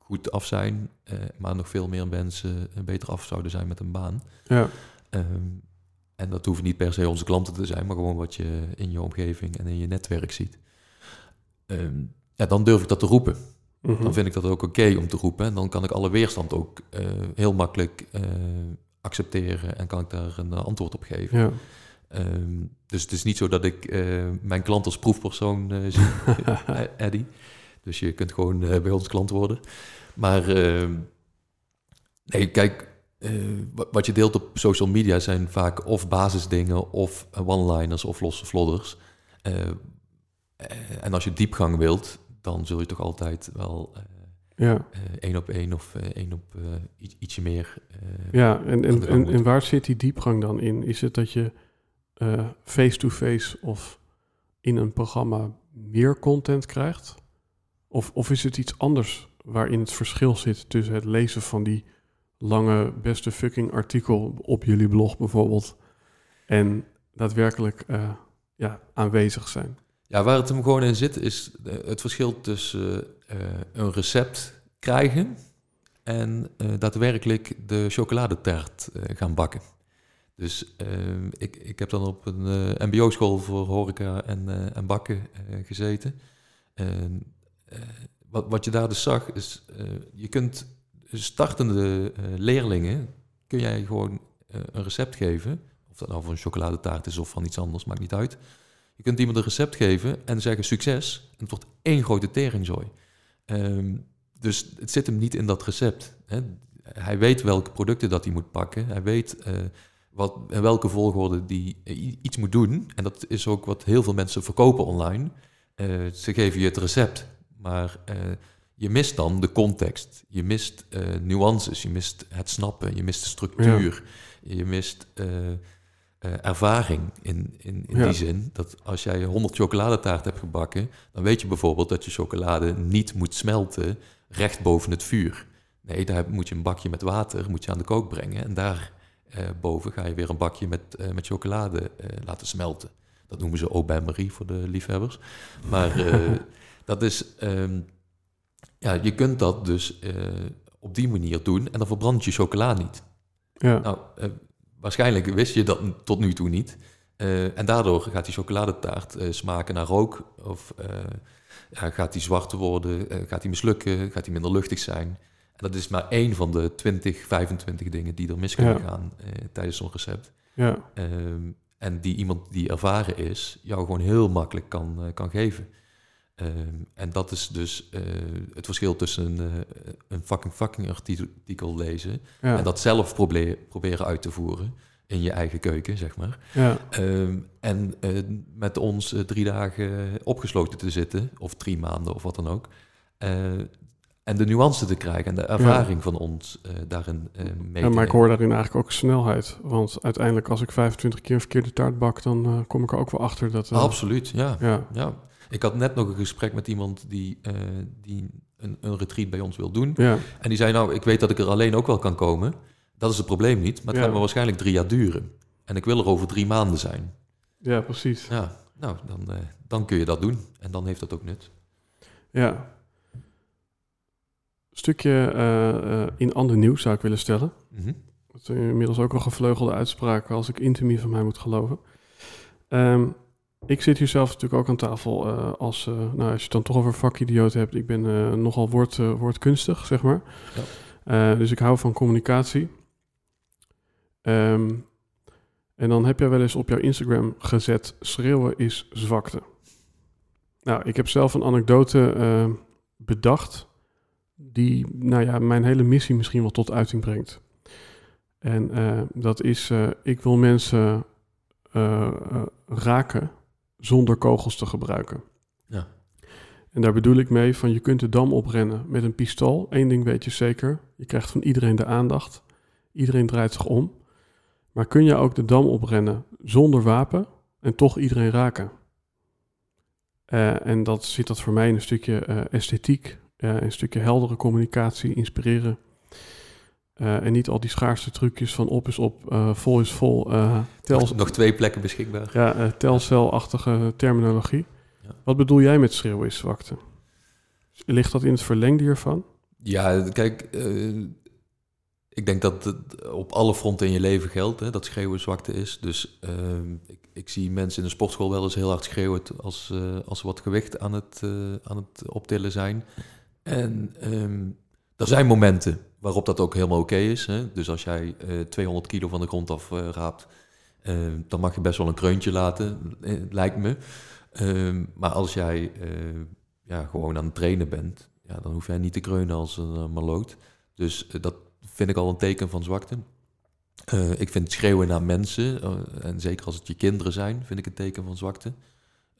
goed 0.08 0.30
af 0.30 0.44
zijn, 0.44 0.90
uh, 1.04 1.18
maar 1.36 1.56
nog 1.56 1.68
veel 1.68 1.88
meer 1.88 2.08
mensen 2.08 2.70
beter 2.84 3.08
af 3.08 3.24
zouden 3.24 3.50
zijn 3.50 3.68
met 3.68 3.80
een 3.80 3.90
baan. 3.90 4.22
Ja. 4.44 4.68
Um, 5.10 5.62
en 6.16 6.30
dat 6.30 6.44
hoeven 6.44 6.64
niet 6.64 6.76
per 6.76 6.92
se 6.92 7.08
onze 7.08 7.24
klanten 7.24 7.54
te 7.54 7.66
zijn, 7.66 7.86
maar 7.86 7.96
gewoon 7.96 8.16
wat 8.16 8.34
je 8.34 8.62
in 8.74 8.90
je 8.90 9.02
omgeving 9.02 9.58
en 9.58 9.66
in 9.66 9.78
je 9.78 9.86
netwerk 9.86 10.32
ziet. 10.32 10.58
Um, 11.66 12.12
ja, 12.34 12.46
dan 12.46 12.64
durf 12.64 12.82
ik 12.82 12.88
dat 12.88 12.98
te 12.98 13.06
roepen. 13.06 13.36
Mm 13.80 14.02
Dan 14.02 14.12
vind 14.12 14.26
ik 14.26 14.32
dat 14.32 14.44
ook 14.44 14.62
oké 14.62 14.94
om 14.98 15.08
te 15.08 15.16
roepen. 15.16 15.46
En 15.46 15.54
dan 15.54 15.68
kan 15.68 15.84
ik 15.84 15.90
alle 15.90 16.10
weerstand 16.10 16.52
ook 16.52 16.80
uh, 16.90 17.00
heel 17.34 17.52
makkelijk 17.52 18.06
uh, 18.12 18.22
accepteren 19.00 19.78
en 19.78 19.86
kan 19.86 20.00
ik 20.00 20.10
daar 20.10 20.38
een 20.38 20.52
antwoord 20.52 20.94
op 20.94 21.02
geven. 21.02 21.38
Ja. 21.38 21.50
Um, 22.20 22.76
dus 22.86 23.02
het 23.02 23.12
is 23.12 23.22
niet 23.22 23.36
zo 23.36 23.48
dat 23.48 23.64
ik 23.64 23.90
mijn 24.42 24.62
klant 24.62 24.84
als 24.84 24.98
proefpersoon 24.98 25.72
zie, 25.88 26.06
Eddie. 26.96 27.26
Dus 27.82 27.98
je 27.98 28.12
kunt 28.12 28.32
gewoon 28.32 28.58
bij 28.58 28.90
ons 28.90 29.08
klant 29.08 29.30
worden. 29.30 29.60
Maar 30.18 30.48
uh, 30.48 30.88
nee, 32.24 32.50
kijk, 32.50 32.88
uh, 33.18 33.62
wat 33.90 34.06
je 34.06 34.12
deelt 34.12 34.34
op 34.34 34.58
social 34.58 34.88
media 34.88 35.18
zijn 35.18 35.48
vaak 35.48 35.86
of 35.86 36.08
basisdingen 36.08 36.90
of 36.92 37.26
one-liners 37.44 38.04
of 38.04 38.20
losse 38.20 38.46
vlodders. 38.46 38.96
Uh, 39.42 39.54
en 41.00 41.12
als 41.12 41.24
je 41.24 41.32
diepgang 41.32 41.76
wilt, 41.76 42.18
dan 42.40 42.66
zul 42.66 42.80
je 42.80 42.86
toch 42.86 43.00
altijd 43.00 43.50
wel 43.52 43.92
ja. 44.56 44.86
één 45.20 45.36
op 45.36 45.48
één 45.48 45.72
of 45.72 45.94
één 45.94 46.32
op 46.32 46.54
iets, 46.98 47.16
ietsje 47.18 47.42
meer. 47.42 47.74
ja, 48.32 48.62
en, 48.64 48.84
en, 48.84 49.08
en, 49.08 49.26
en, 49.26 49.42
waar 49.42 49.62
zit 49.62 49.84
die 49.84 49.96
diepgang 49.96 50.40
dan 50.40 50.60
in? 50.60 50.82
Is 50.82 51.00
het 51.00 51.14
dat 51.14 51.32
je 51.32 51.52
face-to-face 52.64 53.56
-face 53.56 53.58
of 53.60 54.00
in 54.60 54.76
een 54.76 54.92
programma 54.92 55.50
meer 55.72 56.18
content 56.18 56.66
krijgt? 56.66 57.14
Of, 57.88 58.10
of 58.14 58.30
is 58.30 58.42
het 58.42 58.58
iets 58.58 58.78
anders 58.78 59.28
waarin 59.48 59.80
het 59.80 59.92
verschil 59.92 60.36
zit 60.36 60.70
tussen 60.70 60.94
het 60.94 61.04
lezen 61.04 61.42
van 61.42 61.62
die 61.62 61.84
lange 62.38 62.92
beste 62.92 63.32
fucking 63.32 63.72
artikel 63.72 64.34
op 64.42 64.64
jullie 64.64 64.88
blog 64.88 65.18
bijvoorbeeld 65.18 65.76
en 66.46 66.84
daadwerkelijk 67.14 67.84
uh, 67.86 68.10
ja, 68.54 68.80
aanwezig 68.94 69.48
zijn. 69.48 69.78
Ja, 70.06 70.22
waar 70.22 70.36
het 70.36 70.48
hem 70.48 70.62
gewoon 70.62 70.82
in 70.82 70.96
zit 70.96 71.16
is 71.16 71.50
eh, 71.64 71.72
het 71.84 72.00
verschil 72.00 72.40
tussen 72.40 73.06
uh, 73.32 73.36
een 73.72 73.92
recept 73.92 74.60
krijgen 74.78 75.36
en 76.02 76.50
daadwerkelijk 76.78 77.54
de 77.66 77.86
chocoladetaart 77.88 78.88
gaan 78.92 79.34
bakken. 79.34 79.60
Dus 80.34 80.74
ik, 81.30 81.56
ik 81.56 81.78
heb 81.78 81.88
dan 81.88 82.06
op 82.06 82.26
een 82.26 82.88
mbo-school 82.88 83.38
voor 83.38 83.66
horeca 83.66 84.24
en, 84.24 84.74
en 84.74 84.86
bakken 84.86 85.26
gezeten. 85.64 86.20
Wat, 88.30 88.46
wat 88.48 88.64
je 88.64 88.70
daar 88.70 88.88
dus 88.88 89.02
zag, 89.02 89.32
is 89.32 89.64
uh, 89.70 89.86
je 90.14 90.28
kunt 90.28 90.66
startende 91.12 92.12
uh, 92.18 92.24
leerlingen, 92.38 93.08
kun 93.46 93.60
jij 93.60 93.84
gewoon 93.84 94.10
uh, 94.10 94.60
een 94.72 94.82
recept 94.82 95.16
geven. 95.16 95.60
Of 95.90 95.96
dat 95.96 96.08
nou 96.08 96.22
voor 96.22 96.32
een 96.32 96.38
chocoladetaart 96.38 97.06
is 97.06 97.18
of 97.18 97.28
van 97.28 97.44
iets 97.44 97.58
anders, 97.58 97.84
maakt 97.84 98.00
niet 98.00 98.14
uit. 98.14 98.36
Je 98.96 99.02
kunt 99.02 99.18
iemand 99.18 99.36
een 99.36 99.42
recept 99.42 99.76
geven 99.76 100.26
en 100.26 100.40
zeggen 100.40 100.64
succes. 100.64 101.28
En 101.30 101.36
het 101.38 101.50
wordt 101.50 101.66
één 101.82 102.04
grote 102.04 102.30
teringzooi. 102.30 102.86
Um, 103.46 104.06
dus 104.40 104.66
het 104.78 104.90
zit 104.90 105.06
hem 105.06 105.18
niet 105.18 105.34
in 105.34 105.46
dat 105.46 105.62
recept. 105.62 106.14
Hè. 106.26 106.40
Hij 106.82 107.18
weet 107.18 107.42
welke 107.42 107.70
producten 107.70 108.08
dat 108.08 108.24
hij 108.24 108.32
moet 108.32 108.50
pakken. 108.50 108.86
Hij 108.86 109.02
weet 109.02 109.36
wat, 110.10 110.36
in 110.48 110.62
welke 110.62 110.88
volgorde 110.88 111.44
die 111.44 111.82
iets 112.22 112.36
moet 112.36 112.52
doen. 112.52 112.90
En 112.94 113.04
dat 113.04 113.24
is 113.28 113.46
ook 113.46 113.64
wat 113.64 113.84
heel 113.84 114.02
veel 114.02 114.14
mensen 114.14 114.42
verkopen 114.42 114.84
online. 114.84 115.30
ze 116.12 116.34
geven 116.34 116.60
je 116.60 116.66
het 116.66 116.76
recept. 116.76 117.26
Maar 117.58 117.96
uh, 118.10 118.16
je 118.74 118.90
mist 118.90 119.16
dan 119.16 119.40
de 119.40 119.52
context. 119.52 120.24
Je 120.28 120.42
mist 120.42 120.86
uh, 120.90 121.14
nuances, 121.22 121.82
je 121.82 121.88
mist 121.88 122.24
het 122.28 122.50
snappen, 122.50 122.96
je 122.96 123.02
mist 123.02 123.22
de 123.22 123.28
structuur. 123.28 124.02
Je 124.42 124.64
mist 124.64 125.06
uh, 125.14 125.26
ervaring 126.42 127.00
in, 127.22 127.54
in, 127.58 127.84
in 127.86 128.02
die 128.02 128.12
zin. 128.12 128.50
Dat 128.52 128.84
als 128.84 129.02
jij 129.02 129.24
100 129.24 129.54
chocoladetaart 129.54 130.24
hebt 130.24 130.38
gebakken, 130.38 130.90
dan 131.12 131.22
weet 131.22 131.40
je 131.40 131.46
bijvoorbeeld 131.46 131.88
dat 131.88 132.04
je 132.04 132.10
chocolade 132.10 132.74
niet 132.76 133.14
moet 133.14 133.34
smelten 133.34 133.98
recht 134.28 134.62
boven 134.62 134.90
het 134.90 135.02
vuur. 135.02 135.46
Nee, 135.80 136.04
daar 136.04 136.24
moet 136.30 136.48
je 136.48 136.54
een 136.54 136.62
bakje 136.62 136.88
met 136.88 137.02
water 137.02 137.50
moet 137.50 137.64
je 137.64 137.70
aan 137.70 137.78
de 137.78 137.84
kook 137.84 138.08
brengen. 138.08 138.44
En 138.44 138.54
daar 138.54 138.92
boven 139.60 139.92
ga 139.92 140.06
je 140.06 140.14
weer 140.14 140.30
een 140.30 140.36
bakje 140.36 140.66
met, 140.68 141.12
met 141.14 141.26
chocolade 141.26 141.90
laten 142.24 142.46
smelten. 142.46 142.88
Dat 143.26 143.38
noemen 143.38 143.58
ze 143.58 143.68
au 143.68 143.82
bain-marie 143.82 144.32
voor 144.32 144.46
de 144.46 144.68
liefhebbers. 144.68 145.18
Maar 145.68 145.92
Dat 146.88 147.02
is, 147.02 147.24
um, 147.42 147.86
ja, 148.78 148.92
je 148.92 149.14
kunt 149.14 149.38
dat 149.38 149.64
dus 149.64 149.98
uh, 150.02 150.12
op 150.78 150.94
die 150.94 151.08
manier 151.08 151.42
doen 151.42 151.72
en 151.72 151.78
dan 151.78 151.86
verbrand 151.86 152.24
je 152.24 152.30
chocola 152.30 152.72
niet. 152.72 153.02
Ja. 153.52 153.78
Nou, 153.78 153.98
uh, 154.18 154.24
waarschijnlijk 154.80 155.26
wist 155.26 155.54
je 155.54 155.62
dat 155.62 155.80
tot 156.04 156.18
nu 156.18 156.32
toe 156.32 156.48
niet. 156.48 156.76
Uh, 157.16 157.58
en 157.58 157.66
daardoor 157.66 158.00
gaat 158.00 158.24
die 158.24 158.34
chocoladetaart 158.34 159.16
smaken 159.30 159.74
naar 159.74 159.86
rook 159.86 160.34
of 160.42 160.74
ja, 161.70 161.90
gaat 161.90 162.12
die 162.12 162.22
zwart 162.22 162.52
worden, 162.52 163.06
gaat 163.26 163.40
die 163.40 163.50
mislukken, 163.50 164.10
gaat 164.10 164.24
die 164.24 164.32
minder 164.32 164.52
luchtig 164.52 164.78
zijn. 164.78 165.08
En 165.52 165.68
dat 165.70 165.74
is 165.74 165.88
maar 165.88 166.08
één 166.08 166.34
van 166.34 166.52
de 166.52 166.74
20, 166.74 167.16
25 167.26 167.88
dingen 167.88 168.14
die 168.14 168.28
er 168.28 168.38
mis 168.38 168.54
kunnen 168.54 168.78
ja. 168.78 168.88
gaan 168.88 169.12
tijdens 169.52 169.76
zo'n 169.76 169.92
recept. 169.92 170.32
Ja. 170.54 170.90
Um, 170.94 171.56
en 171.78 172.00
die 172.00 172.16
iemand 172.16 172.52
die 172.52 172.68
ervaren 172.68 173.16
is, 173.16 173.58
jou 173.62 173.80
gewoon 173.80 174.00
heel 174.00 174.28
makkelijk 174.28 174.68
kan, 174.68 175.10
kan 175.14 175.30
geven. 175.30 175.68
Um, 176.42 176.86
en 176.94 177.10
dat 177.10 177.30
is 177.30 177.48
dus 177.48 177.88
uh, 177.90 178.00
het 178.54 178.64
verschil 178.64 178.96
tussen 178.96 179.24
een, 179.24 179.50
uh, 179.50 179.92
een 180.08 180.22
fucking 180.24 180.54
fucking 180.54 180.88
artikel 180.88 181.76
lezen 181.76 182.20
ja. 182.42 182.58
en 182.58 182.64
dat 182.64 182.80
zelf 182.80 183.14
proberen 183.68 184.06
uit 184.06 184.22
te 184.22 184.30
voeren 184.30 184.74
in 185.06 185.22
je 185.22 185.30
eigen 185.30 185.60
keuken, 185.60 185.96
zeg 185.98 186.16
maar. 186.16 186.38
Ja. 186.52 186.78
Um, 186.98 187.48
en 187.60 187.94
uh, 188.00 188.18
met 188.54 188.76
ons 188.76 189.14
drie 189.26 189.44
dagen 189.44 190.18
opgesloten 190.24 190.78
te 190.78 190.90
zitten, 190.90 191.30
of 191.38 191.54
drie 191.54 191.78
maanden 191.78 192.14
of 192.14 192.22
wat 192.22 192.34
dan 192.34 192.48
ook. 192.48 192.68
en 194.24 194.36
de 194.36 194.44
nuance 194.44 194.86
te 194.86 194.96
krijgen 194.96 195.24
en 195.24 195.34
de 195.34 195.46
ervaring 195.46 196.02
van 196.02 196.18
ons 196.18 196.60
daarin 196.88 197.28
mee 197.72 197.82
ja, 197.82 197.88
Maar 197.88 198.04
ik 198.04 198.10
hoor 198.10 198.28
daarin 198.28 198.52
eigenlijk 198.52 198.84
ook 198.84 198.92
snelheid. 198.92 199.58
Want 199.62 199.98
uiteindelijk 200.02 200.48
als 200.48 200.60
ik 200.60 200.72
25 200.72 201.20
keer 201.20 201.34
een 201.34 201.40
verkeerde 201.40 201.72
taart 201.72 201.98
bak, 201.98 202.22
dan 202.22 202.64
kom 202.66 202.82
ik 202.82 202.92
er 202.92 202.98
ook 202.98 203.10
wel 203.10 203.20
achter 203.20 203.50
dat... 203.50 203.72
Absoluut, 203.72 204.28
ja. 204.28 204.56
ja. 204.60 204.86
ja. 204.92 205.14
Ik 205.48 205.62
had 205.62 205.74
net 205.74 205.94
nog 205.94 206.08
een 206.08 206.16
gesprek 206.16 206.52
met 206.52 206.68
iemand 206.68 207.04
die, 207.08 207.40
die 208.02 208.30
een, 208.56 208.76
een 208.80 208.96
retreat 208.96 209.30
bij 209.30 209.40
ons 209.40 209.56
wil 209.56 209.70
doen. 209.70 209.92
Ja. 209.96 210.18
En 210.40 210.48
die 210.48 210.58
zei, 210.58 210.72
nou, 210.72 210.94
ik 210.94 211.02
weet 211.02 211.20
dat 211.20 211.30
ik 211.30 211.38
er 211.38 211.48
alleen 211.48 211.74
ook 211.74 211.86
wel 211.86 211.98
kan 211.98 212.14
komen. 212.14 212.54
Dat 212.98 213.10
is 213.10 213.16
het 213.16 213.26
probleem 213.26 213.60
niet, 213.60 213.84
maar 213.84 213.94
het 213.94 214.02
gaat 214.02 214.12
me 214.12 214.18
waarschijnlijk 214.18 214.58
drie 214.58 214.72
jaar 214.72 214.88
duren. 214.88 215.32
En 215.64 215.76
ik 215.76 215.84
wil 215.84 215.98
er 215.98 216.06
over 216.06 216.26
drie 216.26 216.46
maanden 216.46 216.78
zijn. 216.78 217.14
Ja, 217.58 217.80
precies. 217.80 218.26
Ja, 218.28 218.56
nou, 218.72 218.96
dan, 219.06 219.24
uh, 219.28 219.36
dan 219.66 219.86
kun 219.86 219.98
je 219.98 220.04
dat 220.04 220.20
doen. 220.20 220.38
En 220.60 220.70
dan 220.70 220.86
heeft 220.86 221.00
dat 221.00 221.12
ook 221.12 221.24
nut. 221.24 221.50
Ja. 222.30 222.76
Stukje 224.72 225.32
uh, 225.34 226.06
in 226.16 226.32
ander 226.32 226.56
nieuws 226.56 226.82
zou 226.82 226.94
ik 226.94 227.00
willen 227.00 227.18
stellen. 227.18 227.52
Mm 227.68 227.82
-hmm. 227.82 228.02
Dat 228.32 228.40
is 228.40 228.48
inmiddels 228.48 228.98
ook 228.98 229.12
al 229.12 229.20
gevleugelde 229.20 229.72
uitspraak 229.72 230.30
als 230.30 230.48
ik 230.48 230.60
intimie 230.60 231.00
van 231.00 231.10
mij 231.10 231.22
moet 231.22 231.38
geloven. 231.38 231.78
Um, 232.68 233.14
ik 233.66 233.82
zit 233.82 233.98
hier 233.98 234.08
zelf 234.08 234.28
natuurlijk 234.32 234.60
ook 234.62 234.68
aan 234.68 234.76
tafel 234.76 235.26
als, 235.56 235.86
nou, 235.86 236.20
als 236.20 236.36
je 236.36 236.42
het 236.42 236.52
dan 236.52 236.62
toch 236.62 236.76
over 236.76 236.94
vakidioot 236.94 237.52
hebt. 237.52 237.74
Ik 237.74 237.86
ben 237.86 238.02
nogal 238.42 238.70
woord, 238.70 238.96
woordkunstig, 238.96 239.86
zeg 239.86 240.02
maar. 240.02 240.22
Ja. 241.04 241.34
dus 241.34 241.50
ik 241.50 241.58
hou 241.58 241.78
van 241.78 241.92
communicatie. 241.92 242.68
Um, 244.22 244.86
en 245.74 245.88
dan 245.88 246.04
heb 246.04 246.18
jij 246.18 246.28
wel 246.28 246.40
eens 246.40 246.54
op 246.54 246.68
jouw 246.68 246.78
Instagram 246.78 247.34
gezet: 247.38 247.94
schreeuwen 248.00 248.54
is 248.56 248.88
zwakte. 248.92 249.42
Nou, 250.62 250.82
ik 250.84 250.96
heb 250.96 251.08
zelf 251.08 251.34
een 251.34 251.44
anekdote 251.44 252.56
bedacht. 252.96 253.68
Die, 254.34 254.86
nou 254.92 255.24
ja, 255.24 255.38
mijn 255.38 255.64
hele 255.64 255.82
missie 255.82 256.14
misschien 256.14 256.40
wel 256.40 256.50
tot 256.50 256.70
uiting 256.70 257.02
brengt. 257.02 257.40
En 258.38 258.70
dat 259.14 259.42
is: 259.42 259.72
ik 260.02 260.20
wil 260.20 260.36
mensen 260.36 261.04
raken 262.66 263.30
zonder 263.78 264.16
kogels 264.16 264.56
te 264.56 264.66
gebruiken. 264.66 265.22
Ja. 265.66 265.86
En 266.72 266.80
daar 266.80 266.92
bedoel 266.92 267.16
ik 267.16 267.30
mee 267.30 267.56
van 267.56 267.72
je 267.72 267.80
kunt 267.80 268.00
de 268.00 268.08
dam 268.08 268.32
oprennen 268.32 268.84
met 268.88 269.02
een 269.02 269.14
pistool. 269.14 269.66
Eén 269.70 269.88
ding 269.88 270.04
weet 270.04 270.24
je 270.24 270.30
zeker: 270.30 270.80
je 270.96 271.04
krijgt 271.04 271.30
van 271.30 271.42
iedereen 271.42 271.76
de 271.76 271.84
aandacht. 271.84 272.42
Iedereen 272.92 273.26
draait 273.26 273.52
zich 273.52 273.66
om. 273.66 273.92
Maar 274.72 274.86
kun 274.86 275.04
je 275.04 275.14
ook 275.14 275.34
de 275.34 275.44
dam 275.44 275.66
oprennen 275.66 276.24
zonder 276.44 276.82
wapen 276.82 277.26
en 277.60 277.74
toch 277.74 277.98
iedereen 277.98 278.30
raken? 278.30 278.70
Uh, 280.28 280.66
en 280.66 280.82
dat 280.82 281.04
zit 281.04 281.26
dat 281.26 281.40
voor 281.40 281.52
mij 281.52 281.68
in 281.68 281.74
een 281.74 281.80
stukje 281.80 282.26
uh, 282.28 282.40
esthetiek, 282.50 283.18
uh, 283.36 283.60
een 283.60 283.72
stukje 283.72 284.00
heldere 284.00 284.36
communicatie, 284.36 285.14
inspireren. 285.14 285.78
En 286.98 287.32
niet 287.32 287.48
al 287.48 287.60
die 287.60 287.70
schaarste 287.70 288.10
trucjes 288.10 288.54
van 288.54 288.68
op 288.68 288.88
is 288.88 288.98
op, 288.98 289.34
vol 289.52 289.80
is 289.80 289.92
vol. 289.92 290.24
Tel... 290.80 290.98
Nog, 290.98 291.14
nog, 291.14 291.30
twee 291.30 291.54
plekken 291.54 291.80
beschikbaar. 291.80 292.30
Ja, 292.32 292.70
telcelachtige 292.78 293.92
terminologie. 293.96 294.66
Ja. 295.02 295.10
Wat 295.24 295.36
bedoel 295.36 295.60
jij 295.60 295.78
met 295.78 295.92
schreeuwen 295.92 296.26
is 296.26 296.36
zwakte? 296.36 296.76
Ligt 297.86 298.12
dat 298.12 298.22
in 298.22 298.32
het 298.32 298.42
verlengde 298.42 298.84
hiervan? 298.84 299.24
Ja, 299.62 300.08
kijk, 300.12 300.42
ik 302.08 302.26
denk 302.26 302.42
dat 302.42 302.64
het 302.64 303.08
op 303.10 303.32
alle 303.32 303.54
fronten 303.54 303.86
in 303.86 303.92
je 303.92 304.00
leven 304.00 304.30
geldt, 304.30 304.60
hè, 304.60 304.70
dat 304.70 304.84
schreeuwen 304.84 305.20
zwakte 305.20 305.52
is. 305.52 305.78
Dus 305.80 306.18
ehm, 306.20 306.72
ik, 306.86 306.98
ik, 307.12 307.28
zie 307.28 307.50
mensen 307.50 307.82
in 307.82 307.88
de 307.88 307.94
sportschool 307.94 308.30
wel 308.30 308.42
eens 308.42 308.54
heel 308.54 308.68
hard 308.68 308.84
schreeuwen 308.84 309.22
als, 309.40 309.72
als 310.04 310.18
ze 310.18 310.26
wat 310.26 310.40
gewicht 310.40 310.78
aan 310.78 310.92
het, 310.92 311.20
aan 311.62 311.76
het 311.76 312.08
optillen 312.08 312.52
zijn. 312.52 312.84
En 313.42 313.94
um, 314.02 314.56
er 314.96 315.06
zijn 315.06 315.26
momenten 315.26 315.80
waarop 315.98 316.26
dat 316.26 316.40
ook 316.40 316.54
helemaal 316.54 316.80
oké 316.80 316.96
is. 316.96 317.26
Hè. 317.26 317.52
Dus 317.52 317.70
als 317.70 317.84
jij 317.84 318.16
200 318.48 318.86
eh, 318.86 318.98
kilo 318.98 319.08
van 319.08 319.20
de 319.20 319.26
grond 319.26 319.50
af 319.50 319.70
raapt, 319.70 320.26
ehm, 320.82 321.20
dan 321.28 321.40
mag 321.40 321.54
je 321.54 321.60
best 321.60 321.78
wel 321.78 321.88
een 321.88 321.94
kreuntje 321.94 322.32
laten, 322.32 322.96
lijkt 323.30 323.56
me. 323.56 323.76
maar 324.94 325.10
als 325.10 325.34
jij 325.34 325.72
ja, 326.64 326.84
gewoon 326.84 327.16
aan 327.16 327.24
het 327.24 327.34
trainen 327.34 327.68
bent, 327.68 328.08
ja, 328.22 328.38
dan 328.42 328.52
hoef 328.52 328.66
jij 328.66 328.78
niet 328.78 328.92
te 328.92 329.00
kreunen 329.00 329.36
als 329.36 329.56
een 329.56 329.92
maloot. 329.92 330.36
Dus 330.74 331.06
dat, 331.20 331.34
vind 331.62 331.90
ik 331.90 331.96
al 331.96 332.08
een 332.08 332.16
teken 332.16 332.48
van 332.48 332.62
zwakte. 332.62 332.98
Ik 334.16 334.28
vind 334.28 334.52
schreeuwen 334.52 334.88
naar 334.88 335.02
mensen, 335.02 335.60
en 336.02 336.20
zeker 336.20 336.46
als 336.46 336.54
het 336.54 336.66
je 336.66 336.74
kinderen 336.74 337.12
zijn, 337.12 337.42
vind 337.44 337.58
ik 337.58 337.66
een 337.66 337.72
teken 337.72 338.04
van 338.04 338.16
zwakte. 338.16 338.52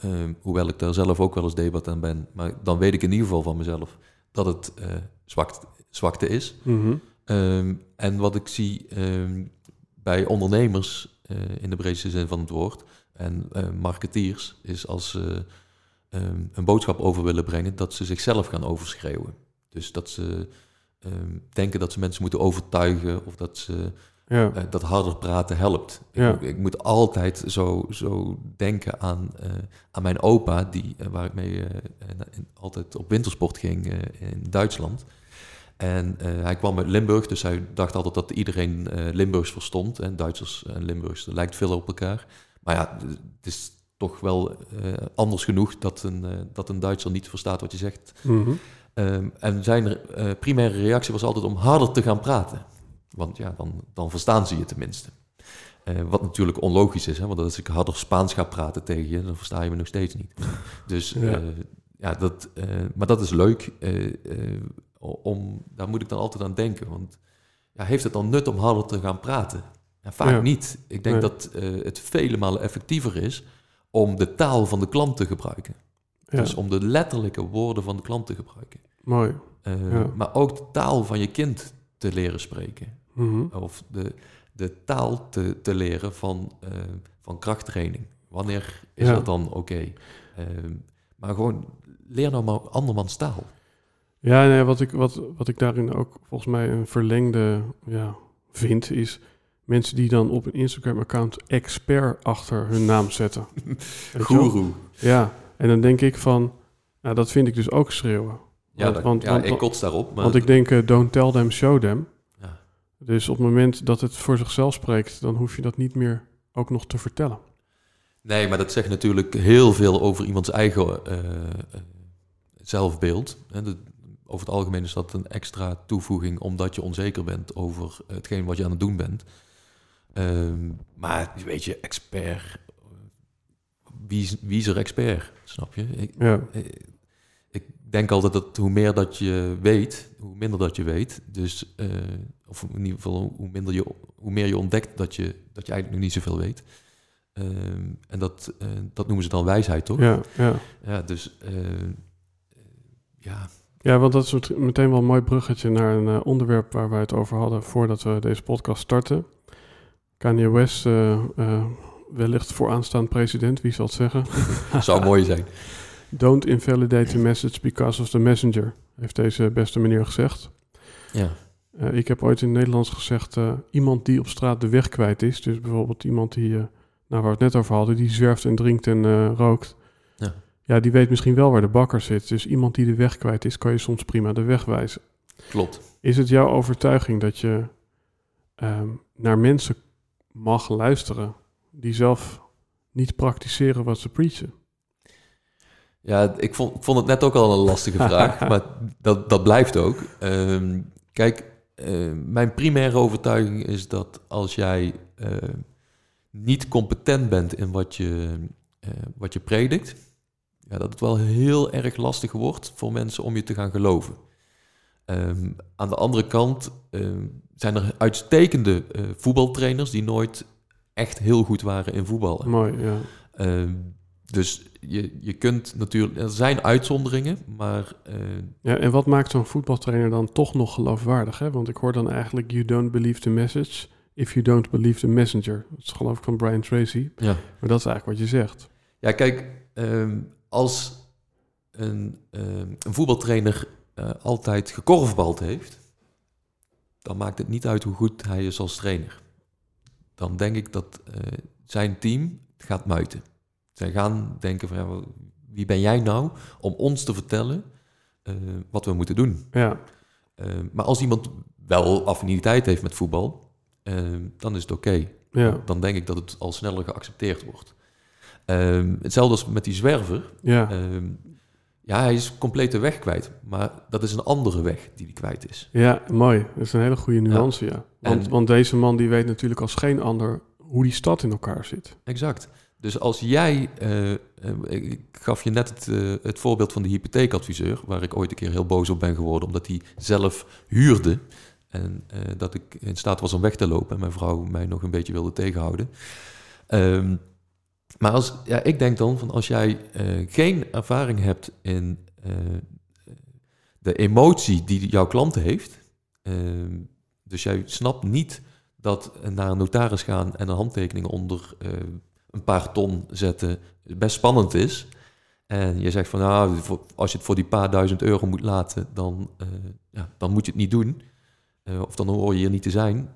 Uh, 0.05 0.13
hoewel 0.41 0.69
ik 0.69 0.79
daar 0.79 0.95
zelf 0.95 1.21
ook 1.21 1.35
wel 1.35 1.45
eens 1.45 1.55
debat 1.55 1.89
aan 1.89 2.01
ben. 2.01 2.29
Maar 2.33 2.53
dan 2.63 2.79
weet 2.79 2.95
ik 2.95 3.03
in 3.03 3.11
ieder 3.11 3.27
geval 3.27 3.43
van 3.43 3.57
mezelf 3.57 3.99
dat 4.33 4.47
het 4.47 4.73
zwakte, 5.25 5.67
zwakte 5.99 6.29
is. 6.29 6.55
Mm 6.63 7.01
-hmm. 7.25 7.81
en 7.97 8.17
wat 8.17 8.35
ik 8.35 8.49
zie 8.49 8.87
ehm, 8.89 9.45
bij 9.95 10.25
ondernemers, 10.25 11.21
in 11.61 11.71
de 11.71 11.77
breedste 11.77 12.11
zin 12.11 12.27
van 12.27 12.41
het 12.41 12.51
woord, 12.51 12.85
en 13.13 13.49
marketeers, 13.81 14.55
is 14.63 14.87
als 14.87 15.11
ze 15.11 15.45
ehm, 16.09 16.43
een 16.53 16.65
boodschap 16.65 16.99
over 16.99 17.23
willen 17.23 17.45
brengen, 17.45 17.77
dat 17.77 17.95
ze 17.95 18.05
zichzelf 18.05 18.47
gaan 18.47 18.65
overschreeuwen. 18.65 19.35
Dus 19.69 19.93
dat 19.93 20.11
ze 20.11 20.49
denken 21.53 21.81
dat 21.81 21.93
ze 21.93 21.99
mensen 21.99 22.23
moeten 22.23 22.41
overtuigen 22.41 23.27
of 23.27 23.37
dat 23.37 23.59
ze 23.59 23.93
ja. 24.29 24.53
uh, 24.57 24.63
dat 24.71 24.83
harder 24.83 25.17
praten 25.17 25.57
helpt. 25.57 26.01
Ja. 26.13 26.33
Ik, 26.33 26.41
ik, 26.41 26.59
moet 26.59 26.83
altijd 26.83 27.45
zo, 27.47 27.87
zo 27.91 28.39
denken 28.57 29.01
aan, 29.01 29.31
uh, 29.43 29.51
aan 29.91 30.03
mijn 30.03 30.23
opa, 30.23 30.65
die, 30.65 30.97
uh, 30.99 31.07
waar 31.07 31.25
ik 31.25 31.35
mee 31.35 31.65
altijd 32.55 32.97
op 32.97 33.09
wintersport 33.09 33.59
ging 33.59 33.87
in 34.19 34.47
Duitsland. 34.51 35.05
En 35.79 36.17
hij 36.21 36.57
kwam 36.57 36.79
uit 36.79 36.87
Limburg, 36.87 37.27
dus 37.27 37.43
hij 37.43 37.67
dacht 37.75 37.95
altijd 37.95 38.15
dat 38.15 38.31
iedereen 38.31 38.89
Limburgs 39.13 39.53
verstond. 39.53 39.99
En 39.99 40.17
Duitsers 40.17 40.65
en 40.67 40.85
Limburgs, 40.85 41.25
dat 41.25 41.35
lijkt 41.35 41.57
veel 41.57 41.75
op 41.75 41.89
elkaar. 41.89 42.27
Maar 42.61 42.75
ja, 42.75 42.99
het 43.37 43.47
is 43.47 43.71
toch 43.97 44.21
wel 44.21 44.57
anders 45.15 45.45
genoeg 45.45 45.79
dat 45.79 46.03
een, 46.03 46.49
dat 46.53 46.69
een 46.69 46.81
Duitser 46.81 47.11
niet 47.11 47.29
verstaat 47.29 47.61
wat 47.61 47.73
je 47.73 47.79
zegt. 47.79 48.13
Mm 48.23 48.45
-hmm. 48.45 48.59
Um, 48.99 49.33
en 49.39 49.65
zijn 49.65 49.87
uh, 49.87 50.31
primaire 50.41 50.81
reactie 50.81 51.13
was 51.13 51.23
altijd 51.23 51.45
om 51.45 51.57
harder 51.57 51.93
te 51.93 52.03
gaan 52.03 52.21
praten. 52.21 52.63
Want 53.11 53.37
ja, 53.37 53.55
dan, 53.57 53.85
dan 53.95 54.11
verstaan 54.11 54.47
ze 54.47 54.59
je 54.59 54.65
tenminste. 54.65 55.09
Uh, 55.85 56.01
wat 56.09 56.23
natuurlijk 56.23 56.63
onlogisch 56.63 57.09
is, 57.09 57.19
hè? 57.19 57.27
want 57.27 57.41
als 57.41 57.59
ik 57.59 57.67
harder 57.67 57.97
Spaans 57.97 58.35
ga 58.35 58.45
praten 58.45 58.85
tegen 58.85 59.09
je, 59.09 59.23
dan 59.23 59.37
versta 59.37 59.63
je 59.63 59.71
me 59.71 59.77
nog 59.77 59.87
steeds 59.87 60.15
niet. 60.15 60.33
Dus 60.87 61.11
ja, 61.11 61.41
uh, 61.41 61.47
ja 61.99 62.15
dat, 62.15 62.49
maar 62.95 63.07
dat 63.07 63.21
is 63.21 63.31
leuk. 63.31 63.73
Om, 64.99 65.63
daar 65.75 65.89
moet 65.89 66.03
ik 66.03 66.09
dan 66.09 66.19
altijd 66.19 66.43
aan 66.43 66.55
denken. 66.55 66.89
Want 66.89 67.19
ja, 67.73 67.85
heeft 67.85 68.05
het 68.05 68.13
dan 68.13 68.29
nut 68.29 68.49
om 68.49 68.59
harder 68.59 68.87
te 68.87 69.01
gaan 69.01 69.21
praten? 69.21 69.63
Vaak 70.03 70.31
ja. 70.31 70.41
niet. 70.41 70.79
Ik 70.87 71.05
denk 71.05 71.21
dat 71.21 71.51
het 71.83 71.99
vele 71.99 72.37
malen 72.37 72.61
effectiever 72.61 73.17
is 73.17 73.45
om 73.91 74.17
de 74.17 74.35
taal 74.35 74.67
van 74.67 74.81
de 74.81 74.89
klant 74.89 75.17
te 75.17 75.27
gebruiken. 75.27 75.75
Dus 76.25 76.55
om 76.55 76.71
de 76.71 76.85
letterlijke 76.85 77.43
woorden 77.43 77.83
van 77.83 77.97
de 77.97 78.03
klant 78.03 78.27
te 78.27 78.35
gebruiken. 78.35 78.81
Mooi. 79.03 79.35
Uh, 79.63 80.05
Maar 80.15 80.35
ook 80.35 80.57
de 80.57 80.65
taal 80.73 81.05
van 81.05 81.19
je 81.19 81.31
kind 81.31 81.75
te 81.99 82.13
leren 82.13 82.41
spreken. 82.41 82.99
Mm 83.13 83.29
-hmm. 83.29 83.61
Of 83.63 83.85
de, 83.91 84.15
de 84.53 84.85
taal 84.85 85.29
te, 85.29 85.61
te 85.63 85.75
leren 85.75 86.15
van, 86.15 86.53
uh, 86.65 86.71
van 87.21 87.39
krachttraining. 87.39 88.05
Wanneer 88.29 88.83
is 88.95 89.07
dat 89.07 89.27
dan 89.27 89.47
oké? 89.47 89.57
Okay? 89.57 89.95
Uh, 90.39 90.47
maar 91.17 91.35
gewoon 91.35 91.65
leer 92.09 92.31
nou 92.31 92.45
maar 92.45 92.59
andermans 92.61 93.17
taal. 93.17 93.45
Ja, 94.21 94.47
nee, 94.47 94.63
wat, 94.63 94.81
ik, 94.81 94.91
wat, 94.91 95.21
wat 95.37 95.49
ik 95.49 95.59
daarin 95.59 95.95
ook 95.95 96.19
volgens 96.29 96.51
mij 96.51 96.69
een 96.69 96.87
verlengde 96.87 97.63
ja, 97.87 98.15
vind, 98.53 98.91
is 98.91 99.21
mensen 99.65 99.97
die 99.97 100.09
dan 100.09 100.31
op 100.31 100.47
een 100.47 100.53
Instagram-account 100.53 101.43
expert 101.47 102.25
achter 102.25 102.67
hun 102.67 102.85
naam 102.85 103.11
zetten. 103.11 103.47
Guru. 104.19 104.65
Ja, 104.93 105.33
en 105.57 105.69
dan 105.69 105.81
denk 105.81 106.01
ik 106.01 106.17
van, 106.17 106.53
nou, 107.03 107.15
dat 107.15 107.31
vind 107.31 107.49
ik 107.49 107.55
dus 107.55 107.71
ook 107.71 107.93
schreeuwen. 107.93 108.39
Ja, 108.75 108.93
want, 108.93 109.05
want, 109.05 109.23
ja 109.23 109.31
want, 109.31 109.45
ik 109.45 109.59
kots 109.59 109.81
daarop. 109.81 110.15
Maar 110.15 110.23
want 110.23 110.35
ik 110.35 110.47
denk, 110.47 110.71
uh, 110.71 110.87
don't 110.87 111.13
tell 111.13 111.31
them, 111.31 111.51
show 111.51 111.81
them. 111.81 112.07
Ja. 112.41 112.59
Dus 112.99 113.29
op 113.29 113.37
het 113.37 113.47
moment 113.47 113.87
dat 113.87 114.01
het 114.01 114.17
voor 114.17 114.39
zichzelf 114.39 114.75
spreekt, 114.75 115.21
dan 115.21 115.35
hoef 115.35 115.57
je 115.57 115.63
dat 115.63 115.77
niet 115.77 115.95
meer 115.95 116.23
ook 116.53 116.71
nog 116.71 116.87
te 116.87 116.99
vertellen. 116.99 117.39
Nee, 118.21 118.49
maar 118.49 118.59
dat 118.59 118.73
zegt 118.73 118.89
natuurlijk 118.89 119.35
heel 119.35 119.73
veel 119.73 120.01
over 120.01 120.25
iemands 120.25 120.51
eigen 120.51 121.01
uh, 121.09 121.19
zelfbeeld. 122.57 123.39
De, 123.49 123.77
over 124.29 124.47
het 124.47 124.55
algemeen 124.55 124.85
is 124.85 124.93
dat 124.93 125.13
een 125.13 125.27
extra 125.27 125.75
toevoeging 125.87 126.39
omdat 126.39 126.75
je 126.75 126.83
onzeker 126.83 127.25
bent 127.25 127.57
over 127.57 127.97
hetgeen 128.07 128.45
wat 128.45 128.57
je 128.57 128.65
aan 128.65 128.71
het 128.71 128.81
doen 128.81 128.97
bent. 128.97 129.25
Um, 130.15 130.79
maar 130.95 131.33
weet 131.45 131.65
je, 131.65 131.81
expert. 131.81 132.59
Wie, 134.07 134.39
wie 134.41 134.59
is 134.59 134.67
er 134.67 134.77
expert? 134.77 135.33
Snap 135.45 135.75
je? 135.75 135.83
Ik, 135.83 136.15
ja 136.19 136.41
denk 137.91 138.11
altijd 138.11 138.33
dat 138.33 138.57
hoe 138.57 138.71
meer 138.71 138.95
dat 138.95 139.17
je 139.17 139.57
weet, 139.61 140.11
hoe 140.19 140.37
minder 140.37 140.59
dat 140.59 140.77
je 140.77 140.83
weet. 140.83 141.21
Dus, 141.27 141.75
uh, 141.77 141.87
of 142.47 142.63
in 142.63 142.79
ieder 142.79 142.95
geval 142.95 143.35
hoe, 143.37 143.49
minder 143.53 143.75
je, 143.75 143.85
hoe 144.17 144.31
meer 144.31 144.47
je 144.47 144.59
ontdekt 144.59 144.97
dat 144.97 145.15
je, 145.15 145.35
dat 145.53 145.67
je 145.67 145.73
eigenlijk 145.73 145.91
nog 145.91 146.01
niet 146.01 146.13
zoveel 146.13 146.39
weet. 146.39 146.63
Uh, 147.35 147.45
en 148.09 148.19
dat, 148.19 148.53
uh, 148.63 148.69
dat 148.93 149.07
noemen 149.07 149.25
ze 149.25 149.31
dan 149.31 149.45
wijsheid, 149.45 149.85
toch? 149.85 149.99
Ja, 149.99 150.21
ja. 150.37 150.55
ja 150.85 151.03
dus. 151.03 151.37
Ja, 153.21 153.49
Ja, 153.89 153.99
want 153.99 154.13
dat 154.13 154.25
is 154.25 154.33
met- 154.33 154.59
meteen 154.59 154.91
wel 154.91 154.99
een 154.99 155.05
mooi 155.05 155.21
bruggetje 155.21 155.71
naar 155.71 155.97
een 155.97 156.09
eh, 156.09 156.21
onderwerp 156.25 156.73
waar 156.73 156.91
wij 156.91 157.01
het 157.01 157.13
over 157.13 157.37
hadden 157.39 157.63
voordat 157.63 158.03
we 158.03 158.17
deze 158.21 158.43
podcast 158.43 158.83
starten. 158.83 159.27
Kanye 160.17 160.51
West, 160.51 160.87
eh, 160.87 161.13
eh, 161.37 161.65
wellicht 162.15 162.53
vooraanstaand 162.53 163.09
president, 163.09 163.61
wie 163.61 163.73
zal 163.73 163.85
het 163.85 163.95
zeggen? 163.95 164.25
Zou 164.83 165.05
mooi 165.05 165.25
zijn. 165.25 165.45
Don't 166.09 166.47
invalidate 166.47 167.11
the 167.11 167.19
message 167.19 167.61
because 167.63 168.03
of 168.03 168.09
the 168.09 168.19
messenger, 168.19 168.75
heeft 169.01 169.17
deze 169.17 169.51
beste 169.51 169.79
meneer 169.79 170.05
gezegd. 170.07 170.51
Ja. 171.13 171.31
Ik 171.91 172.09
heb 172.09 172.23
ooit 172.23 172.41
in 172.43 172.49
het 172.49 172.57
Nederlands 172.57 172.91
gezegd, 172.91 173.37
iemand 173.71 174.05
die 174.05 174.19
op 174.19 174.27
straat 174.29 174.61
de 174.61 174.69
weg 174.69 174.89
kwijt 174.89 175.23
is, 175.23 175.43
dus 175.43 175.61
bijvoorbeeld 175.61 176.05
iemand 176.05 176.33
die, 176.33 176.49
eh, 176.57 176.63
nou 177.07 177.23
waar 177.23 177.23
we 177.23 177.29
het 177.29 177.39
net 177.41 177.57
over 177.57 177.75
hadden, 177.75 177.97
die 177.97 178.11
zwerft 178.11 178.45
en 178.45 178.55
drinkt 178.55 178.87
en 178.87 179.35
rookt. 179.37 179.77
Ja. 180.17 180.35
Ja, 180.69 180.81
die 180.81 180.93
weet 180.93 181.11
misschien 181.11 181.35
wel 181.35 181.51
waar 181.51 181.61
de 181.61 181.69
bakker 181.69 182.01
zit. 182.01 182.29
Dus 182.29 182.47
iemand 182.47 182.75
die 182.75 182.87
de 182.87 182.95
weg 182.95 183.17
kwijt 183.19 183.45
is, 183.45 183.59
kan 183.59 183.73
je 183.73 183.79
soms 183.79 184.03
prima 184.03 184.33
de 184.33 184.43
weg 184.43 184.65
wijzen. 184.65 185.01
Klopt. 185.49 185.81
Is 186.01 186.17
het 186.17 186.29
jouw 186.29 186.49
overtuiging 186.49 187.21
dat 187.21 187.39
je 187.39 187.65
ehm, 188.55 188.89
naar 189.17 189.39
mensen 189.39 189.77
mag 190.33 190.69
luisteren 190.69 191.35
die 191.71 191.95
zelf 191.95 192.41
niet 192.93 193.17
praktiseren 193.17 193.85
wat 193.85 193.99
ze 193.99 194.09
preachen? 194.09 194.53
Ja, 196.01 196.35
ik 196.39 196.55
vond, 196.55 196.77
ik 196.77 196.83
vond 196.83 196.99
het 196.99 197.07
net 197.07 197.25
ook 197.25 197.35
al 197.35 197.53
een 197.53 197.65
lastige 197.65 197.97
vraag, 197.97 198.41
maar 198.49 198.63
dat, 198.99 199.29
dat 199.29 199.43
blijft 199.43 199.77
ook. 199.77 199.97
Ehm, 200.19 200.81
kijk, 201.13 201.45
eh, 201.75 202.13
mijn 202.25 202.55
primaire 202.55 202.97
overtuiging 202.97 203.67
is 203.67 203.89
dat 203.89 204.21
als 204.27 204.55
jij 204.55 204.95
eh, 205.15 205.37
niet 206.31 206.69
competent 206.69 207.29
bent 207.29 207.55
in 207.55 207.71
wat 207.71 207.97
je, 207.97 208.39
eh, 208.81 208.91
wat 209.17 209.33
je 209.33 209.41
predikt, 209.41 209.95
ja, 210.69 210.79
dat 210.79 210.91
het 210.91 211.01
wel 211.01 211.17
heel 211.17 211.73
erg 211.73 211.97
lastig 211.97 212.33
wordt 212.33 212.73
voor 212.75 212.93
mensen 212.93 213.25
om 213.25 213.35
je 213.37 213.43
te 213.43 213.55
gaan 213.55 213.71
geloven. 213.71 214.15
Ehm, 215.05 215.51
aan 215.77 215.89
de 215.89 215.95
andere 215.95 216.27
kant 216.27 216.71
ehm, 216.91 217.27
zijn 217.57 217.77
er 217.77 217.95
uitstekende 217.99 218.85
eh, 218.93 219.03
voetbaltrainers 219.17 219.91
die 219.91 220.03
nooit 220.03 220.45
echt 220.95 221.19
heel 221.19 221.43
goed 221.43 221.63
waren 221.63 221.93
in 221.93 222.07
voetballen. 222.07 222.49
Mooi, 222.49 222.79
ja. 222.79 222.97
Ehm, 223.33 223.73
dus 224.25 224.63
je, 224.81 225.19
je 225.21 225.33
kunt 225.33 225.75
natuurlijk, 225.77 226.19
er 226.19 226.31
zijn 226.31 226.63
uitzonderingen, 226.63 227.39
maar 227.57 227.93
eh, 228.03 228.15
ja. 228.63 228.77
En 228.77 228.91
wat 228.91 229.07
maakt 229.07 229.31
zo'n 229.31 229.47
voetbaltrainer 229.47 230.11
dan 230.11 230.33
toch 230.33 230.55
nog 230.55 230.75
geloofwaardig? 230.75 231.39
Hè? 231.39 231.51
Want 231.51 231.69
ik 231.69 231.77
hoor 231.77 231.93
dan 231.93 232.11
eigenlijk, 232.11 232.51
you 232.51 232.65
don't 232.65 232.91
believe 232.91 233.21
the 233.21 233.31
message 233.31 233.87
if 234.15 234.33
you 234.33 234.45
don't 234.45 234.71
believe 234.71 234.99
the 235.01 235.09
messenger. 235.09 235.67
Dat 235.71 235.79
is 235.79 235.93
geloof 235.93 236.19
ik 236.19 236.25
van 236.25 236.37
Brian 236.37 236.61
Tracy. 236.61 237.11
ja. 237.17 237.37
Maar 237.61 237.69
dat 237.69 237.79
is 237.79 237.87
eigenlijk 237.87 238.05
wat 238.05 238.19
je 238.19 238.37
zegt. 238.37 238.69
Ja, 238.99 239.13
kijk, 239.13 239.47
als 240.49 240.93
een, 241.71 242.19
ehm, 242.31 242.75
een 242.79 242.95
voetbaltrainer 242.95 243.69
eh, 243.95 244.11
altijd 244.23 244.71
gekorfbald 244.71 245.39
heeft, 245.39 245.79
dan 247.03 247.17
maakt 247.17 247.39
het 247.39 247.49
niet 247.49 247.67
uit 247.67 247.85
hoe 247.85 247.95
goed 247.95 248.25
hij 248.25 248.47
is 248.47 248.61
als 248.61 248.77
trainer. 248.77 249.23
Dan 250.15 250.37
denk 250.37 250.57
ik 250.57 250.73
dat 250.73 251.01
eh, 251.05 251.15
zijn 251.65 251.99
team 251.99 252.41
gaat 252.59 252.87
muiten. 252.87 253.23
Zij 253.73 253.91
gaan 253.91 254.37
denken 254.41 254.69
van, 254.69 254.77
ja, 254.77 255.01
wie 255.51 255.67
ben 255.67 255.81
jij 255.81 256.01
nou 256.01 256.31
om 256.61 256.73
ons 256.73 257.05
te 257.05 257.15
vertellen 257.15 257.65
eh, 258.23 258.35
wat 258.71 258.85
we 258.85 258.93
moeten 258.93 259.17
doen? 259.17 259.47
Ja, 259.51 259.81
Eh, 260.35 260.47
maar 260.73 260.85
als 260.85 261.01
iemand 261.01 261.29
wel 261.67 262.07
affiniteit 262.07 262.67
heeft 262.67 262.83
met 262.83 262.95
voetbal, 262.95 263.51
eh, 263.83 263.95
dan 264.37 264.57
is 264.57 264.63
het 264.63 264.71
oké. 264.71 265.09
ja, 265.33 265.63
Dan 265.65 265.81
denk 265.81 265.97
ik 265.97 266.07
dat 266.07 266.17
het 266.17 266.37
al 266.39 266.53
sneller 266.53 266.85
geaccepteerd 266.85 267.45
wordt. 267.45 267.75
Ehm, 268.49 268.95
hetzelfde 269.03 269.33
als 269.33 269.47
met 269.47 269.65
die 269.65 269.75
zwerver. 269.75 270.31
ja, 270.43 270.71
Ehm, 270.71 271.05
ja, 271.83 272.01
hij 272.01 272.15
is 272.15 272.39
compleet 272.39 272.73
de 272.73 272.79
weg 272.79 272.99
kwijt. 272.99 273.31
Maar 273.49 273.71
dat 273.91 274.03
is 274.03 274.13
een 274.13 274.23
andere 274.23 274.63
weg 274.63 274.89
die 274.95 275.05
hij 275.07 275.15
kwijt 275.15 275.49
is. 275.51 275.69
ja, 275.73 276.03
mooi. 276.13 276.47
Dat 276.57 276.65
is 276.65 276.73
een 276.73 276.81
hele 276.81 276.97
goede 276.97 277.21
nuance, 277.21 277.65
ja. 277.65 277.85
Want, 278.01 278.25
En- 278.25 278.31
want 278.31 278.47
deze 278.47 278.77
man 278.77 278.97
die 278.97 279.09
weet 279.09 279.27
natuurlijk 279.27 279.61
als 279.61 279.75
geen 279.75 280.01
ander 280.03 280.41
hoe 280.57 280.83
die 280.83 280.93
stad 280.93 281.23
in 281.23 281.31
elkaar 281.31 281.65
zit. 281.65 281.97
Exact. 282.05 282.49
Dus 282.81 283.01
als 283.01 283.21
jij, 283.21 283.71
eh, 283.79 284.13
eh, 284.13 284.19
ik 284.69 285.01
gaf 285.13 285.45
je 285.45 285.51
net 285.51 285.69
het, 285.69 285.89
eh, 285.89 286.15
het 286.23 286.39
voorbeeld 286.39 286.73
van 286.73 286.83
de 286.83 286.89
hypotheekadviseur, 286.89 287.81
waar 287.87 288.03
ik 288.03 288.17
ooit 288.17 288.31
een 288.31 288.37
keer 288.37 288.51
heel 288.51 288.67
boos 288.67 288.91
op 288.91 289.01
ben 289.01 289.15
geworden, 289.15 289.47
omdat 289.49 289.67
hij 289.67 289.81
zelf 289.97 290.47
huurde 290.67 291.19
en 291.69 292.05
dat 292.37 292.55
ik 292.55 292.77
in 292.81 292.97
staat 292.97 293.21
was 293.21 293.33
om 293.33 293.41
weg 293.41 293.55
te 293.57 293.67
lopen 293.69 293.95
en 293.95 294.01
mijn 294.01 294.13
vrouw 294.13 294.45
mij 294.45 294.67
nog 294.67 294.83
een 294.83 294.91
beetje 294.91 295.13
wilde 295.13 295.33
tegenhouden. 295.33 295.91
Ehm, 296.67 297.17
maar 297.99 298.11
als, 298.11 298.35
ja, 298.45 298.63
ik 298.63 298.79
denk 298.79 298.97
dan 298.97 299.19
van 299.19 299.31
als 299.31 299.47
jij 299.47 299.91
eh, 299.93 300.07
geen 300.29 300.73
ervaring 300.73 301.21
hebt 301.21 301.51
in 301.63 302.07
eh, 302.23 302.33
de 303.79 303.95
emotie 303.95 304.65
die 304.65 304.89
jouw 304.89 305.07
klant 305.07 305.35
heeft, 305.35 305.79
ehm, 306.23 306.79
dus 307.23 307.43
jij 307.43 307.63
snapt 307.65 308.03
niet 308.03 308.43
dat 308.77 309.13
naar 309.31 309.51
een 309.51 309.59
notaris 309.59 310.03
gaan 310.03 310.37
en 310.37 310.49
een 310.49 310.57
handtekening 310.57 311.07
onder 311.07 311.55
eh, 311.59 311.71
een 312.31 312.45
paar 312.45 312.73
ton 312.73 313.05
zetten 313.11 313.59
best 313.83 314.17
spannend 314.17 314.55
is. 314.55 314.87
En 315.47 315.81
je 315.81 315.91
zegt 315.91 316.09
van 316.09 316.21
nou, 316.21 316.59
als 316.95 317.13
je 317.13 317.17
het 317.17 317.27
voor 317.27 317.35
die 317.35 317.45
paar 317.45 317.71
duizend 317.71 318.03
euro 318.03 318.27
moet 318.27 318.41
laten, 318.41 318.87
dan, 318.93 319.31
ja, 319.91 320.09
dan 320.17 320.31
moet 320.31 320.45
je 320.45 320.51
het 320.51 320.61
niet 320.61 320.71
doen. 320.71 321.03
Of 321.87 321.97
dan 321.97 322.09
hoor 322.09 322.33
je 322.33 322.39
hier 322.39 322.51
niet 322.51 322.63
te 322.63 322.71
zijn. 322.71 323.15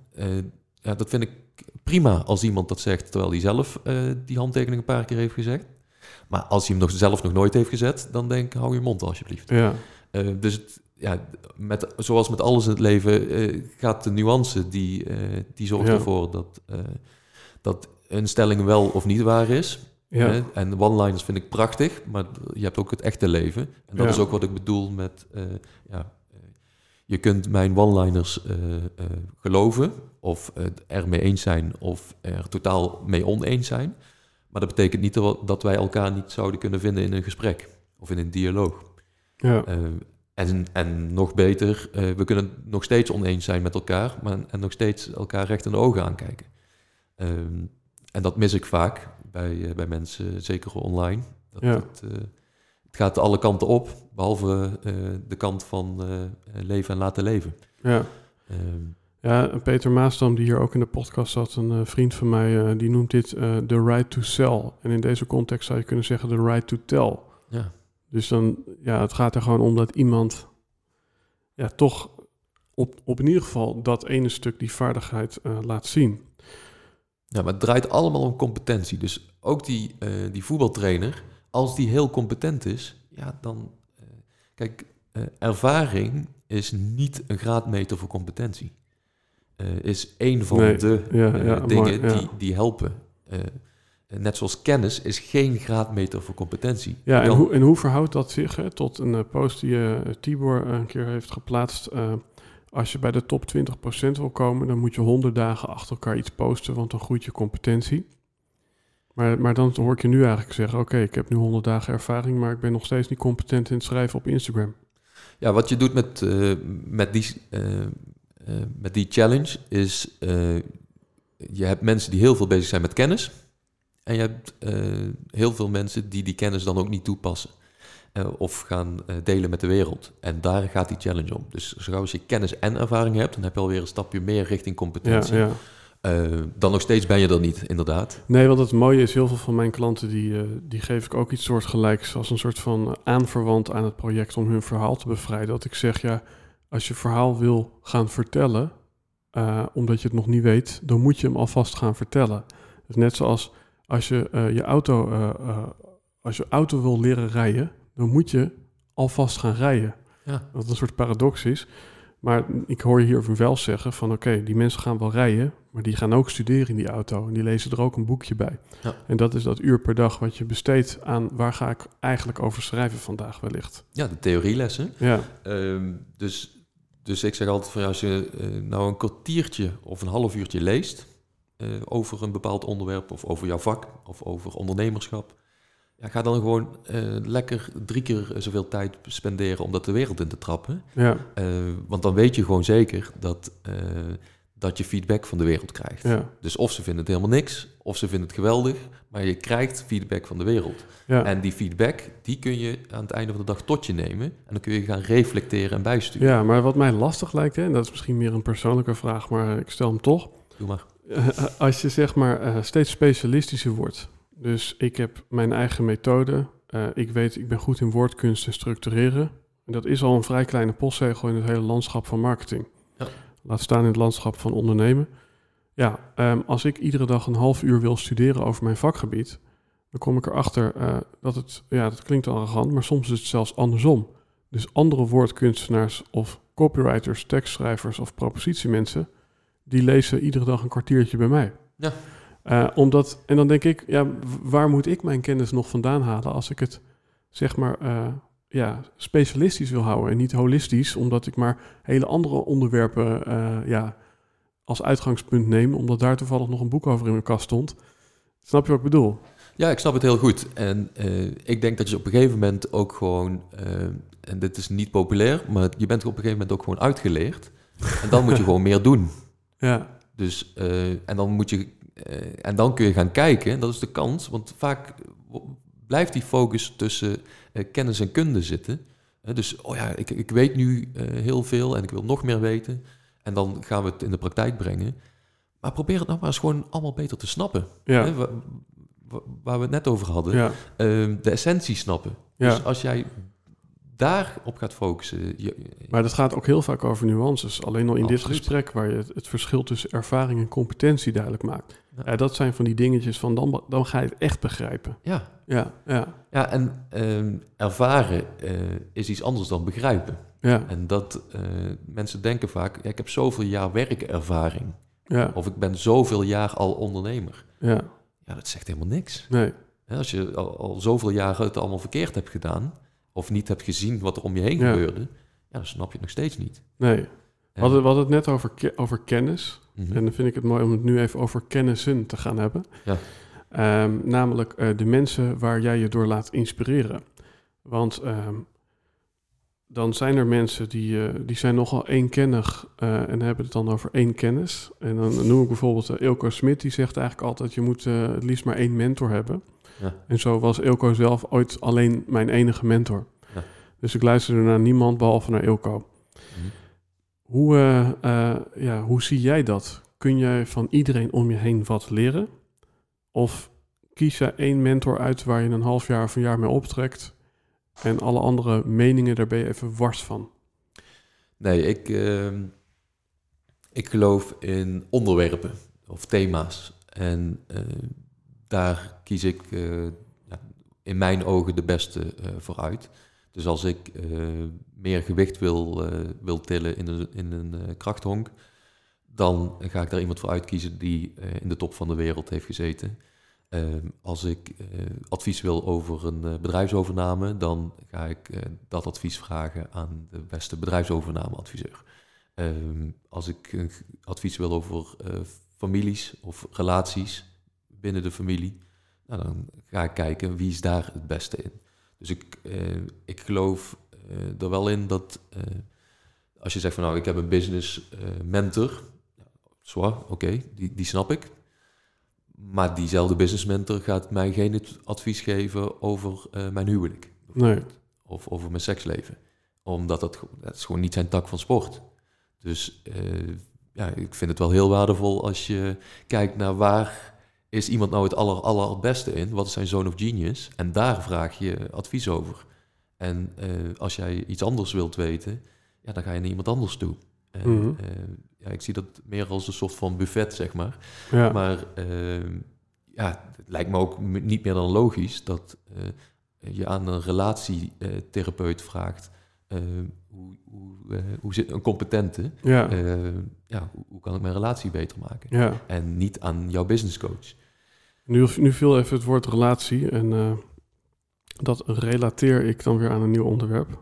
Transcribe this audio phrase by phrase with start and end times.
[0.82, 1.30] Ja, dat vind ik
[1.82, 3.94] prima als iemand dat zegt, terwijl hij zelf eh,
[4.26, 5.64] die handtekening een paar keer heeft gezegd.
[6.28, 8.80] Maar als hij hem nog zelf nog nooit heeft gezet, dan denk ik, hou je
[8.80, 9.48] mond alsjeblieft.
[9.50, 9.74] Ja,
[10.10, 11.26] Eh, dus het, ja,
[11.56, 15.04] met, zoals met alles in het leven eh, gaat de nuance, die,
[15.54, 15.94] die zorgt Ja.
[15.94, 16.60] ervoor dat,
[17.60, 19.78] dat een stelling wel of niet waar is.
[20.08, 20.42] ja?
[20.54, 22.24] En one-liners vind ik prachtig, maar
[22.54, 23.62] je hebt ook het echte leven.
[23.86, 24.12] En dat Ja.
[24.12, 25.26] is ook wat ik bedoel met,
[25.90, 26.12] ja,
[27.04, 28.40] je kunt mijn one-liners
[29.40, 29.92] geloven
[30.24, 33.94] of het ermee eens zijn of er totaal mee oneens zijn.
[34.48, 35.14] Maar dat betekent niet
[35.46, 37.68] dat- wij elkaar niet zouden kunnen vinden in een gesprek
[37.98, 38.90] of in een dialoog.
[39.36, 39.78] ja, Eh,
[40.34, 44.60] en, en nog beter, eh, we kunnen nog steeds oneens zijn met elkaar, maar en
[44.60, 46.46] nog steeds elkaar recht in de ogen aankijken.
[47.16, 47.64] Ehm,
[48.12, 51.22] en dat mis ik vaak bij, eh, bij mensen, zeker online.
[51.50, 51.74] Dat Ja.
[51.74, 52.10] het, eh,
[52.86, 54.92] het gaat alle kanten op, behalve eh,
[55.28, 57.54] de kant van eh, leven en laten leven.
[57.82, 58.04] ja.
[58.48, 58.84] Ehm,
[59.24, 62.70] Ja, Peter Maasdam, die hier ook in de podcast zat, een eh, vriend van mij,
[62.70, 64.70] eh, die noemt dit eh the right to sell.
[64.80, 67.18] En in deze context zou je kunnen zeggen the right to tell.
[67.48, 67.72] ja.
[68.08, 70.48] Dus dan, ja, het gaat er gewoon om dat iemand,
[71.54, 72.10] ja, toch
[72.74, 76.20] op, op in ieder geval dat ene stuk die vaardigheid eh, laat zien.
[77.26, 78.98] ja, maar het draait allemaal om competentie.
[78.98, 83.70] Dus ook die, eh, die voetbaltrainer, als die heel competent is, ja, dan...
[83.96, 84.04] eh,
[84.54, 88.72] kijk, eh, ervaring is niet een graadmeter voor competentie.
[89.62, 92.12] Eh, is één van Nee, de ja, eh, ja, dingen ja.
[92.14, 92.92] die, die helpen.
[93.28, 93.38] Eh,
[94.06, 96.96] net zoals kennis is geen graadmeter voor competentie.
[97.04, 99.78] Ja, en hoe, en hoe verhoudt dat zich hè, tot een post die
[100.20, 101.90] Tibor een keer heeft geplaatst?
[102.68, 106.16] als je bij de top 20% wil komen, dan moet je 100 dagen achter elkaar
[106.16, 108.06] iets posten, want dan groeit je competentie.
[109.14, 111.92] Maar, maar dan hoor ik je nu eigenlijk zeggen, oké, ik heb nu 100 dagen
[111.92, 114.74] ervaring, maar ik ben nog steeds niet competent in het schrijven op Instagram.
[115.38, 116.26] Ja, wat je doet met,
[116.84, 117.26] met, die,
[118.46, 120.08] eh, met die challenge is...
[120.18, 120.56] eh,
[121.52, 123.30] je hebt mensen die heel veel bezig zijn met kennis...
[124.02, 124.74] en je hebt eh,
[125.30, 127.50] heel veel mensen die die kennis dan ook niet toepassen.
[128.38, 130.12] of gaan delen met de wereld.
[130.20, 131.46] En daar gaat die challenge om.
[131.50, 134.20] Dus zo gauw als je kennis en ervaring hebt, dan heb je alweer een stapje
[134.20, 135.36] meer richting competentie.
[135.36, 135.52] Ja, ja.
[136.02, 136.24] Eh,
[136.54, 138.20] dan nog steeds ben je er niet, inderdaad.
[138.26, 140.34] Nee, want het mooie is, heel veel van mijn klanten, die,
[140.68, 144.50] die geef ik ook iets soortgelijks als een soort van aanverwant aan het project om
[144.50, 145.48] hun verhaal te bevrijden.
[145.48, 146.22] Dat ik zeg, ja,
[146.72, 148.72] als je verhaal wil gaan vertellen,
[149.30, 152.44] eh, omdat je het nog niet weet, dan moet je hem alvast gaan vertellen.
[152.86, 153.52] Dus net zoals
[153.86, 155.66] als je eh, je auto, eh,
[156.20, 158.50] als je auto wil leren rijden, dan moet je
[158.94, 159.94] alvast gaan rijden.
[160.24, 160.48] Ja.
[160.52, 161.66] Wat een soort paradox is.
[162.18, 165.82] Maar ik hoor je hier wel zeggen van oké, die mensen gaan wel rijden, maar
[165.82, 168.58] die gaan ook studeren in die auto en die lezen er ook een boekje bij.
[168.82, 168.94] Ja.
[169.06, 172.42] En dat is dat uur per dag wat je besteedt aan waar ga ik eigenlijk
[172.42, 173.84] over schrijven vandaag wellicht.
[173.90, 174.92] Ja, de theorielessen.
[174.96, 176.61] Ja, Ehm, dus,
[177.02, 180.36] dus ik zeg altijd van ja, als je eh, nou een kwartiertje of een half
[180.36, 181.06] uurtje leest
[181.56, 185.34] eh, over een bepaald onderwerp of over jouw vak of over ondernemerschap,
[185.96, 190.20] ja, ga dan gewoon eh, lekker drie keer zoveel tijd spenderen om dat de wereld
[190.20, 190.82] in te trappen.
[190.94, 191.16] ja,
[191.88, 193.52] want dan weet je gewoon zeker dat,
[194.62, 196.02] dat je feedback van de wereld krijgt.
[196.02, 198.76] ja, Dus of ze vinden het helemaal niks, of ze vinden het geweldig,
[199.08, 200.84] maar je krijgt feedback van de wereld.
[201.06, 201.24] ja.
[201.24, 204.26] En die feedback, die kun je aan het einde van de dag tot je nemen.
[204.26, 206.28] En dan kun je gaan reflecteren en bijsturen.
[206.28, 209.28] ja, maar wat mij lastig lijkt, hè, en dat is misschien meer een persoonlijke vraag,
[209.30, 210.28] maar ik stel hem toch.
[210.58, 210.84] Doe maar.
[211.08, 214.08] Eh, als je zeg maar eh, steeds specialistischer wordt.
[214.36, 216.46] Dus ik heb mijn eigen methode.
[216.66, 219.30] Eh, ik weet, ik ben goed in woordkunst en structureren.
[219.66, 222.66] En dat is al een vrij kleine postzegel in het hele landschap van marketing.
[223.42, 225.08] Laat staan in het landschap van ondernemen.
[225.74, 229.40] Ja, ehm, als ik iedere dag een half uur wil studeren over mijn vakgebied,
[229.90, 233.28] dan kom ik erachter eh, dat het, ja, dat klinkt arrogant, maar soms is het
[233.28, 234.08] zelfs andersom.
[234.48, 239.08] Dus andere woordkunstenaars of copywriters, tekstschrijvers of propositiemensen,
[239.64, 241.52] die lezen iedere dag een kwartiertje bij mij.
[241.76, 241.92] Ja.
[242.42, 244.06] Eh, omdat, en dan denk ik, ja,
[244.42, 246.80] waar moet ik mijn kennis nog vandaan halen als ik het,
[247.28, 248.06] zeg maar, eh,
[248.52, 253.96] ja, specialistisch wil houden en niet holistisch, omdat ik maar hele andere onderwerpen, eh, ja,
[254.64, 257.74] als uitgangspunt neem, omdat daar toevallig nog een boek over in mijn kast stond.
[258.42, 259.18] Snap je wat ik bedoel?
[259.56, 260.46] Ja, ik snap het heel goed.
[260.52, 263.42] En eh, ik denk dat je op een gegeven moment ook gewoon...
[263.50, 263.64] eh,
[264.20, 267.50] en dit is niet populair, maar je bent op een gegeven moment ook gewoon uitgeleerd.
[268.02, 269.08] En dan moet je gewoon meer doen.
[269.58, 270.52] Ja, Dus,
[271.04, 271.68] en dan moet je...
[272.40, 274.28] en dan kun je gaan kijken, en dat is de kans.
[274.28, 274.94] Want vaak
[275.92, 277.16] blijft die focus tussen
[277.52, 278.80] eh, kennis en kunde zitten.
[279.34, 282.40] Dus, oh ja, ik, ik weet nu eh, heel veel en ik wil nog meer
[282.40, 282.84] weten.
[283.22, 284.94] En dan gaan we het in de praktijk brengen.
[285.60, 287.66] Maar probeer het nou maar eens gewoon allemaal beter te snappen.
[287.84, 288.28] ja, Hè, wa-
[289.08, 290.34] wa- waar we het net over hadden.
[290.36, 292.14] ja, Ehm, de essentie snappen.
[292.36, 292.48] ja.
[292.48, 293.04] Dus als jij
[293.96, 295.34] daarop gaat focussen...
[295.36, 295.56] Je,
[295.90, 297.62] Maar dat gaat ook heel vaak over nuances.
[297.64, 301.42] Alleen al in dit gesprek waar je het, het verschil tussen ervaring en competentie duidelijk
[301.42, 301.80] maakt.
[301.96, 302.02] Ja.
[302.06, 304.98] Ja, dat zijn van die dingetjes van dan, dan ga je het echt begrijpen.
[305.02, 308.50] ja, Ja, ja, ja, en ehm, ervaren eh,
[308.92, 310.18] is iets anders dan begrijpen.
[310.40, 311.40] ja, En dat eh,
[311.86, 314.72] mensen denken vaak, ja, ik heb zoveel jaar werkervaring.
[315.04, 317.44] ja, Of ik ben zoveel jaar al ondernemer.
[317.58, 317.80] ja.
[318.24, 319.26] Ja, dat zegt helemaal niks.
[319.30, 319.52] Nee,
[319.88, 322.74] Als je al, al zoveel jaren het allemaal verkeerd hebt gedaan,
[323.12, 324.70] of niet hebt gezien wat er om je heen Ja.
[324.72, 325.06] gebeurde, ja,
[325.50, 326.62] dan snap je het nog steeds niet.
[326.76, 326.96] nee.
[326.96, 329.60] We En- hadden, we hadden het net over, ke- over kennis.
[329.74, 329.96] Mhm.
[329.96, 332.64] En dan vind ik het mooi om het nu even over kennissen te gaan hebben.
[332.84, 332.96] Ja.
[333.48, 337.02] Ehm, namelijk eh, de mensen waar jij je door laat inspireren.
[337.62, 338.34] Want ehm,
[339.66, 343.68] dan zijn er mensen die, eh, die zijn nogal eenkennig eh, en hebben het dan
[343.68, 344.70] over één kennis.
[344.78, 347.54] En dan noem ik bijvoorbeeld uh, Ilko Smit, die zegt eigenlijk altijd...
[347.54, 349.42] je moet het liefst maar één mentor hebben.
[349.82, 349.94] Ja.
[350.06, 353.06] En zo was Ilko zelf ooit alleen mijn enige mentor.
[353.34, 353.44] Ja.
[353.80, 355.86] Dus ik luisterde naar niemand behalve naar Ilko.
[356.14, 356.46] Mhm.
[357.22, 359.80] Hoe, eh, eh, ja, hoe zie jij dat?
[359.98, 362.28] Kun jij van iedereen om je heen wat leren?
[363.10, 363.50] Of
[363.94, 367.14] kies jij één mentor uit waar je een half jaar of een jaar mee optrekt...
[367.82, 370.30] en alle andere meningen, daar ben je even wars van?
[371.36, 372.44] Nee, ik, ehm,
[373.72, 375.50] ik geloof in onderwerpen
[375.86, 376.78] of thema's.
[376.88, 377.60] En eh,
[378.52, 379.86] daar kies ik eh,
[380.82, 382.90] in mijn ogen de beste eh, voor uit.
[383.30, 384.02] Dus als ik eh,
[384.74, 385.90] meer gewicht wil,
[386.20, 388.30] wil tillen in een, in een krachthonk,
[389.06, 392.44] dan ga ik daar iemand voor uitkiezen die in de top van de wereld heeft
[392.44, 392.98] gezeten.
[393.48, 394.54] Ehm, als ik
[395.08, 398.30] advies wil over een bedrijfsovername, dan ga ik
[398.68, 401.84] dat advies vragen aan de beste bedrijfsovernameadviseur.
[402.34, 403.68] Ehm, als ik
[404.04, 404.96] advies wil over
[405.56, 407.31] families of relaties
[407.82, 408.58] binnen de familie,
[409.06, 411.52] nou, dan ga ik kijken wie is daar het beste in.
[411.98, 413.76] Dus ik, eh, ik geloof
[414.08, 415.42] eh, er wel in dat eh,
[416.38, 417.88] als je zegt van nou ik heb een business
[418.24, 418.82] mentor,
[419.60, 421.30] zwaar, oké, die, die snap ik.
[422.34, 427.10] Maar diezelfde business mentor gaat mij geen advies geven over mijn huwelijk.
[427.32, 427.62] Nee.
[428.06, 429.18] of over mijn seksleven.
[429.62, 431.82] Omdat dat, dat is gewoon niet zijn tak van sport.
[432.38, 432.82] Dus
[433.72, 435.76] ja, ik vind het wel heel waardevol als je
[436.06, 437.11] kijkt naar waar
[437.52, 439.30] is iemand nou het aller, allerbeste in?
[439.30, 440.50] Wat is zijn zone of genius?
[440.56, 442.46] En daar vraag je advies over.
[442.96, 445.42] En eh, als jij iets anders wilt weten,
[445.82, 446.94] ja, dan ga je naar iemand anders toe.
[447.30, 447.80] En, Mhm.
[447.80, 447.86] eh,
[448.38, 450.76] ja, ik zie dat meer als een soort van buffet, zeg maar.
[451.10, 451.32] Ja.
[451.32, 452.36] Maar ehm,
[452.94, 458.62] ja, het lijkt me ook niet meer dan logisch dat eh, je aan een relatietherapeut
[458.62, 459.10] vraagt.
[459.48, 459.58] eh,
[460.08, 460.76] hoe, hoe,
[461.20, 462.30] hoe zit een competente?
[462.42, 462.70] ja.
[462.70, 462.96] eh,
[463.46, 465.38] ja, hoe, hoe kan ik mijn relatie beter maken?
[465.38, 465.60] ja.
[465.66, 467.34] En niet aan jouw business coach.
[468.04, 470.32] Nu, nu viel even het woord relatie en eh,
[471.26, 473.78] dat relateer ik dan weer aan een nieuw onderwerp.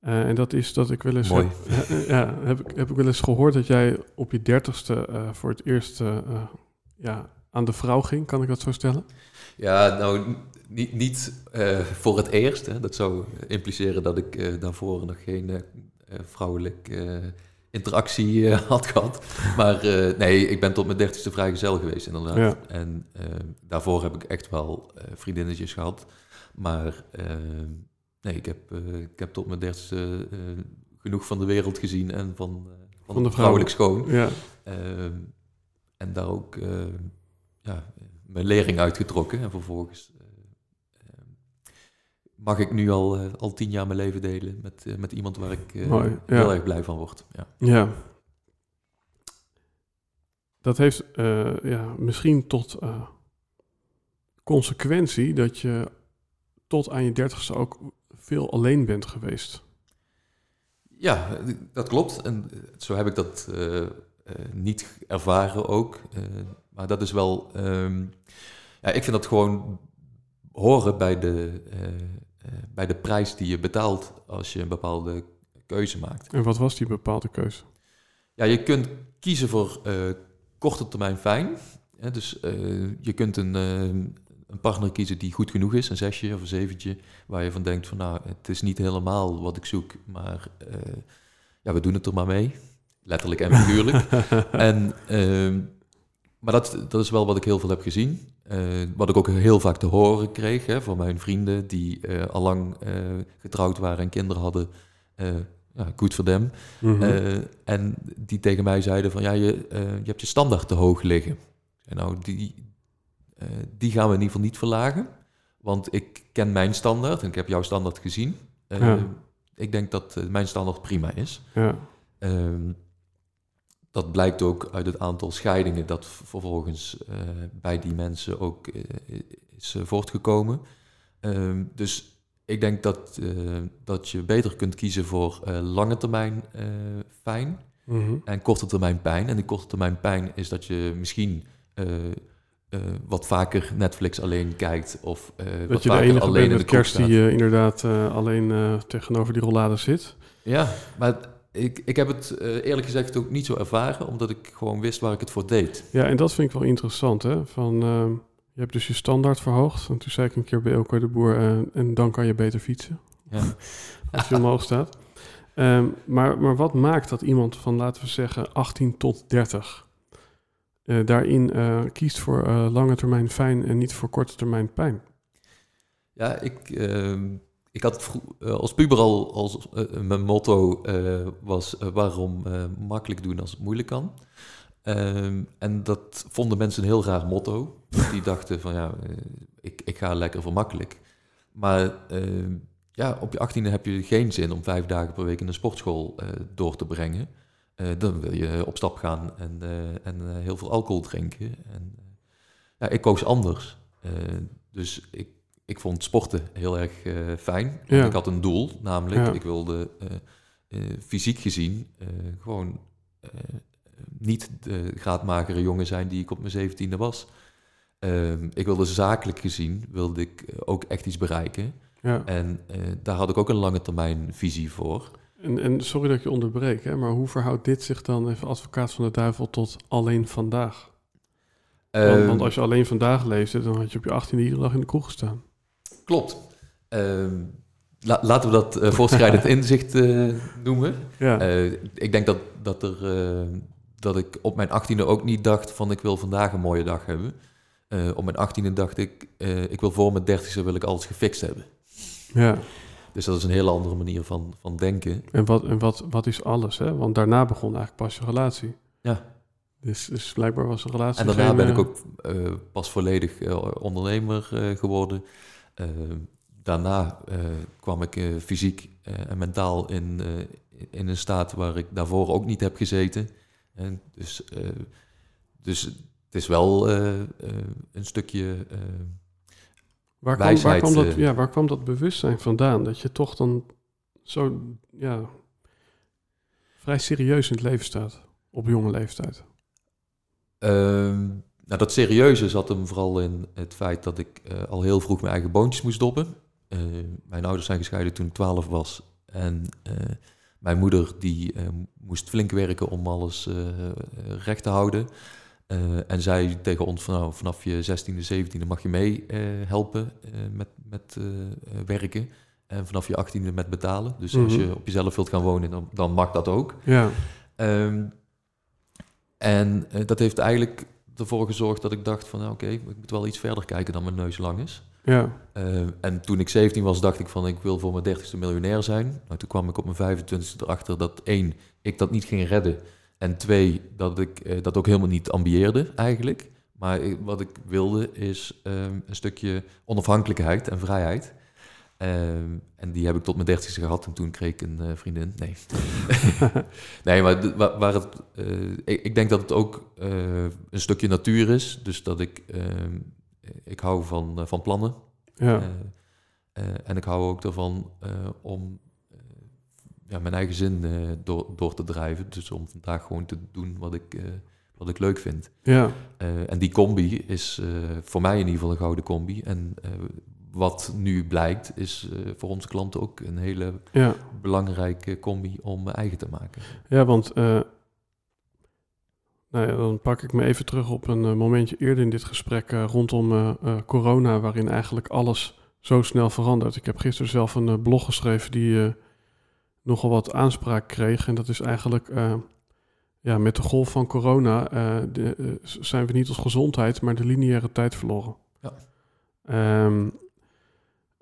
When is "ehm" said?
34.64-35.12, 40.12-40.13, 67.52-68.04, 95.08-95.60, 122.18-122.72, 131.20-131.62, 157.82-158.10, 165.54-165.86, 176.70-177.28, 184.82-185.42, 192.08-192.56, 217.98-218.48, 232.04-232.26, 236.88-237.40, 290.58-291.30, 317.56-318.04, 325.52-325.88, 338.62-338.92, 341.96-342.58, 352.46-352.98, 399.44-400.08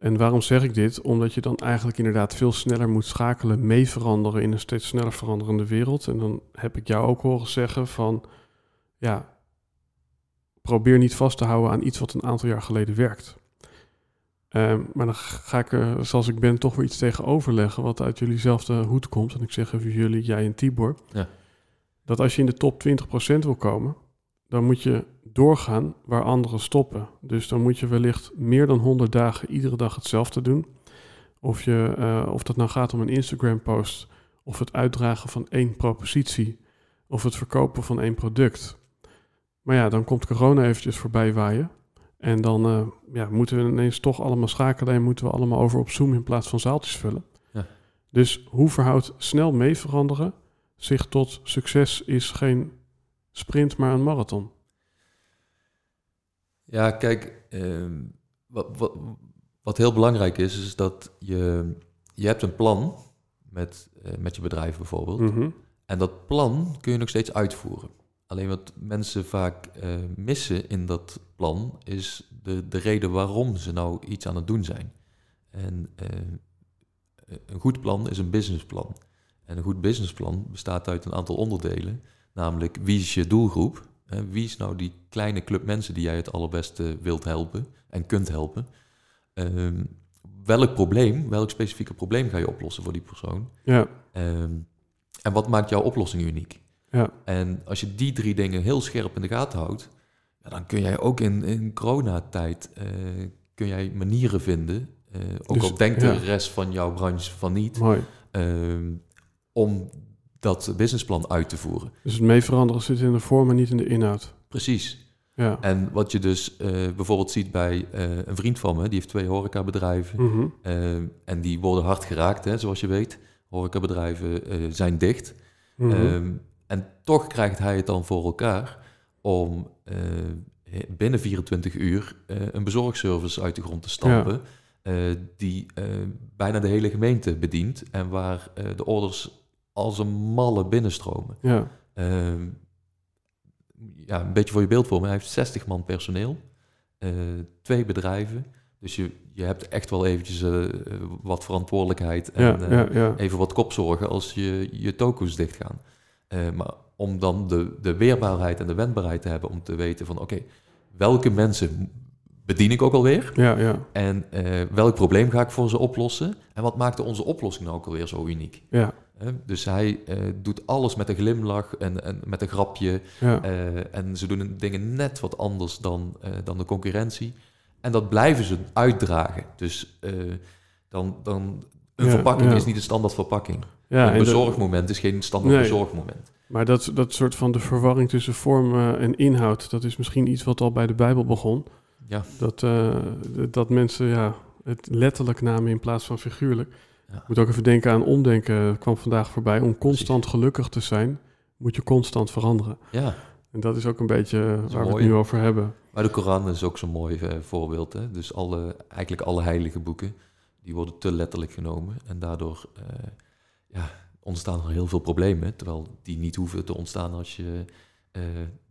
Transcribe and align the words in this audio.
en 0.02 0.16
waarom 0.16 0.40
zeg 0.40 0.62
ik 0.62 0.74
dit? 0.74 1.00
Omdat 1.00 1.34
je 1.34 1.40
dan 1.40 1.56
eigenlijk 1.56 1.98
inderdaad 1.98 2.34
veel 2.34 2.52
sneller 2.52 2.88
moet 2.88 3.04
schakelen, 3.04 3.66
mee 3.66 3.88
veranderen 3.88 4.42
in 4.42 4.52
een 4.52 4.58
steeds 4.58 4.86
sneller 4.86 5.12
veranderende 5.12 5.66
wereld. 5.66 6.06
En 6.06 6.18
dan 6.18 6.42
heb 6.52 6.76
ik 6.76 6.88
jou 6.88 7.06
ook 7.06 7.20
horen 7.20 7.46
zeggen 7.46 7.86
van, 7.86 8.24
ja, 8.96 9.36
probeer 10.62 10.98
niet 10.98 11.14
vast 11.14 11.38
te 11.38 11.44
houden 11.44 11.70
aan 11.70 11.82
iets 11.82 11.98
wat 11.98 12.14
een 12.14 12.22
aantal 12.22 12.48
jaar 12.48 12.62
geleden 12.62 12.94
werkt. 12.94 13.36
Ehm, 14.48 14.80
maar 14.92 15.06
dan 15.06 15.14
ga 15.14 15.58
ik 15.58 15.72
er, 15.72 16.06
zoals 16.06 16.28
ik 16.28 16.40
ben, 16.40 16.58
toch 16.58 16.74
weer 16.74 16.84
iets 16.84 16.98
tegenover 16.98 17.52
leggen 17.52 17.82
wat 17.82 18.00
uit 18.00 18.18
jullie 18.18 18.38
zelfde 18.38 18.74
hoed 18.74 19.08
komt. 19.08 19.34
En 19.34 19.42
ik 19.42 19.52
zeg 19.52 19.72
even 19.72 19.90
jullie, 19.90 20.22
jij 20.22 20.44
en 20.44 20.54
Tibor. 20.54 20.96
Ja. 21.12 21.28
Dat 22.04 22.20
als 22.20 22.34
je 22.34 22.40
in 22.40 22.46
de 22.46 22.54
top 22.54 22.82
20% 22.88 23.38
wil 23.38 23.56
komen, 23.56 23.96
dan 24.48 24.64
moet 24.64 24.82
je 24.82 25.04
doorgaan 25.32 25.94
waar 26.04 26.22
anderen 26.22 26.60
stoppen. 26.60 27.08
Dus 27.20 27.48
dan 27.48 27.62
moet 27.62 27.78
je 27.78 27.86
wellicht 27.86 28.30
meer 28.36 28.66
dan 28.66 28.78
100 28.78 29.12
dagen 29.12 29.50
iedere 29.50 29.76
dag 29.76 29.94
hetzelfde 29.94 30.42
doen. 30.42 30.66
Of, 31.40 31.62
je, 31.62 31.94
eh, 31.98 32.32
of 32.32 32.42
dat 32.42 32.56
nou 32.56 32.68
gaat 32.68 32.94
om 32.94 33.00
een 33.00 33.08
Instagram-post, 33.08 34.08
of 34.44 34.58
het 34.58 34.72
uitdragen 34.72 35.28
van 35.28 35.48
één 35.48 35.76
propositie, 35.76 36.58
of 37.06 37.22
het 37.22 37.36
verkopen 37.36 37.82
van 37.82 38.00
één 38.00 38.14
product. 38.14 38.78
Maar 39.62 39.76
ja, 39.76 39.88
dan 39.88 40.04
komt 40.04 40.26
corona 40.26 40.64
eventjes 40.64 40.96
voorbij 40.96 41.32
waaien. 41.32 41.70
En 42.18 42.40
dan 42.40 42.66
eh, 42.66 42.86
ja, 43.12 43.28
moeten 43.30 43.56
we 43.64 43.70
ineens 43.70 44.00
toch 44.00 44.20
allemaal 44.20 44.48
schakelen 44.48 44.94
en 44.94 45.02
moeten 45.02 45.24
we 45.24 45.30
allemaal 45.30 45.60
over 45.60 45.78
op 45.78 45.90
Zoom 45.90 46.14
in 46.14 46.22
plaats 46.22 46.48
van 46.48 46.60
zaaltjes 46.60 46.96
vullen. 46.96 47.24
Ja. 47.52 47.66
Dus 48.10 48.46
hoe 48.50 48.68
verhoudt 48.68 49.14
snel 49.16 49.52
mee 49.52 49.76
veranderen 49.76 50.34
zich 50.76 51.06
tot 51.06 51.40
succes 51.42 52.02
is 52.02 52.30
geen 52.30 52.72
sprint, 53.30 53.76
maar 53.76 53.92
een 53.92 54.02
marathon? 54.02 54.50
Ja, 56.72 56.90
kijk, 56.90 57.44
ehm, 57.48 58.02
wat, 58.46 58.76
wat, 58.76 58.92
wat 59.62 59.76
heel 59.76 59.92
belangrijk 59.92 60.38
is, 60.38 60.58
is 60.58 60.76
dat 60.76 61.12
je, 61.18 61.72
je 62.14 62.26
hebt 62.26 62.42
een 62.42 62.54
plan 62.54 62.94
met, 63.48 63.88
eh, 64.02 64.12
met 64.18 64.36
je 64.36 64.42
bedrijf 64.42 64.76
bijvoorbeeld. 64.76 65.20
Mhm. 65.20 65.50
En 65.86 65.98
dat 65.98 66.26
plan 66.26 66.76
kun 66.80 66.92
je 66.92 66.98
nog 66.98 67.08
steeds 67.08 67.32
uitvoeren. 67.32 67.90
Alleen 68.26 68.48
wat 68.48 68.72
mensen 68.76 69.24
vaak 69.24 69.66
eh, 69.66 69.96
missen 70.16 70.68
in 70.68 70.86
dat 70.86 71.20
plan 71.36 71.78
is 71.84 72.30
de, 72.42 72.68
de 72.68 72.78
reden 72.78 73.10
waarom 73.10 73.56
ze 73.56 73.72
nou 73.72 74.06
iets 74.06 74.26
aan 74.26 74.36
het 74.36 74.46
doen 74.46 74.64
zijn. 74.64 74.92
En 75.50 75.90
eh, 75.94 76.08
een 77.46 77.60
goed 77.60 77.80
plan 77.80 78.08
is 78.10 78.18
een 78.18 78.30
businessplan. 78.30 78.96
En 79.44 79.56
een 79.56 79.62
goed 79.62 79.80
businessplan 79.80 80.46
bestaat 80.50 80.88
uit 80.88 81.04
een 81.04 81.14
aantal 81.14 81.36
onderdelen. 81.36 82.02
Namelijk, 82.32 82.78
wie 82.82 82.98
is 82.98 83.14
je 83.14 83.26
doelgroep? 83.26 83.90
Hè, 84.12 84.28
wie 84.28 84.44
is 84.44 84.56
nou 84.56 84.76
die 84.76 84.92
kleine 85.08 85.44
club 85.44 85.64
mensen 85.64 85.94
die 85.94 86.02
jij 86.02 86.16
het 86.16 86.32
allerbeste 86.32 86.96
wilt 87.00 87.24
helpen 87.24 87.66
en 87.88 88.06
kunt 88.06 88.28
helpen? 88.28 88.66
Ehm, 89.34 89.84
welk 90.44 90.74
probleem, 90.74 91.28
welk 91.28 91.50
specifieke 91.50 91.94
probleem 91.94 92.28
ga 92.28 92.38
je 92.38 92.48
oplossen 92.48 92.82
voor 92.82 92.92
die 92.92 93.02
persoon? 93.02 93.48
Ja, 93.64 93.86
Ehm, 94.12 94.52
en 95.22 95.32
wat 95.32 95.48
maakt 95.48 95.70
jouw 95.70 95.80
oplossing 95.82 96.22
uniek? 96.22 96.60
ja, 96.90 97.10
En 97.24 97.62
als 97.64 97.80
je 97.80 97.94
die 97.94 98.12
drie 98.12 98.34
dingen 98.34 98.62
heel 98.62 98.80
scherp 98.80 99.16
in 99.16 99.22
de 99.22 99.28
gaten 99.28 99.58
houdt, 99.58 99.88
ja, 100.42 100.50
dan 100.50 100.66
kun 100.66 100.80
jij 100.80 100.98
ook 100.98 101.20
in, 101.20 101.42
in 101.44 101.72
coronatijd 101.72 102.70
eh, 102.74 102.84
kun 103.54 103.66
jij 103.66 103.90
manieren 103.94 104.40
vinden. 104.40 104.88
eh, 105.12 105.20
ook 105.46 105.54
Dus, 105.60 105.62
al 105.70 105.76
denkt 105.76 106.02
ja. 106.02 106.12
de 106.12 106.18
rest 106.18 106.48
van 106.50 106.72
jouw 106.72 106.92
branche 106.92 107.30
van 107.30 107.52
niet, 107.52 107.78
mooi. 107.78 108.00
ehm, 108.30 108.92
om 109.52 109.90
dat 110.42 110.74
businessplan 110.76 111.30
uit 111.30 111.48
te 111.48 111.56
voeren. 111.56 111.92
Dus 112.02 112.12
het 112.12 112.22
mee 112.22 112.42
veranderen 112.42 112.82
zit 112.82 113.00
in 113.00 113.12
de 113.12 113.20
vorm 113.20 113.50
en 113.50 113.56
niet 113.56 113.70
in 113.70 113.76
de 113.76 113.86
inhoud. 113.86 114.34
Precies. 114.48 115.14
Ja. 115.34 115.58
En 115.60 115.88
wat 115.92 116.12
je 116.12 116.18
dus 116.18 116.56
eh, 116.56 116.68
bijvoorbeeld 116.96 117.30
ziet 117.30 117.50
bij 117.50 117.86
eh, 117.92 118.16
een 118.24 118.36
vriend 118.36 118.58
van 118.58 118.76
me, 118.76 118.82
die 118.82 118.94
heeft 118.94 119.08
twee 119.08 119.26
horecabedrijven. 119.26 120.52
Eh, 120.62 120.94
en 121.24 121.40
die 121.40 121.60
worden 121.60 121.84
hard 121.84 122.04
geraakt, 122.04 122.44
hè, 122.44 122.58
zoals 122.58 122.80
je 122.80 122.86
weet. 122.86 123.18
Horecabedrijven 123.48 124.40
zijn 124.74 124.98
dicht. 124.98 125.34
Mhm. 125.76 125.90
Ehm, 125.90 126.32
en 126.66 126.86
toch 127.04 127.26
krijgt 127.26 127.58
hij 127.58 127.76
het 127.76 127.86
dan 127.86 128.04
voor 128.04 128.24
elkaar 128.24 128.78
om 129.20 129.70
binnen 130.88 131.20
24 131.20 131.74
uur 131.74 132.16
een 132.26 132.64
bezorgservice 132.64 133.42
uit 133.42 133.56
de 133.56 133.62
grond 133.62 133.82
te 133.82 133.90
stampen. 133.90 134.40
die 135.36 135.66
bijna 136.36 136.58
de 136.58 136.68
hele 136.68 136.90
gemeente 136.90 137.36
bedient 137.36 137.82
en 137.90 138.08
waar 138.08 138.50
de 138.76 138.84
orders 138.84 139.41
als 139.72 139.98
een 139.98 140.12
malle 140.12 140.66
binnenstromen. 140.66 141.36
ja. 141.40 141.68
Ehm, 141.94 142.46
ja, 144.06 144.20
een 144.20 144.32
beetje 144.32 144.52
voor 144.52 144.60
je 144.60 144.66
beeldvorming. 144.66 145.10
Hij 145.10 145.18
heeft 145.20 145.32
60 145.32 145.66
man 145.66 145.84
personeel, 145.84 146.36
eh, 146.98 147.10
twee 147.62 147.84
bedrijven. 147.84 148.46
Dus 148.78 148.96
je, 148.96 149.10
je 149.32 149.44
hebt 149.44 149.68
echt 149.68 149.90
wel 149.90 150.06
eventjes 150.06 150.42
eh, 150.42 150.64
wat 151.22 151.44
verantwoordelijkheid 151.44 152.32
en 152.32 152.44
Ja, 152.44 152.58
eh, 152.58 152.70
ja, 152.70 152.88
ja. 152.92 153.14
even 153.16 153.38
wat 153.38 153.52
kopzorgen 153.52 154.08
als 154.08 154.32
je, 154.32 154.68
je 154.72 154.96
tokus 154.96 155.36
dichtgaan. 155.36 155.80
Maar 156.54 156.74
om 156.96 157.18
dan 157.18 157.48
de, 157.48 157.76
de 157.80 157.96
weerbaarheid 157.96 158.60
en 158.60 158.66
de 158.66 158.74
wendbaarheid 158.74 159.22
te 159.22 159.28
hebben 159.28 159.50
om 159.50 159.62
te 159.62 159.74
weten 159.74 160.06
van 160.06 160.18
oké, 160.18 160.38
welke 160.96 161.30
mensen 161.30 161.90
bedien 162.46 162.70
ik 162.70 162.82
ook 162.82 162.92
alweer? 162.92 163.32
Ja, 163.34 163.58
ja, 163.58 163.78
En 163.92 164.24
welk 164.74 164.94
probleem 164.94 165.30
ga 165.30 165.40
ik 165.40 165.50
voor 165.50 165.68
ze 165.68 165.78
oplossen? 165.78 166.34
En 166.54 166.62
wat 166.62 166.76
maakte 166.76 167.02
onze 167.02 167.24
oplossing 167.24 167.64
nou 167.64 167.76
ook 167.76 167.86
alweer 167.86 168.06
zo 168.06 168.26
uniek? 168.26 168.62
ja? 168.70 168.94
Dus 169.46 169.64
hij 169.64 170.00
eh, 170.06 170.16
doet 170.42 170.66
alles 170.66 170.94
met 170.94 171.08
een 171.08 171.14
glimlach 171.14 171.76
en, 171.76 172.04
en 172.04 172.20
met 172.24 172.42
een 172.42 172.48
grapje. 172.48 173.00
ja. 173.20 173.42
eh, 173.42 173.94
en 173.94 174.16
ze 174.16 174.26
doen 174.26 174.54
dingen 174.58 174.94
net 174.94 175.20
wat 175.20 175.38
anders 175.38 175.78
dan, 175.78 176.16
eh, 176.20 176.30
dan 176.44 176.58
de 176.58 176.64
concurrentie. 176.64 177.34
En 177.80 177.92
dat 177.92 178.08
blijven 178.08 178.44
ze 178.44 178.56
uitdragen. 178.72 179.44
Dus 179.56 179.98
dan, 180.88 181.16
dan 181.22 181.64
een 181.96 182.04
Ja, 182.04 182.10
verpakking 182.10 182.50
ja. 182.50 182.56
is 182.56 182.64
niet 182.64 182.76
een 182.76 182.82
standaard 182.82 183.14
verpakking. 183.14 183.64
een 183.88 184.12
de- 184.12 184.18
bezorgmoment 184.18 184.90
is 184.90 184.98
geen 184.98 185.22
standaard 185.22 185.54
Nee. 185.54 185.62
bezorgmoment. 185.62 186.30
maar 186.46 186.64
dat, 186.64 186.90
dat 186.94 187.12
soort 187.12 187.34
van 187.34 187.52
de 187.52 187.58
verwarring 187.58 188.08
tussen 188.08 188.34
vorm 188.34 188.94
en 188.94 189.14
inhoud, 189.16 189.70
dat 189.70 189.84
is 189.84 189.96
misschien 189.96 190.26
iets 190.26 190.44
wat 190.44 190.60
al 190.60 190.72
bij 190.72 190.86
de 190.86 190.94
Bijbel 190.94 191.24
begon. 191.24 191.64
Ja, 192.06 192.24
Dat, 192.38 192.64
dat 193.50 193.68
mensen 193.70 194.06
ja, 194.06 194.34
het 194.64 194.88
letterlijk 194.90 195.40
namen 195.40 195.70
in 195.70 195.80
plaats 195.80 196.04
van 196.04 196.18
figuurlijk. 196.18 196.74
Ja. 197.12 197.24
Moet 197.26 197.38
ook 197.38 197.48
even 197.48 197.62
denken 197.62 197.92
aan 197.92 198.04
omdenken, 198.04 198.64
dat 198.64 198.78
kwam 198.78 198.96
vandaag 198.96 199.30
voorbij. 199.30 199.60
Om 199.60 199.78
constant 199.78 200.26
gelukkig 200.26 200.68
te 200.68 200.80
zijn, 200.80 201.20
moet 201.56 201.76
je 201.76 201.82
constant 201.82 202.30
veranderen. 202.30 202.78
ja. 202.90 203.14
En 203.52 203.60
dat 203.60 203.76
is 203.76 203.86
ook 203.86 204.00
een 204.00 204.06
beetje 204.06 204.38
eh, 204.38 204.72
waar 204.72 204.86
we 204.86 204.92
het 204.92 205.02
nu 205.02 205.12
over 205.14 205.38
hebben. 205.38 205.74
Maar 205.90 206.02
de 206.02 206.10
Koran 206.10 206.48
is 206.48 206.62
ook 206.62 206.78
zo'n 206.78 206.90
mooi 206.90 207.16
eh, 207.16 207.40
voorbeeld. 207.40 207.92
Hè? 207.92 208.10
Dus 208.10 208.34
alle, 208.34 208.76
eigenlijk 208.88 209.22
alle 209.22 209.42
heilige 209.42 209.78
boeken, 209.78 210.14
die 210.62 210.74
worden 210.74 210.98
te 210.98 211.12
letterlijk 211.12 211.52
genomen. 211.52 211.96
En 212.06 212.18
daardoor 212.18 212.64
eh, 212.76 212.84
ja, 213.66 213.90
ontstaan 214.20 214.64
er 214.64 214.70
heel 214.70 214.86
veel 214.86 214.98
problemen. 214.98 215.56
Terwijl 215.56 215.98
die 216.02 216.18
niet 216.18 216.36
hoeven 216.36 216.64
te 216.64 216.76
ontstaan 216.76 217.12
als 217.12 217.36
je 217.36 217.64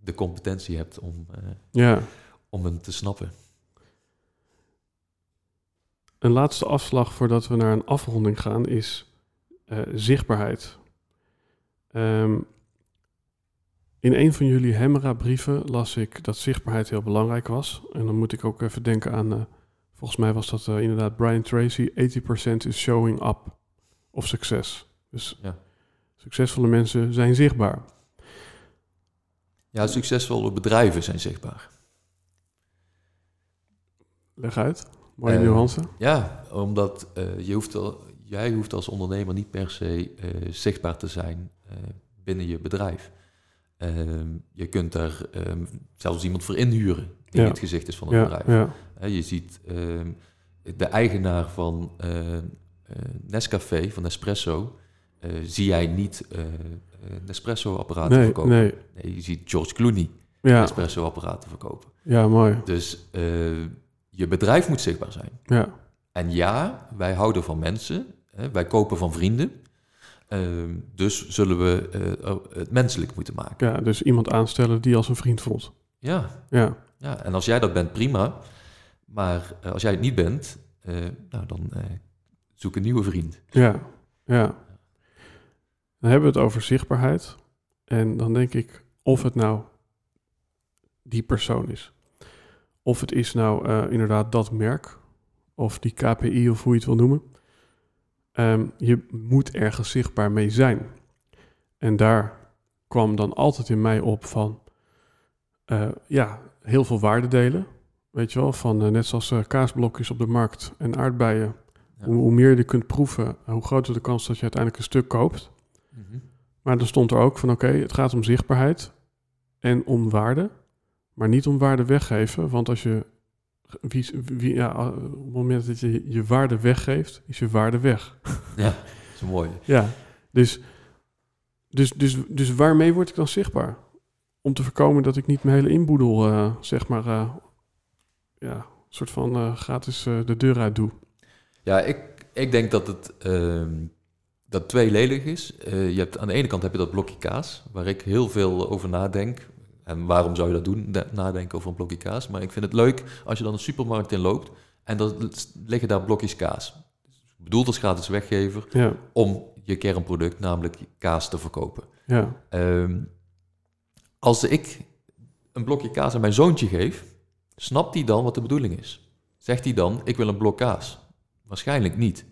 de 0.03 0.13
competentie 0.13 0.77
hebt 0.77 0.99
om, 0.99 1.25
Ja, 1.71 2.01
om 2.49 2.65
hem 2.65 2.81
te 2.81 2.91
snappen. 2.91 3.31
Een 6.21 6.31
laatste 6.31 6.65
afslag 6.65 7.13
voordat 7.13 7.47
we 7.47 7.55
naar 7.55 7.71
een 7.71 7.85
afronding 7.85 8.41
gaan 8.41 8.65
is 8.65 9.11
eh, 9.65 9.81
zichtbaarheid. 9.93 10.77
Ehm, 11.91 12.39
in 13.99 14.13
een 14.13 14.33
van 14.33 14.45
jullie 14.45 14.73
Hemera-brieven 14.73 15.63
las 15.65 15.97
ik 15.97 16.23
dat 16.23 16.37
zichtbaarheid 16.37 16.89
heel 16.89 17.01
belangrijk 17.01 17.47
was. 17.47 17.81
En 17.93 18.05
dan 18.05 18.17
moet 18.17 18.33
ik 18.33 18.45
ook 18.45 18.61
even 18.61 18.83
denken 18.83 19.11
aan, 19.11 19.33
eh, 19.33 19.41
volgens 19.93 20.19
mij 20.19 20.33
was 20.33 20.49
dat 20.49 20.67
eh, 20.67 20.81
inderdaad 20.81 21.15
Brian 21.15 21.41
Tracy, 21.41 21.89
80% 21.95 22.65
is 22.65 22.77
showing 22.77 23.27
up 23.27 23.37
of 24.09 24.27
succes. 24.27 24.87
Dus 25.09 25.39
Ja. 25.41 25.57
succesvolle 26.15 26.67
mensen 26.67 27.13
zijn 27.13 27.35
zichtbaar. 27.35 27.81
Ja, 29.69 29.87
succesvolle 29.87 30.51
bedrijven 30.51 31.03
zijn 31.03 31.19
zichtbaar. 31.19 31.69
Leg 34.33 34.57
uit, 34.57 34.89
Eh, 35.21 35.43
Johansen. 35.43 35.87
Ja, 35.97 36.43
omdat 36.51 37.07
eh, 37.13 37.23
je 37.47 37.53
hoeft 37.53 37.75
al, 37.75 38.03
jij 38.23 38.51
hoeft 38.51 38.73
als 38.73 38.87
ondernemer 38.87 39.33
niet 39.33 39.51
per 39.51 39.69
se 39.69 40.11
eh, 40.19 40.29
zichtbaar 40.51 40.97
te 40.97 41.07
zijn 41.07 41.51
eh, 41.69 41.75
binnen 42.23 42.47
je 42.47 42.59
bedrijf. 42.59 43.11
Ehm, 43.77 44.27
je 44.53 44.65
kunt 44.67 44.91
daar 44.91 45.21
ehm, 45.31 45.63
zelfs 45.95 46.23
iemand 46.23 46.43
voor 46.43 46.57
inhuren 46.57 47.09
die 47.29 47.41
Ja. 47.41 47.47
het 47.47 47.59
gezicht 47.59 47.87
is 47.87 47.97
van 47.97 48.07
het 48.13 48.17
Ja, 48.17 48.37
bedrijf. 48.37 48.69
ja, 48.99 49.05
je 49.05 49.21
ziet 49.21 49.59
ehm, 49.67 50.11
de 50.75 50.85
eigenaar 50.85 51.49
van 51.49 51.91
Nescafé, 53.27 53.89
van 53.89 54.03
Nespresso, 54.03 54.75
zie 55.43 55.65
jij 55.65 55.87
niet 55.87 56.27
Nespresso-apparaten 57.25 58.15
nee, 58.17 58.25
verkopen. 58.25 58.51
nee, 58.51 58.73
Nee, 59.03 59.15
je 59.15 59.21
ziet 59.21 59.41
George 59.49 59.73
Clooney 59.73 60.09
ja, 60.41 60.59
Nespresso-apparaten 60.61 61.49
verkopen. 61.49 61.89
ja, 62.03 62.27
mooi. 62.27 62.57
Dus 62.65 63.09
je 64.21 64.27
bedrijf 64.27 64.69
moet 64.69 64.81
zichtbaar 64.81 65.11
zijn. 65.11 65.29
Ja, 65.43 65.69
En 66.11 66.31
ja, 66.31 66.87
wij 66.97 67.13
houden 67.13 67.43
van 67.43 67.59
mensen, 67.59 68.05
hè, 68.35 68.51
wij 68.51 68.65
kopen 68.65 68.97
van 68.97 69.11
vrienden. 69.11 69.51
Ehm, 70.27 70.75
dus 70.95 71.27
zullen 71.29 71.57
we 71.57 71.89
eh, 72.23 72.35
het 72.57 72.71
menselijk 72.71 73.15
moeten 73.15 73.33
maken. 73.33 73.67
ja, 73.67 73.77
dus 73.77 74.01
iemand 74.01 74.31
aanstellen 74.31 74.81
die 74.81 74.95
als 74.95 75.09
een 75.09 75.15
vriend 75.15 75.41
voelt. 75.41 75.73
Ja, 75.99 76.29
Ja, 76.49 76.77
ja, 76.97 77.23
en 77.23 77.33
als 77.33 77.45
jij 77.45 77.59
dat 77.59 77.73
bent, 77.73 77.93
prima. 77.93 78.37
Maar 79.05 79.53
eh, 79.61 79.71
als 79.71 79.81
jij 79.81 79.91
het 79.91 79.99
niet 79.99 80.15
bent, 80.15 80.57
eh, 80.81 80.95
nou, 81.29 81.45
dan 81.45 81.71
zoek 82.53 82.75
een 82.75 82.81
nieuwe 82.81 83.03
vriend. 83.03 83.41
Ja, 83.49 83.79
ja. 84.25 84.45
Dan 85.99 86.09
hebben 86.09 86.31
we 86.31 86.37
het 86.37 86.45
over 86.45 86.61
zichtbaarheid. 86.61 87.35
En 87.85 88.17
dan 88.17 88.33
denk 88.33 88.53
ik 88.53 88.83
of 89.03 89.23
het 89.23 89.35
nou 89.35 89.61
die 91.03 91.23
persoon 91.23 91.69
is. 91.69 91.93
Of 92.83 93.01
het 93.01 93.11
is 93.11 93.33
nou 93.33 93.67
eh, 93.67 93.91
inderdaad 93.91 94.31
dat 94.31 94.51
merk. 94.51 94.97
Of 95.55 95.79
die 95.79 95.91
KPI 95.91 96.49
of 96.49 96.63
hoe 96.63 96.73
je 96.73 96.77
het 96.79 96.87
wil 96.87 96.95
noemen. 96.97 97.21
Ehm, 98.31 98.65
je 98.77 99.05
moet 99.09 99.51
ergens 99.51 99.89
zichtbaar 99.91 100.31
mee 100.31 100.49
zijn. 100.49 100.87
En 101.77 101.95
daar 101.95 102.37
kwam 102.87 103.15
dan 103.15 103.33
altijd 103.33 103.69
in 103.69 103.81
mij 103.81 103.99
op 103.99 104.25
van... 104.25 104.59
eh, 105.65 105.89
ja, 106.07 106.41
heel 106.61 106.83
veel 106.83 106.99
waarde 106.99 107.27
delen. 107.27 107.65
Weet 108.09 108.33
je 108.33 108.39
wel, 108.39 108.53
van 108.53 108.83
eh, 108.83 108.87
net 108.89 109.05
zoals 109.05 109.33
kaasblokjes 109.47 110.11
op 110.11 110.19
de 110.19 110.27
markt 110.27 110.73
en 110.77 110.97
aardbeien. 110.97 111.55
Ja. 111.97 112.05
Hoe, 112.05 112.15
hoe 112.15 112.31
meer 112.31 112.49
je 112.49 112.55
die 112.55 112.65
kunt 112.65 112.87
proeven, 112.87 113.35
hoe 113.45 113.61
groter 113.63 113.93
de 113.93 113.99
kans 113.99 114.27
dat 114.27 114.35
je 114.35 114.41
uiteindelijk 114.41 114.81
een 114.81 114.89
stuk 114.89 115.07
koopt. 115.07 115.51
Mhm. 115.89 116.17
Maar 116.61 116.77
er 116.77 116.87
stond 116.87 117.11
er 117.11 117.17
ook 117.17 117.37
van 117.37 117.49
oké, 117.51 117.67
het 117.67 117.93
gaat 117.93 118.13
om 118.13 118.23
zichtbaarheid 118.23 118.93
en 119.59 119.85
om 119.85 120.09
waarde, 120.09 120.49
maar 121.13 121.27
niet 121.27 121.47
om 121.47 121.57
waarde 121.57 121.85
weggeven. 121.85 122.49
Want 122.49 122.69
als 122.69 122.83
je, 122.83 123.05
wie, 123.81 124.09
wie, 124.25 124.53
ja, 124.53 124.87
op 124.87 125.01
het 125.01 125.33
moment 125.33 125.67
dat 125.67 125.79
je 125.79 126.09
je 126.09 126.23
waarde 126.23 126.59
weggeeft, 126.59 127.21
is 127.27 127.39
je 127.39 127.49
waarde 127.49 127.79
weg. 127.79 128.17
Ja, 128.55 128.63
dat 128.63 128.75
is 129.15 129.21
mooi. 129.21 129.49
Ja, 129.63 129.89
dus, 130.31 130.59
dus, 131.67 131.91
dus, 131.91 132.17
dus 132.27 132.55
waarmee 132.55 132.93
word 132.93 133.09
ik 133.09 133.15
dan 133.15 133.27
zichtbaar? 133.27 133.77
Om 134.41 134.53
te 134.53 134.63
voorkomen 134.63 135.03
dat 135.03 135.17
ik 135.17 135.25
niet 135.25 135.43
mijn 135.43 135.55
hele 135.55 135.69
inboedel, 135.69 136.27
eh, 136.27 136.55
zeg 136.61 136.87
maar, 136.87 137.05
eh, 137.05 137.35
ja, 138.37 138.55
een 138.55 138.63
soort 138.89 139.09
van 139.09 139.35
eh, 139.35 139.55
gratis 139.55 140.03
de 140.03 140.37
deur 140.37 140.59
uit 140.59 140.75
doe. 140.75 140.89
Ja, 141.63 141.81
ik, 141.81 141.97
ik 142.33 142.51
denk 142.51 142.71
dat 142.71 142.87
het 142.87 143.17
ehm, 143.17 143.85
dat 144.45 144.69
tweeledig 144.69 145.23
is. 145.23 145.53
Je 145.65 145.93
hebt, 145.97 146.17
aan 146.17 146.27
de 146.27 146.33
ene 146.33 146.47
kant 146.47 146.61
heb 146.61 146.71
je 146.71 146.77
dat 146.77 146.91
blokje 146.91 147.17
kaas, 147.17 147.63
waar 147.71 147.87
ik 147.87 148.01
heel 148.01 148.29
veel 148.29 148.69
over 148.69 148.89
nadenk. 148.89 149.49
En 149.83 150.05
waarom 150.05 150.35
zou 150.35 150.47
je 150.47 150.53
dat 150.53 150.65
doen, 150.65 150.91
de- 150.91 151.07
nadenken 151.11 151.57
over 151.57 151.69
een 151.69 151.75
blokje 151.75 151.97
kaas? 151.97 152.27
Maar 152.27 152.41
ik 152.41 152.51
vind 152.51 152.65
het 152.65 152.73
leuk 152.73 153.03
als 153.25 153.37
je 153.37 153.43
dan 153.43 153.53
een 153.53 153.59
supermarkt 153.59 154.11
in 154.11 154.19
loopt 154.19 154.51
en 154.83 154.97
dan 154.97 155.31
liggen 155.65 155.87
daar 155.87 156.01
blokjes 156.03 156.35
kaas. 156.35 156.73
Bedoeld 157.37 157.67
als 157.67 157.77
gratis 157.77 158.07
weggever 158.07 158.65
Ja, 158.71 158.93
om 159.13 159.43
je 159.63 159.75
kernproduct, 159.75 160.39
namelijk 160.39 160.77
kaas, 160.97 161.29
te 161.29 161.37
verkopen. 161.37 161.83
ja, 162.05 162.35
Ehm, 162.49 162.99
als 164.19 164.43
ik 164.43 164.81
een 165.53 165.63
blokje 165.63 165.91
kaas 165.91 166.15
aan 166.15 166.21
mijn 166.21 166.33
zoontje 166.33 166.67
geef, 166.67 167.05
snapt 167.55 167.93
hij 167.93 168.03
dan 168.03 168.23
wat 168.23 168.35
de 168.35 168.41
bedoeling 168.41 168.79
is? 168.79 169.09
Zegt 169.37 169.63
hij 169.63 169.73
dan, 169.73 170.01
ik 170.03 170.17
wil 170.17 170.27
een 170.27 170.37
blok 170.37 170.57
kaas? 170.57 170.99
Waarschijnlijk 171.43 171.97
niet. 171.97 172.25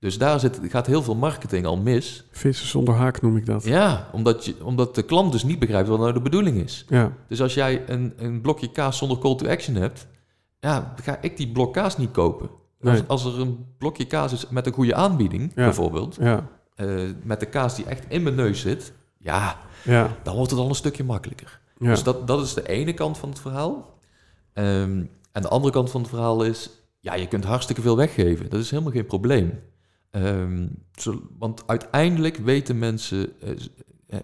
Dus 0.00 0.18
daar 0.18 0.40
zit, 0.40 0.60
gaat 0.62 0.86
heel 0.86 1.02
veel 1.02 1.14
marketing 1.14 1.66
al 1.66 1.76
mis. 1.76 2.24
vissen 2.30 2.66
zonder 2.66 2.94
haak 2.94 3.22
noem 3.22 3.36
ik 3.36 3.46
dat. 3.46 3.64
Ja, 3.64 4.08
omdat, 4.12 4.44
je, 4.44 4.54
omdat 4.64 4.94
de 4.94 5.02
klant 5.02 5.32
dus 5.32 5.44
niet 5.44 5.58
begrijpt 5.58 5.88
wat 5.88 5.98
nou 5.98 6.12
de 6.12 6.20
bedoeling 6.20 6.56
is. 6.56 6.84
Ja, 6.88 7.12
Dus 7.28 7.42
als 7.42 7.54
jij 7.54 7.82
een, 7.88 8.12
een 8.16 8.40
blokje 8.40 8.70
kaas 8.70 8.98
zonder 8.98 9.18
call 9.18 9.34
to 9.36 9.46
action 9.48 9.74
hebt, 9.76 10.06
ja, 10.60 10.94
ga 11.02 11.18
ik 11.20 11.36
die 11.36 11.48
blok 11.52 11.72
kaas 11.72 11.96
niet 11.98 12.10
kopen. 12.10 12.48
Nee. 12.80 13.02
Als, 13.06 13.24
als 13.24 13.34
er 13.34 13.40
een 13.40 13.66
blokje 13.78 14.04
kaas 14.04 14.32
is 14.32 14.48
met 14.48 14.66
een 14.66 14.72
goede 14.72 14.94
aanbieding, 14.94 15.52
Ja. 15.54 15.64
bijvoorbeeld, 15.64 16.16
ja, 16.20 16.48
eh, 16.74 16.86
met 17.22 17.40
de 17.40 17.46
kaas 17.46 17.74
die 17.76 17.84
echt 17.84 18.04
in 18.08 18.22
mijn 18.22 18.34
neus 18.34 18.60
zit, 18.60 18.92
ja, 19.18 19.56
ja, 19.84 20.16
dan 20.22 20.34
wordt 20.36 20.50
het 20.50 20.60
al 20.60 20.68
een 20.68 20.74
stukje 20.74 21.04
makkelijker. 21.04 21.60
ja. 21.78 21.88
Dus 21.90 22.02
dat, 22.02 22.26
dat 22.26 22.42
is 22.44 22.54
de 22.54 22.68
ene 22.68 22.92
kant 22.94 23.18
van 23.18 23.28
het 23.28 23.40
verhaal. 23.40 23.98
Ehm, 24.52 25.04
en 25.32 25.42
de 25.42 25.48
andere 25.48 25.72
kant 25.72 25.90
van 25.90 26.00
het 26.00 26.10
verhaal 26.10 26.42
is, 26.44 26.70
ja, 27.00 27.14
je 27.14 27.26
kunt 27.28 27.44
hartstikke 27.44 27.82
veel 27.82 27.96
weggeven. 27.96 28.50
Dat 28.50 28.60
is 28.60 28.70
helemaal 28.70 28.92
geen 28.92 29.06
probleem. 29.06 29.58
Ehm, 30.10 30.68
zo- 30.92 31.28
want 31.38 31.66
uiteindelijk 31.66 32.36
weten 32.36 32.78
mensen, 32.78 33.40
eh, 33.40 33.50
eh, 34.06 34.18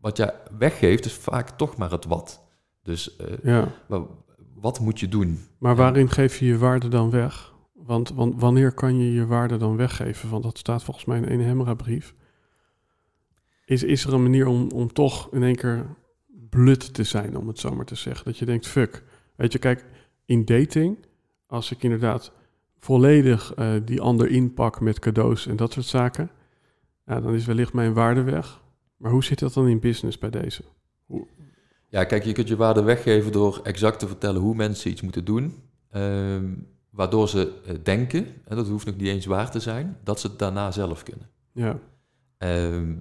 wat 0.00 0.16
jij 0.16 0.34
weggeeft 0.58 1.04
is 1.04 1.14
vaak 1.14 1.50
toch 1.50 1.76
maar 1.76 1.90
het 1.90 2.04
wat. 2.04 2.42
Dus 2.82 3.16
eh, 3.16 3.26
ja. 3.42 3.72
wa- 3.88 4.06
wat 4.54 4.80
moet 4.80 5.00
je 5.00 5.08
doen? 5.08 5.38
Maar 5.58 5.76
waarin 5.76 6.08
geef 6.10 6.38
je 6.38 6.46
je 6.46 6.58
waarde 6.58 6.88
dan 6.88 7.10
weg? 7.10 7.52
Want, 7.74 8.08
want 8.10 8.40
wanneer 8.40 8.72
kan 8.72 8.98
je 8.98 9.12
je 9.12 9.26
waarde 9.26 9.56
dan 9.56 9.76
weggeven? 9.76 10.30
Want 10.30 10.42
dat 10.42 10.58
staat 10.58 10.84
volgens 10.84 11.04
mij 11.06 11.18
in 11.20 11.28
een 11.28 11.40
Hemera-brief. 11.46 12.14
Is, 13.64 13.82
is 13.82 14.04
er 14.04 14.12
een 14.14 14.22
manier 14.22 14.46
om, 14.46 14.70
om 14.70 14.92
toch 14.92 15.32
in 15.32 15.42
één 15.42 15.56
keer 15.56 15.86
blut 16.50 16.94
te 16.94 17.04
zijn, 17.04 17.36
om 17.36 17.48
het 17.48 17.58
zo 17.58 17.74
maar 17.74 17.84
te 17.84 17.94
zeggen? 17.94 18.24
Dat 18.24 18.38
je 18.38 18.44
denkt, 18.44 18.66
fuck. 18.66 19.02
Weet 19.36 19.52
je, 19.52 19.58
kijk, 19.58 19.84
in 20.24 20.44
dating, 20.44 20.98
als 21.46 21.70
ik 21.70 21.82
inderdaad 21.82 22.32
volledig 22.80 23.54
eh, 23.54 23.72
die 23.84 24.00
ander 24.00 24.28
inpak 24.30 24.80
met 24.80 24.98
cadeaus 24.98 25.46
en 25.46 25.56
dat 25.56 25.72
soort 25.72 25.86
zaken, 25.86 26.30
ja, 27.06 27.20
dan 27.20 27.34
is 27.34 27.44
wellicht 27.46 27.72
mijn 27.72 27.92
waarde 27.92 28.22
weg. 28.22 28.60
Maar 28.96 29.10
hoe 29.10 29.24
zit 29.24 29.38
dat 29.38 29.52
dan 29.54 29.68
in 29.68 29.80
business 29.80 30.18
bij 30.18 30.30
deze? 30.30 30.62
Hoe- 31.06 31.26
Ja, 31.88 32.04
kijk, 32.04 32.24
je 32.24 32.32
kunt 32.32 32.48
je 32.48 32.56
waarde 32.56 32.82
weggeven 32.82 33.32
door 33.32 33.60
exact 33.62 33.98
te 33.98 34.06
vertellen 34.06 34.40
hoe 34.40 34.54
mensen 34.54 34.90
iets 34.90 35.00
moeten 35.02 35.24
doen. 35.24 35.54
ehm, 35.90 36.44
waardoor 36.90 37.28
ze 37.28 37.52
eh, 37.66 37.74
denken, 37.82 38.26
en 38.44 38.56
dat 38.56 38.68
hoeft 38.68 38.86
nog 38.86 38.96
niet 38.96 39.06
eens 39.08 39.26
waar 39.26 39.50
te 39.50 39.60
zijn, 39.60 39.96
dat 40.04 40.20
ze 40.20 40.26
het 40.26 40.38
daarna 40.38 40.70
zelf 40.70 41.02
kunnen. 41.02 41.28
Ja, 41.52 41.78
Ehm, 42.38 42.92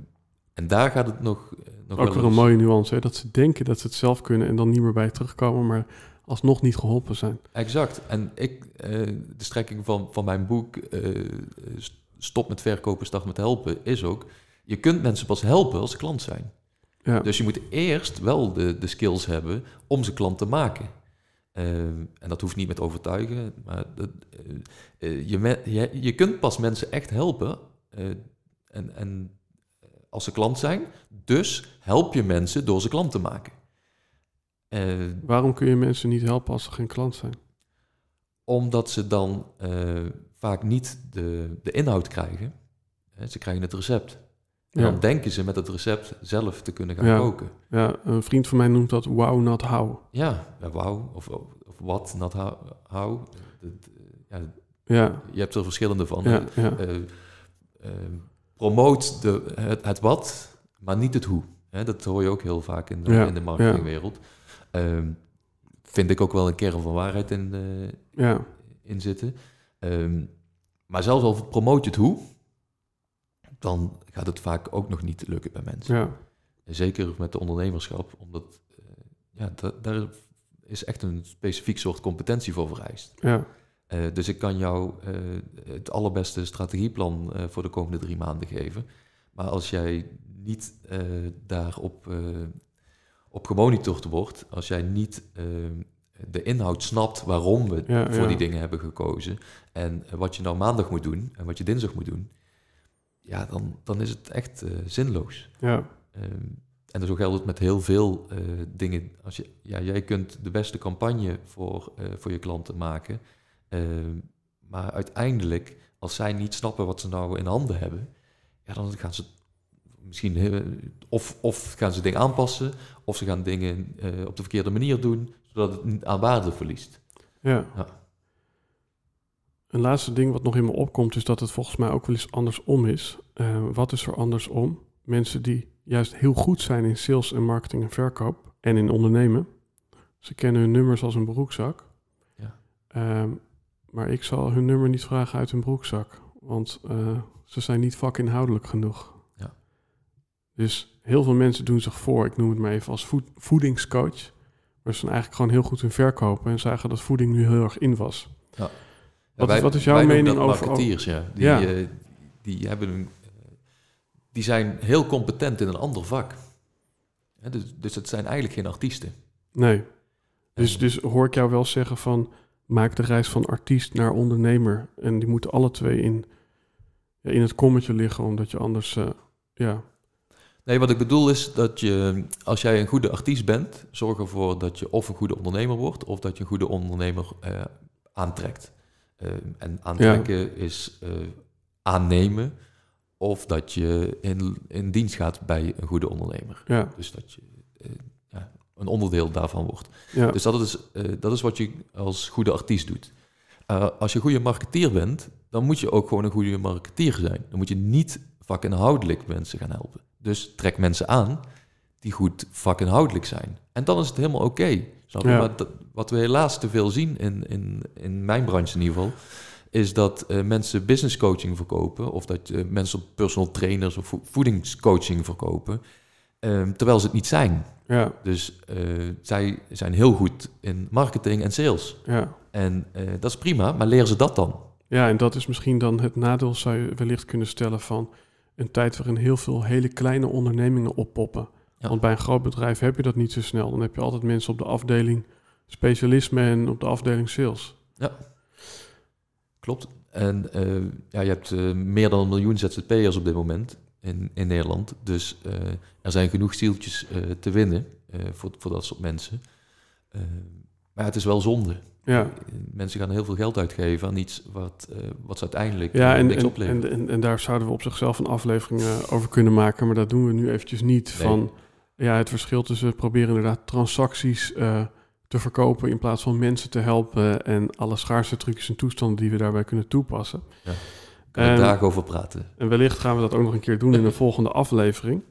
en 0.54 0.68
daar 0.68 0.92
gaat 0.92 1.06
het 1.06 1.22
nog, 1.22 1.54
eh, 1.56 1.74
nog 1.88 1.98
ook 2.00 2.06
wel 2.06 2.14
weer 2.16 2.24
een 2.24 2.34
mooie 2.34 2.56
nuance, 2.56 2.94
hè? 2.94 3.00
dat 3.00 3.16
ze 3.16 3.32
denken 3.32 3.66
dat 3.66 3.80
ze 3.80 3.88
het 3.88 3.96
zelf 3.96 4.22
kunnen 4.22 4.48
en 4.48 4.56
dan 4.56 4.70
niet 4.70 4.82
meer 4.82 4.94
bij 4.94 5.10
terugkomen, 5.12 5.68
maar 5.68 5.86
alsnog 6.30 6.62
niet 6.62 6.76
geholpen 6.76 7.16
zijn. 7.16 7.40
Exact. 7.52 8.02
En 8.08 8.32
ik, 8.36 8.66
eh, 8.76 8.90
de 9.38 9.44
strekking 9.44 9.86
van, 9.86 10.08
van 10.12 10.26
mijn 10.26 10.48
boek, 10.48 10.76
eh, 10.78 11.26
Stop 12.22 12.50
met 12.50 12.62
verkopen, 12.62 13.06
start 13.06 13.26
met 13.26 13.38
helpen, 13.38 13.78
is 13.86 14.04
ook... 14.04 14.26
Je 14.64 14.76
kunt 14.76 15.02
mensen 15.02 15.26
pas 15.26 15.42
helpen 15.42 15.80
als 15.80 15.92
ze 15.92 15.98
klant 15.98 16.22
zijn. 16.22 16.52
Ja, 17.04 17.20
Dus 17.20 17.38
je 17.38 17.44
moet 17.44 17.60
eerst 17.70 18.20
wel 18.20 18.54
de, 18.54 18.78
de 18.78 18.88
skills 18.88 19.26
hebben 19.26 19.64
om 19.88 20.04
ze 20.04 20.14
klant 20.14 20.38
te 20.38 20.46
maken. 20.46 20.90
Ehm, 21.52 22.06
en 22.20 22.30
dat 22.30 22.42
hoeft 22.42 22.56
niet 22.56 22.68
met 22.68 22.80
overtuigen, 22.80 23.54
maar 23.66 23.86
dat, 23.96 24.10
eh, 24.30 25.10
eh, 25.10 25.30
je, 25.30 25.38
me- 25.40 25.62
je, 25.66 25.90
je 25.94 26.16
kunt 26.16 26.40
pas 26.40 26.58
mensen 26.58 26.92
echt 26.92 27.10
helpen 27.10 27.58
eh, 27.90 28.06
en, 28.66 28.96
en 28.96 29.32
als 30.10 30.24
ze 30.24 30.32
klant 30.32 30.60
zijn. 30.60 30.82
Dus 31.26 31.78
help 31.80 32.14
je 32.14 32.24
mensen 32.24 32.66
door 32.66 32.82
ze 32.82 32.90
klant 32.90 33.12
te 33.12 33.20
maken. 33.20 33.54
Eh, 34.70 34.94
waarom 35.24 35.54
kun 35.54 35.68
je 35.68 35.76
mensen 35.76 36.10
niet 36.10 36.22
helpen 36.22 36.54
als 36.54 36.64
ze 36.64 36.72
geen 36.72 36.88
klant 36.88 37.16
zijn? 37.16 37.34
omdat 38.44 38.90
ze 38.90 39.08
dan 39.08 39.46
eh, 39.58 39.70
vaak 40.36 40.64
niet 40.64 41.00
de, 41.12 41.58
de 41.64 41.72
inhoud 41.72 42.08
krijgen. 42.08 42.54
Hè, 43.12 43.28
Ze 43.28 43.38
krijgen 43.40 43.62
het 43.64 43.74
recept. 43.74 44.18
En 44.72 44.82
Ja. 44.82 44.92
dan 44.92 45.00
denken 45.00 45.32
ze 45.32 45.44
met 45.44 45.56
het 45.56 45.68
recept 45.70 46.14
zelf 46.22 46.62
te 46.62 46.72
kunnen 46.72 46.96
gaan 46.96 47.06
Ja. 47.06 47.18
koken. 47.18 47.50
Ja, 47.70 47.96
een 48.04 48.24
vriend 48.24 48.48
van 48.48 48.58
mij 48.58 48.68
noemt 48.68 48.90
dat 48.90 49.06
wow, 49.06 49.42
not 49.42 49.62
how. 49.62 49.98
Ja, 50.12 50.46
ja 50.62 50.70
wauw, 50.70 51.12
of, 51.14 51.28
of, 51.28 51.42
of 51.66 51.76
wat, 51.80 52.16
not 52.18 52.34
how. 52.84 53.28
ja, 54.30 54.42
Ja, 54.86 55.22
je 55.32 55.40
hebt 55.40 55.56
er 55.56 55.64
verschillende 55.64 56.06
van. 56.06 56.24
ja, 56.24 56.44
ja. 56.56 56.78
Eh, 56.78 56.96
promoot 58.56 59.22
de, 59.22 59.44
het, 59.56 59.86
het 59.86 60.00
wat, 60.00 60.58
maar 60.80 60.98
niet 60.98 61.14
het 61.14 61.26
hoe. 61.26 61.44
Dat 61.70 62.04
hoor 62.04 62.22
je 62.24 62.30
ook 62.30 62.42
heel 62.42 62.62
vaak 62.62 62.90
in 62.90 63.04
de, 63.04 63.12
Ja, 63.14 63.26
in 63.28 63.34
de 63.34 63.42
marketingwereld. 63.42 64.20
Ehm, 64.72 65.12
vind 65.84 66.10
ik 66.10 66.22
ook 66.22 66.32
wel 66.34 66.48
een 66.48 66.56
kern 66.56 66.82
van 66.82 66.94
waarheid 66.94 67.32
in, 67.32 67.54
eh, 67.54 67.90
ja. 68.26 68.46
in 68.82 69.02
zitten. 69.02 69.36
Ehm, 69.80 70.26
maar 70.86 71.04
zelfs 71.04 71.24
al 71.24 71.46
promoot 71.46 71.84
je 71.84 71.90
het 71.90 72.00
hoe, 72.00 72.20
dan 73.60 73.98
gaat 74.12 74.26
het 74.28 74.40
vaak 74.40 74.68
ook 74.76 74.90
nog 74.90 75.02
niet 75.02 75.28
lukken 75.28 75.52
bij 75.52 75.62
mensen. 75.66 75.96
ja. 75.96 76.18
Zeker 76.66 77.14
met 77.18 77.32
de 77.32 77.40
ondernemerschap, 77.40 78.14
omdat 78.20 78.62
eh, 78.78 78.84
ja, 79.32 79.52
da- 79.56 79.74
daar 79.82 80.08
is 80.64 80.84
echt 80.86 81.02
een 81.02 81.26
specifiek 81.26 81.78
soort 81.78 82.00
competentie 82.00 82.54
voor 82.54 82.68
vereist. 82.68 83.14
ja. 83.22 83.46
Eh, 83.88 84.14
dus 84.14 84.28
ik 84.28 84.40
kan 84.40 84.58
jou 84.58 84.94
het 85.66 85.92
allerbeste 85.92 86.46
strategieplan 86.46 87.34
voor 87.50 87.64
de 87.64 87.70
komende 87.70 87.98
drie 87.98 88.18
maanden 88.18 88.48
geven. 88.48 88.86
Maar 89.34 89.48
als 89.48 89.70
jij 89.70 90.10
niet 90.38 90.74
daarop 91.46 92.08
op 93.30 93.48
gemonitord 93.48 94.06
wordt, 94.06 94.46
als 94.50 94.68
jij 94.68 94.82
niet 94.82 95.24
eh, 95.34 95.44
de 96.30 96.44
inhoud 96.44 96.84
snapt 96.84 97.24
waarom 97.24 97.70
we 97.70 97.84
Ja, 97.88 98.12
voor 98.12 98.22
ja. 98.22 98.28
die 98.28 98.38
dingen 98.38 98.60
hebben 98.60 98.80
gekozen 98.80 99.38
en 99.72 100.04
wat 100.16 100.36
je 100.36 100.42
nou 100.42 100.58
maandag 100.58 100.90
moet 100.90 101.04
doen 101.04 101.34
en 101.36 101.46
wat 101.46 101.58
je 101.58 101.64
dinsdag 101.64 101.94
moet 101.94 102.06
doen, 102.06 102.30
ja, 103.22 103.46
dan, 103.46 103.80
dan 103.84 104.02
is 104.02 104.10
het 104.10 104.30
echt 104.30 104.62
eh, 104.62 104.72
zinloos. 104.86 105.50
ja. 105.60 105.88
Ehm, 106.12 106.46
en 106.92 107.08
zo 107.08 107.16
geldt 107.16 107.36
het 107.36 107.46
met 107.46 107.60
heel 107.60 107.82
veel 107.82 108.26
eh, 108.30 108.38
dingen. 108.76 109.12
Als 109.24 109.36
je, 109.36 109.50
ja, 109.62 109.82
jij 109.82 110.02
kunt 110.02 110.38
de 110.44 110.52
beste 110.52 110.78
campagne 110.78 111.40
voor, 111.44 111.92
eh, 111.98 112.06
voor 112.18 112.32
je 112.32 112.40
klanten 112.40 112.78
maken. 112.78 113.20
ehm, 113.70 114.18
maar 114.60 114.92
uiteindelijk, 114.92 115.78
als 116.00 116.16
zij 116.16 116.34
niet 116.34 116.54
snappen 116.54 116.86
wat 116.86 117.00
ze 117.02 117.08
nou 117.08 117.38
in 117.38 117.46
handen 117.46 117.80
hebben, 117.80 118.10
ja, 118.66 118.74
dan 118.74 118.98
gaan 118.98 119.14
ze 119.14 119.24
misschien 120.10 120.36
heel- 120.36 120.64
of, 121.10 121.38
of 121.42 121.74
gaan 121.74 121.92
ze 121.92 122.02
dingen 122.02 122.20
aanpassen, 122.20 122.72
of 123.04 123.18
ze 123.18 123.26
gaan 123.26 123.44
dingen 123.44 123.94
eh, 124.00 124.26
op 124.26 124.36
de 124.36 124.42
verkeerde 124.42 124.70
manier 124.70 125.02
doen, 125.02 125.34
zodat 125.46 125.72
het 125.72 125.84
niet 125.86 126.06
aan 126.06 126.20
waarde 126.20 126.52
verliest. 126.52 127.02
Ja. 127.42 127.66
Ja. 127.76 127.86
Een 129.68 129.82
laatste 129.82 130.14
ding 130.14 130.32
wat 130.32 130.44
nog 130.44 130.56
in 130.56 130.66
me 130.66 130.72
opkomt 130.72 131.16
is 131.16 131.24
dat 131.24 131.40
het 131.40 131.52
volgens 131.52 131.76
mij 131.76 131.90
ook 131.90 132.06
wel 132.06 132.16
eens 132.16 132.32
andersom 132.32 132.86
is. 132.86 133.18
Eh, 133.34 133.68
wat 133.74 133.92
is 133.92 134.08
er 134.08 134.16
andersom? 134.16 134.80
Mensen 135.04 135.42
die 135.42 135.72
juist 135.84 136.16
heel 136.16 136.34
goed 136.34 136.62
zijn 136.62 136.86
in 136.86 136.98
sales 136.98 137.34
en 137.34 137.44
marketing 137.44 137.84
en 137.84 137.90
verkoop 137.90 138.54
en 138.60 138.78
in 138.78 138.90
ondernemen. 138.90 139.48
Ze 140.20 140.34
kennen 140.34 140.62
hun 140.62 140.72
nummers 140.72 141.04
als 141.04 141.16
een 141.16 141.26
broekzak. 141.26 141.88
Ja. 142.36 142.60
Ehm, 142.88 143.30
maar 143.90 144.10
ik 144.10 144.24
zal 144.24 144.52
hun 144.52 144.66
nummer 144.66 144.90
niet 144.90 145.06
vragen 145.06 145.40
uit 145.40 145.52
hun 145.52 145.60
broekzak, 145.62 146.22
want 146.40 146.80
eh, 146.88 147.22
ze 147.46 147.62
zijn 147.62 147.80
niet 147.80 147.96
vakinhoudelijk 147.96 148.68
genoeg. 148.68 149.19
Dus 150.60 151.00
heel 151.02 151.24
veel 151.24 151.34
mensen 151.34 151.66
doen 151.66 151.82
zich 151.82 151.94
voor, 151.94 152.26
ik 152.26 152.38
noem 152.38 152.50
het 152.50 152.60
maar 152.60 152.72
even 152.72 152.92
als 152.92 153.06
voed- 153.06 153.30
voedingscoach. 153.36 154.32
Maar 154.84 154.94
ze 154.94 155.00
zijn 155.00 155.12
eigenlijk 155.12 155.36
gewoon 155.36 155.52
heel 155.52 155.62
goed 155.62 155.84
in 155.84 155.92
verkopen 155.92 156.52
en 156.52 156.60
zagen 156.60 156.90
dat 156.90 157.02
voeding 157.02 157.34
nu 157.34 157.46
heel 157.48 157.64
erg 157.64 157.78
in 157.78 157.96
was. 157.96 158.30
Ja, 158.56 158.70
Wat 159.36 159.52
is- 159.52 159.62
wat 159.62 159.76
is 159.76 159.84
jouw 159.84 160.06
mening 160.06 160.26
dat 160.36 160.38
over- 160.38 160.66
marketeers, 160.68 161.04
ja. 161.06 161.26
Die, 161.34 161.44
Ja. 161.44 161.62
eh, 161.62 161.88
die, 162.42 162.68
hebben 162.68 162.90
een, 162.90 163.10
eh, 163.24 163.30
die 164.32 164.44
zijn 164.44 164.78
heel 164.82 165.06
competent 165.06 165.62
in 165.62 165.68
een 165.68 165.76
ander 165.76 166.04
vak. 166.06 166.34
Dus, 167.50 167.64
dus 167.78 167.96
het 167.96 168.08
zijn 168.10 168.26
eigenlijk 168.26 168.54
geen 168.54 168.66
artiesten. 168.68 169.14
Nee. 169.52 169.84
Dus, 170.54 170.74
En- 170.74 170.80
dus 170.80 170.98
hoor 171.00 171.26
ik 171.26 171.34
jou 171.34 171.50
wel 171.50 171.66
zeggen 171.66 171.98
van 171.98 172.30
maak 172.66 172.96
de 172.96 173.04
reis 173.04 173.30
van 173.30 173.46
artiest 173.46 173.94
naar 173.94 174.12
ondernemer. 174.12 174.90
En 175.02 175.20
die 175.20 175.28
moeten 175.30 175.52
alle 175.52 175.72
twee 175.72 176.02
in, 176.02 176.26
in 177.22 177.42
het 177.42 177.56
kommetje 177.56 177.94
liggen, 177.94 178.24
omdat 178.24 178.52
je 178.52 178.58
anders, 178.58 178.96
eh, 178.96 179.10
ja, 179.54 179.84
Nee, 180.70 180.80
wat 180.80 180.90
ik 180.90 180.98
bedoel 180.98 181.30
is 181.30 181.54
dat 181.54 181.80
je, 181.80 182.24
als 182.44 182.62
jij 182.62 182.80
een 182.80 182.88
goede 182.88 183.10
artiest 183.10 183.46
bent, 183.46 183.86
zorg 183.92 184.20
ervoor 184.20 184.60
dat 184.60 184.80
je 184.80 184.92
of 184.92 185.10
een 185.10 185.16
goede 185.16 185.36
ondernemer 185.36 185.76
wordt, 185.76 186.04
of 186.04 186.20
dat 186.20 186.38
je 186.38 186.44
een 186.44 186.50
goede 186.50 186.68
ondernemer 186.68 187.28
eh, 187.40 187.62
aantrekt. 188.14 188.72
Eh, 189.16 189.32
en 189.58 189.80
aantrekken 189.82 190.56
is 190.56 190.98
eh, 191.02 191.10
aannemen, 191.82 192.54
of 193.18 193.46
dat 193.46 193.74
je 193.74 194.18
in, 194.22 194.58
in 194.68 194.92
dienst 194.92 195.16
gaat 195.16 195.42
bij 195.46 195.74
een 195.78 195.88
goede 195.88 196.10
ondernemer. 196.10 196.64
ja, 196.66 196.92
Dus 196.96 197.12
dat 197.12 197.34
je 197.34 197.42
ja, 198.30 198.52
een 198.76 198.88
onderdeel 198.88 199.32
daarvan 199.32 199.66
wordt. 199.66 199.90
ja, 200.12 200.32
Dus 200.32 200.44
dat 200.44 200.62
is, 200.62 200.78
dat 201.20 201.32
is 201.32 201.42
wat 201.42 201.58
je 201.58 201.72
als 201.94 202.30
goede 202.30 202.52
artiest 202.52 202.88
doet. 202.88 203.14
Als 204.00 204.12
je 204.12 204.18
een 204.18 204.24
goede 204.24 204.40
marketeer 204.40 204.92
bent, 204.92 205.30
dan 205.50 205.64
moet 205.64 205.80
je 205.80 205.92
ook 205.92 206.08
gewoon 206.08 206.24
een 206.24 206.32
goede 206.32 206.58
marketeer 206.58 207.14
zijn. 207.14 207.46
Dan 207.50 207.58
moet 207.58 207.70
je 207.70 207.76
niet 207.76 208.20
vakinhoudelijk 208.40 209.28
mensen 209.28 209.60
gaan 209.60 209.72
helpen. 209.72 210.08
Dus 210.22 210.54
trek 210.56 210.78
mensen 210.78 211.08
aan 211.08 211.40
die 212.00 212.12
goed 212.12 212.46
vakinhoudelijk 212.52 213.26
zijn. 213.26 213.58
En 213.74 213.84
dan 213.84 214.00
is 214.00 214.08
het 214.08 214.18
helemaal 214.18 214.42
oké. 214.42 214.84
snap 215.06 215.24
je? 215.24 215.30
Ja. 215.30 215.38
Maar 215.38 215.56
dat- 215.56 215.68
wat 215.94 216.10
we 216.10 216.18
helaas 216.18 216.60
te 216.60 216.70
veel 216.70 216.90
zien 216.90 217.18
in, 217.18 217.44
in, 217.48 217.82
in 217.94 218.26
mijn 218.26 218.46
branche 218.46 218.76
in 218.76 218.82
ieder 218.82 218.96
geval, 218.96 219.12
is 219.70 219.94
dat 219.94 220.22
eh, 220.22 220.42
mensen 220.42 220.86
business 220.86 221.18
coaching 221.18 221.56
verkopen 221.58 222.12
of 222.12 222.26
dat 222.26 222.50
eh, 222.50 222.64
mensen 222.70 223.02
personal 223.16 223.52
trainers 223.52 223.98
of 223.98 224.08
vo- 224.08 224.22
voedingscoaching 224.24 225.26
verkopen, 225.26 225.82
eh, 226.40 226.62
terwijl 226.70 227.00
ze 227.00 227.06
het 227.06 227.16
niet 227.16 227.28
zijn. 227.28 227.66
ja, 227.88 228.12
Dus 228.24 228.60
eh, 228.68 228.76
zij 229.22 229.60
zijn 229.72 229.94
heel 229.94 230.14
goed 230.14 230.50
in 230.60 230.88
marketing 230.92 231.44
en 231.44 231.52
sales. 231.52 231.96
ja. 232.06 232.38
En 232.52 232.86
dat 233.20 233.32
is 233.32 233.38
prima, 233.38 233.72
maar 233.72 233.88
leer 233.88 234.06
ze 234.06 234.16
dat 234.16 234.36
dan. 234.36 234.60
Ja, 234.88 235.08
en 235.10 235.18
dat 235.18 235.36
is 235.36 235.48
misschien 235.48 235.78
dan 235.78 236.00
het 236.02 236.16
nadeel, 236.16 236.56
zou 236.56 236.76
je 236.78 236.92
wellicht 236.96 237.26
kunnen 237.26 237.48
stellen, 237.48 237.80
van 237.80 238.10
een 238.60 238.72
tijd 238.72 238.98
waarin 238.98 239.16
heel 239.16 239.38
veel 239.38 239.64
hele 239.64 239.88
kleine 239.88 240.28
ondernemingen 240.28 240.96
oppoppen. 240.96 241.50
Ja. 241.78 241.90
Want 241.90 242.02
bij 242.02 242.12
een 242.12 242.18
groot 242.18 242.44
bedrijf 242.44 242.80
heb 242.80 242.96
je 242.96 243.02
dat 243.02 243.16
niet 243.16 243.32
zo 243.32 243.42
snel. 243.42 243.70
Dan 243.70 243.82
heb 243.82 243.96
je 243.96 244.02
altijd 244.02 244.24
mensen 244.24 244.52
op 244.52 244.58
de 244.58 244.64
afdeling 244.64 245.26
specialisme 245.66 246.42
en 246.42 246.70
op 246.70 246.80
de 246.80 246.86
afdeling 246.86 247.30
sales. 247.30 247.76
Klopt. 249.60 249.88
En 250.10 250.54
eh, 250.54 250.82
ja, 251.10 251.22
je 251.22 251.30
hebt 251.30 251.52
eh, 251.52 251.72
meer 251.72 252.10
dan 252.10 252.20
een 252.20 252.30
miljoen 252.30 252.58
ZZP'ers 252.58 253.16
op 253.16 253.26
dit 253.26 253.34
moment 253.34 253.78
in, 254.02 254.32
in 254.34 254.48
Nederland. 254.48 254.94
Dus 255.04 255.38
eh, 255.44 255.54
er 256.02 256.12
zijn 256.12 256.30
genoeg 256.30 256.54
zieltjes 256.54 257.06
te 257.40 257.52
winnen 257.52 257.86
voor, 258.32 258.52
voor 258.58 258.72
dat 258.72 258.86
soort 258.86 259.00
mensen. 259.00 259.42
Maar 260.94 261.06
het 261.06 261.16
is 261.16 261.26
wel 261.26 261.42
zonde. 261.42 261.76
Ja, 262.06 262.30
Mensen 262.74 263.00
gaan 263.00 263.10
heel 263.12 263.26
veel 263.26 263.36
geld 263.36 263.58
uitgeven 263.58 264.08
aan 264.08 264.18
iets 264.18 264.44
wat, 264.52 264.88
eh, 264.92 264.98
wat 265.26 265.38
ze 265.38 265.44
uiteindelijk 265.44 265.94
ja 265.94 266.14
eh, 266.14 266.20
en, 266.20 266.26
niks 266.28 266.42
en, 266.42 266.48
oplevert. 266.48 266.84
en, 266.84 266.92
en, 266.92 267.10
en 267.10 267.20
daar 267.20 267.40
zouden 267.40 267.68
we 267.68 267.74
op 267.74 267.82
zichzelf 267.82 268.20
een 268.20 268.26
aflevering 268.26 268.82
eh, 268.82 269.14
over 269.14 269.30
kunnen 269.30 269.54
maken. 269.54 269.86
Maar 269.86 269.96
dat 269.96 270.10
doen 270.10 270.28
we 270.28 270.34
nu 270.34 270.50
eventjes 270.52 270.82
niet. 270.82 271.16
Nee. 271.18 271.28
Van 271.28 271.52
ja, 271.96 272.16
het 272.18 272.30
verschil 272.30 272.64
tussen 272.64 272.96
proberen 272.96 273.28
inderdaad 273.28 273.60
transacties 273.66 274.54
te 275.28 275.40
verkopen 275.40 275.90
in 275.90 276.00
plaats 276.00 276.24
van 276.24 276.40
mensen 276.40 276.70
te 276.70 276.80
helpen 276.80 277.46
en 277.46 277.76
alle 277.76 277.96
schaarse 277.96 278.38
trucjes 278.38 278.70
en 278.70 278.76
toestanden 278.76 279.18
die 279.18 279.32
we 279.32 279.38
daarbij 279.38 279.64
kunnen 279.64 279.88
toepassen. 279.88 280.42
Ja. 280.64 280.72
Kunnen 281.32 281.52
we 281.52 281.58
En- 281.58 281.64
daar 281.66 281.82
over 281.82 282.04
praten. 282.04 282.46
En 282.58 282.70
wellicht 282.70 283.00
gaan 283.00 283.16
we 283.16 283.22
dat 283.22 283.34
ook 283.34 283.42
nog 283.44 283.54
een 283.54 283.60
keer 283.60 283.78
doen 283.78 283.94
in 283.94 284.06
een 284.06 284.12
volgende 284.24 284.50
aflevering. 284.50 285.22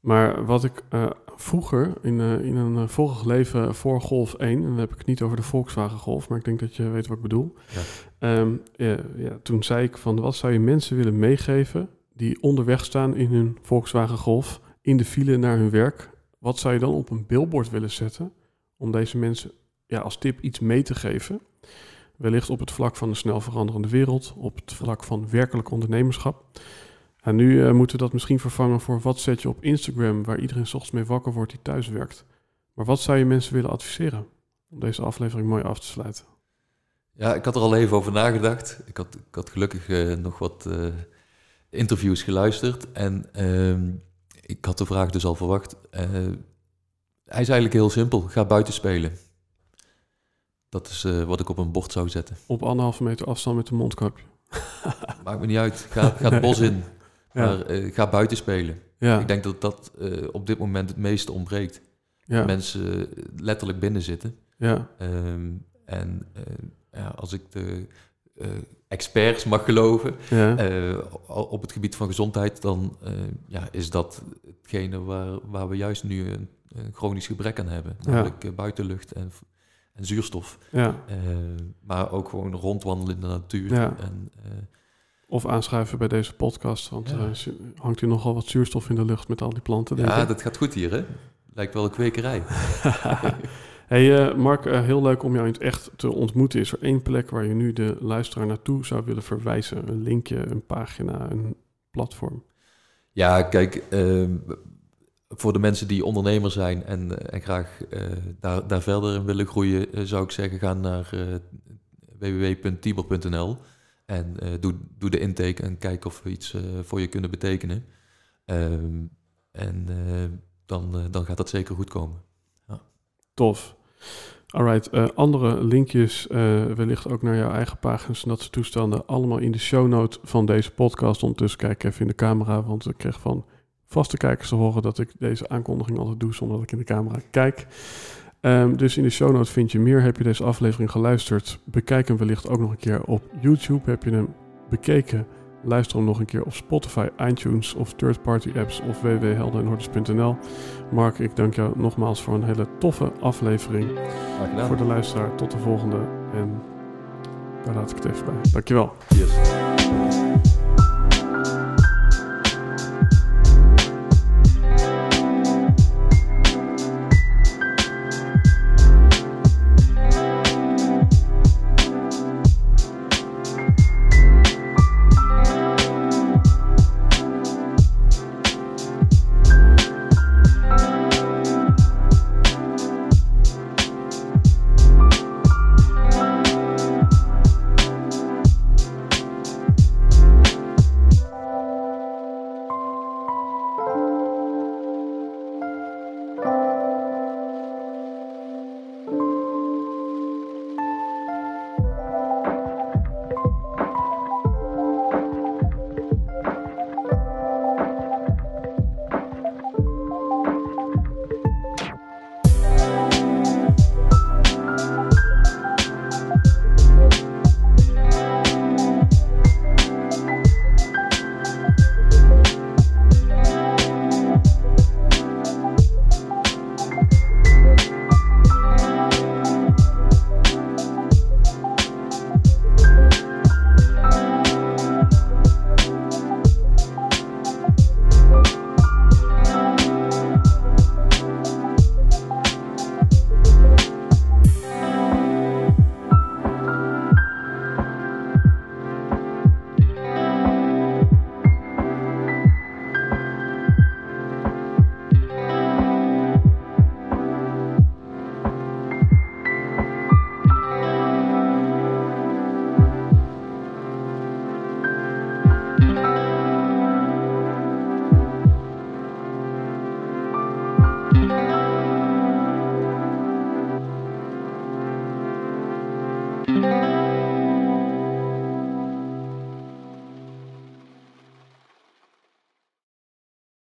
Maar 0.00 0.44
wat 0.44 0.64
ik 0.64 0.82
eh, 0.88 1.10
vroeger 1.36 1.92
in, 2.02 2.20
eh, 2.20 2.44
in 2.44 2.56
een 2.56 2.76
eh, 2.76 2.88
vorig 2.88 3.24
leven 3.24 3.74
voor 3.74 4.00
Golf 4.00 4.34
1, 4.34 4.56
en 4.56 4.62
dan 4.62 4.78
heb 4.78 4.92
ik 4.92 4.98
het 4.98 5.06
niet 5.06 5.22
over 5.22 5.36
de 5.36 5.42
Volkswagen 5.42 5.98
Golf, 5.98 6.28
maar 6.28 6.38
ik 6.38 6.44
denk 6.44 6.60
dat 6.60 6.76
je 6.76 6.88
weet 6.88 7.06
wat 7.06 7.16
ik 7.16 7.22
bedoel. 7.22 7.54
Ja. 7.68 7.80
Ehm, 8.18 8.52
ja, 8.76 8.96
ja, 9.16 9.38
toen 9.42 9.62
zei 9.62 9.84
ik 9.84 9.98
van 9.98 10.20
wat 10.20 10.34
zou 10.34 10.52
je 10.52 10.60
mensen 10.60 10.96
willen 10.96 11.18
meegeven 11.18 11.88
die 12.14 12.42
onderweg 12.42 12.84
staan 12.84 13.16
in 13.16 13.30
hun 13.30 13.58
Volkswagen 13.62 14.18
Golf, 14.18 14.60
in 14.80 14.96
de 14.96 15.04
file 15.04 15.36
naar 15.36 15.56
hun 15.56 15.70
werk. 15.70 16.10
Wat 16.38 16.58
zou 16.58 16.74
je 16.74 16.80
dan 16.80 16.94
op 16.94 17.10
een 17.10 17.26
billboard 17.26 17.70
willen 17.70 17.90
zetten 17.90 18.32
om 18.76 18.90
deze 18.92 19.18
mensen 19.18 19.50
ja, 19.86 20.00
als 20.00 20.18
tip 20.18 20.40
iets 20.40 20.58
mee 20.58 20.82
te 20.82 20.94
geven? 20.94 21.40
Wellicht 22.16 22.50
op 22.50 22.60
het 22.60 22.70
vlak 22.70 22.96
van 22.96 23.08
een 23.08 23.16
snel 23.16 23.40
veranderende 23.40 23.88
wereld, 23.88 24.34
op 24.36 24.56
het 24.56 24.72
vlak 24.72 25.04
van 25.04 25.30
werkelijk 25.30 25.70
ondernemerschap. 25.70 26.44
En 27.20 27.36
nu 27.36 27.66
eh, 27.66 27.72
moeten 27.72 27.96
we 27.96 28.02
dat 28.02 28.12
misschien 28.12 28.40
vervangen 28.40 28.80
voor 28.80 29.00
wat 29.00 29.18
zet 29.18 29.42
je 29.42 29.48
op 29.48 29.62
Instagram, 29.62 30.24
waar 30.24 30.40
iedereen 30.40 30.66
's 30.66 30.74
ochtends 30.74 30.94
mee 30.94 31.04
wakker 31.04 31.32
wordt 31.32 31.50
die 31.50 31.62
thuis 31.62 31.88
werkt. 31.88 32.24
Maar 32.74 32.84
wat 32.84 33.00
zou 33.00 33.18
je 33.18 33.24
mensen 33.24 33.54
willen 33.54 33.70
adviseren 33.70 34.26
om 34.70 34.80
deze 34.80 35.02
aflevering 35.02 35.48
mooi 35.48 35.62
af 35.62 35.80
te 35.80 35.86
sluiten? 35.86 36.24
Ja, 37.12 37.34
ik 37.34 37.44
had 37.44 37.54
er 37.54 37.60
al 37.60 37.74
even 37.76 37.96
over 37.96 38.12
nagedacht. 38.12 38.80
Ik 38.86 38.96
had, 38.96 39.14
ik 39.14 39.34
had 39.34 39.50
gelukkig 39.50 39.88
eh, 39.88 40.16
nog 40.16 40.38
wat 40.38 40.66
eh, 40.66 40.86
interviews 41.70 42.22
geluisterd. 42.22 42.92
En 42.92 43.28
ehm, 43.32 43.90
ik 44.46 44.64
had 44.64 44.78
de 44.78 44.86
vraag 44.86 45.10
dus 45.10 45.24
al 45.24 45.34
verwacht. 45.34 45.76
Hij 45.90 47.40
is 47.40 47.48
eigenlijk 47.48 47.72
heel 47.72 47.90
simpel. 47.90 48.20
Ga 48.20 48.44
buiten 48.44 48.72
spelen. 48.72 49.12
Dat 50.68 50.88
is 50.88 51.02
wat 51.02 51.40
ik 51.40 51.48
op 51.48 51.58
een 51.58 51.72
bord 51.72 51.92
zou 51.92 52.08
zetten. 52.08 52.36
Op 52.46 52.62
anderhalve 52.62 53.02
meter 53.02 53.26
afstand 53.26 53.56
met 53.56 53.68
een 53.68 53.76
mondkapje. 53.76 54.24
Maakt 55.24 55.40
me 55.40 55.46
niet 55.46 55.56
uit. 55.56 55.86
Ga, 55.90 56.08
ga 56.08 56.30
het 56.30 56.40
bos 56.40 56.58
in. 56.58 56.84
Maar 57.32 57.60
eh, 57.66 57.94
ga 57.94 58.08
buiten 58.08 58.36
spelen. 58.36 58.78
ja, 58.98 59.20
Ik 59.20 59.28
denk 59.28 59.42
dat 59.42 59.60
dat 59.60 59.92
eh, 60.00 60.28
op 60.32 60.46
dit 60.46 60.58
moment 60.58 60.88
het 60.88 60.98
meeste 60.98 61.32
ontbreekt. 61.32 61.80
ja, 62.24 62.44
Mensen 62.44 63.08
letterlijk 63.36 63.80
binnen 63.80 64.02
zitten. 64.02 64.34
ja, 64.56 64.88
Ehm, 64.98 65.50
en 65.84 66.26
eh, 66.32 66.42
ja, 66.92 67.06
als 67.08 67.32
ik 67.32 67.42
de 67.52 67.86
eh, 68.36 68.48
experts 68.88 69.44
mag 69.44 69.64
geloven 69.64 70.14
ja, 70.30 70.56
eh, 70.56 70.98
op 71.26 71.62
het 71.62 71.72
gebied 71.72 71.96
van 71.96 72.06
gezondheid, 72.06 72.62
dan 72.62 72.96
eh, 73.02 73.12
ja, 73.46 73.68
is 73.70 73.90
dat 73.90 74.22
hetgene 74.46 74.98
waar, 75.00 75.38
waar 75.50 75.68
we 75.68 75.76
juist 75.76 76.04
nu 76.04 76.28
een, 76.30 76.48
een 76.68 76.92
chronisch 76.92 77.26
gebrek 77.26 77.58
aan 77.60 77.68
hebben. 77.68 77.96
Namelijk 78.06 78.44
eh, 78.44 78.50
buitenlucht 78.50 79.12
en, 79.12 79.32
en 79.92 80.04
zuurstof. 80.06 80.58
ja. 80.70 81.04
Eh, 81.06 81.16
maar 81.80 82.12
ook 82.12 82.28
gewoon 82.28 82.54
rondwandelen 82.54 83.14
in 83.14 83.20
de 83.20 83.26
natuur. 83.26 83.72
En, 83.72 84.30
eh, 84.44 84.50
Of 85.30 85.46
aanschuiven 85.46 85.98
bij 85.98 86.08
deze 86.08 86.34
podcast, 86.34 86.88
want 86.88 87.10
Ja. 87.10 87.16
eh, 87.18 87.52
hangt 87.76 88.00
hier 88.00 88.08
nogal 88.08 88.34
wat 88.34 88.46
zuurstof 88.46 88.88
in 88.88 88.94
de 88.94 89.04
lucht 89.04 89.28
met 89.28 89.42
al 89.42 89.50
die 89.50 89.60
planten. 89.60 89.96
denk 89.96 90.08
ja, 90.08 90.22
ik. 90.22 90.28
dat 90.28 90.42
gaat 90.42 90.56
goed 90.56 90.74
hier, 90.74 90.90
hè? 90.90 91.04
Lijkt 91.54 91.74
wel 91.74 91.84
een 91.84 91.90
kwekerij. 91.90 92.42
hey 93.86 94.28
eh, 94.28 94.34
Mark, 94.36 94.66
eh, 94.66 94.82
heel 94.82 95.02
leuk 95.02 95.22
om 95.22 95.34
jou 95.34 95.46
in 95.46 95.52
het 95.52 95.62
echt 95.62 95.90
te 95.96 96.12
ontmoeten. 96.12 96.60
Is 96.60 96.72
er 96.72 96.82
één 96.82 97.02
plek 97.02 97.30
waar 97.30 97.44
je 97.46 97.54
nu 97.54 97.72
de 97.72 97.96
luisteraar 98.00 98.46
naartoe 98.46 98.86
zou 98.86 99.04
willen 99.04 99.22
verwijzen? 99.22 99.88
Een 99.88 100.02
linkje, 100.02 100.36
een 100.50 100.66
pagina, 100.66 101.30
een 101.30 101.54
platform? 101.90 102.44
Ja, 103.12 103.42
kijk, 103.42 103.74
ehm, 103.90 104.36
voor 105.28 105.52
de 105.52 105.58
mensen 105.58 105.88
die 105.88 106.04
ondernemer 106.04 106.50
zijn 106.50 106.84
en, 106.84 107.18
eh, 107.18 107.34
en 107.34 107.40
graag 107.40 107.82
eh, 107.90 108.02
daar, 108.40 108.66
daar 108.66 108.82
verder 108.82 109.14
in 109.14 109.24
willen 109.24 109.46
groeien, 109.46 110.08
zou 110.08 110.24
ik 110.24 110.30
zeggen, 110.30 110.58
ga 110.58 110.74
naar 110.74 111.10
www.tibor.nl 112.18 113.56
en 114.10 114.36
eh, 114.38 114.48
doe, 114.60 114.74
doe 114.98 115.10
de 115.10 115.18
intake 115.18 115.62
en 115.62 115.78
kijk 115.78 116.04
of 116.04 116.22
we 116.22 116.30
iets 116.30 116.54
eh, 116.54 116.62
voor 116.82 117.00
je 117.00 117.06
kunnen 117.06 117.30
betekenen. 117.30 117.84
Ehm, 118.44 119.02
en 119.50 119.84
eh, 119.88 120.38
dan, 120.66 121.08
dan 121.10 121.24
gaat 121.24 121.36
dat 121.36 121.48
zeker 121.48 121.74
goed 121.74 121.90
komen. 121.90 122.22
Tof. 123.34 123.76
Alright, 124.46 125.14
andere 125.14 125.64
linkjes, 125.64 126.26
wellicht 126.76 127.10
ook 127.10 127.22
naar 127.22 127.36
jouw 127.36 127.50
eigen 127.50 127.78
pagina's 127.78 128.22
en 128.22 128.28
dat 128.28 128.52
toestanden, 128.52 129.06
allemaal 129.06 129.38
in 129.38 129.52
de 129.52 129.58
show 129.58 129.88
note 129.88 130.18
van 130.22 130.46
deze 130.46 130.70
podcast. 130.70 131.22
Ondertussen 131.22 131.58
kijk 131.58 131.84
even 131.84 132.00
in 132.00 132.06
de 132.06 132.14
camera, 132.14 132.62
want 132.62 132.88
ik 132.88 132.96
kreeg 132.96 133.20
van 133.20 133.44
vaste 133.86 134.16
kijkers 134.16 134.48
te 134.48 134.54
horen 134.54 134.82
dat 134.82 134.98
ik 134.98 135.12
deze 135.18 135.48
aankondiging 135.48 135.98
altijd 135.98 136.20
doe 136.20 136.34
zonder 136.34 136.56
dat 136.56 136.66
ik 136.66 136.72
in 136.72 136.78
de 136.78 136.84
camera 136.84 137.20
kijk. 137.30 137.66
Ehm, 138.40 138.76
dus 138.76 138.96
in 138.96 139.02
de 139.02 139.10
show 139.10 139.32
note 139.32 139.50
vind 139.50 139.72
je 139.72 139.80
meer. 139.80 140.02
Heb 140.02 140.16
je 140.16 140.24
deze 140.24 140.44
aflevering 140.44 140.90
geluisterd? 140.90 141.60
Bekijk 141.64 142.08
hem 142.08 142.16
wellicht 142.16 142.48
ook 142.48 142.58
nog 142.58 142.70
een 142.70 142.76
keer 142.76 143.02
op 143.02 143.22
YouTube. 143.40 143.90
Heb 143.90 144.02
je 144.02 144.10
hem 144.10 144.34
bekeken? 144.68 145.26
Luister 145.62 145.96
hem 145.96 146.06
nog 146.06 146.18
een 146.18 146.26
keer 146.26 146.44
op 146.44 146.52
Spotify, 146.52 147.08
iTunes 147.18 147.74
of 147.74 147.92
third-party 147.92 148.52
apps 148.56 148.80
of 148.88 149.00
www.heldenenhordes.nl. 149.00 150.36
Mark, 150.92 151.18
ik 151.18 151.36
dank 151.36 151.54
jou 151.54 151.72
nogmaals 151.76 152.22
voor 152.22 152.34
een 152.34 152.44
hele 152.44 152.66
toffe 152.78 153.12
aflevering. 153.20 153.90
Voor 154.66 154.76
de 154.76 154.84
luisteraar, 154.84 155.34
tot 155.34 155.50
de 155.50 155.58
volgende. 155.58 155.96
En 156.34 156.62
daar 157.64 157.74
laat 157.74 157.90
ik 157.90 157.96
het 157.96 158.04
even 158.04 158.24
bij. 158.24 158.34
Dankjewel. 158.52 158.92
Yes. 159.08 159.99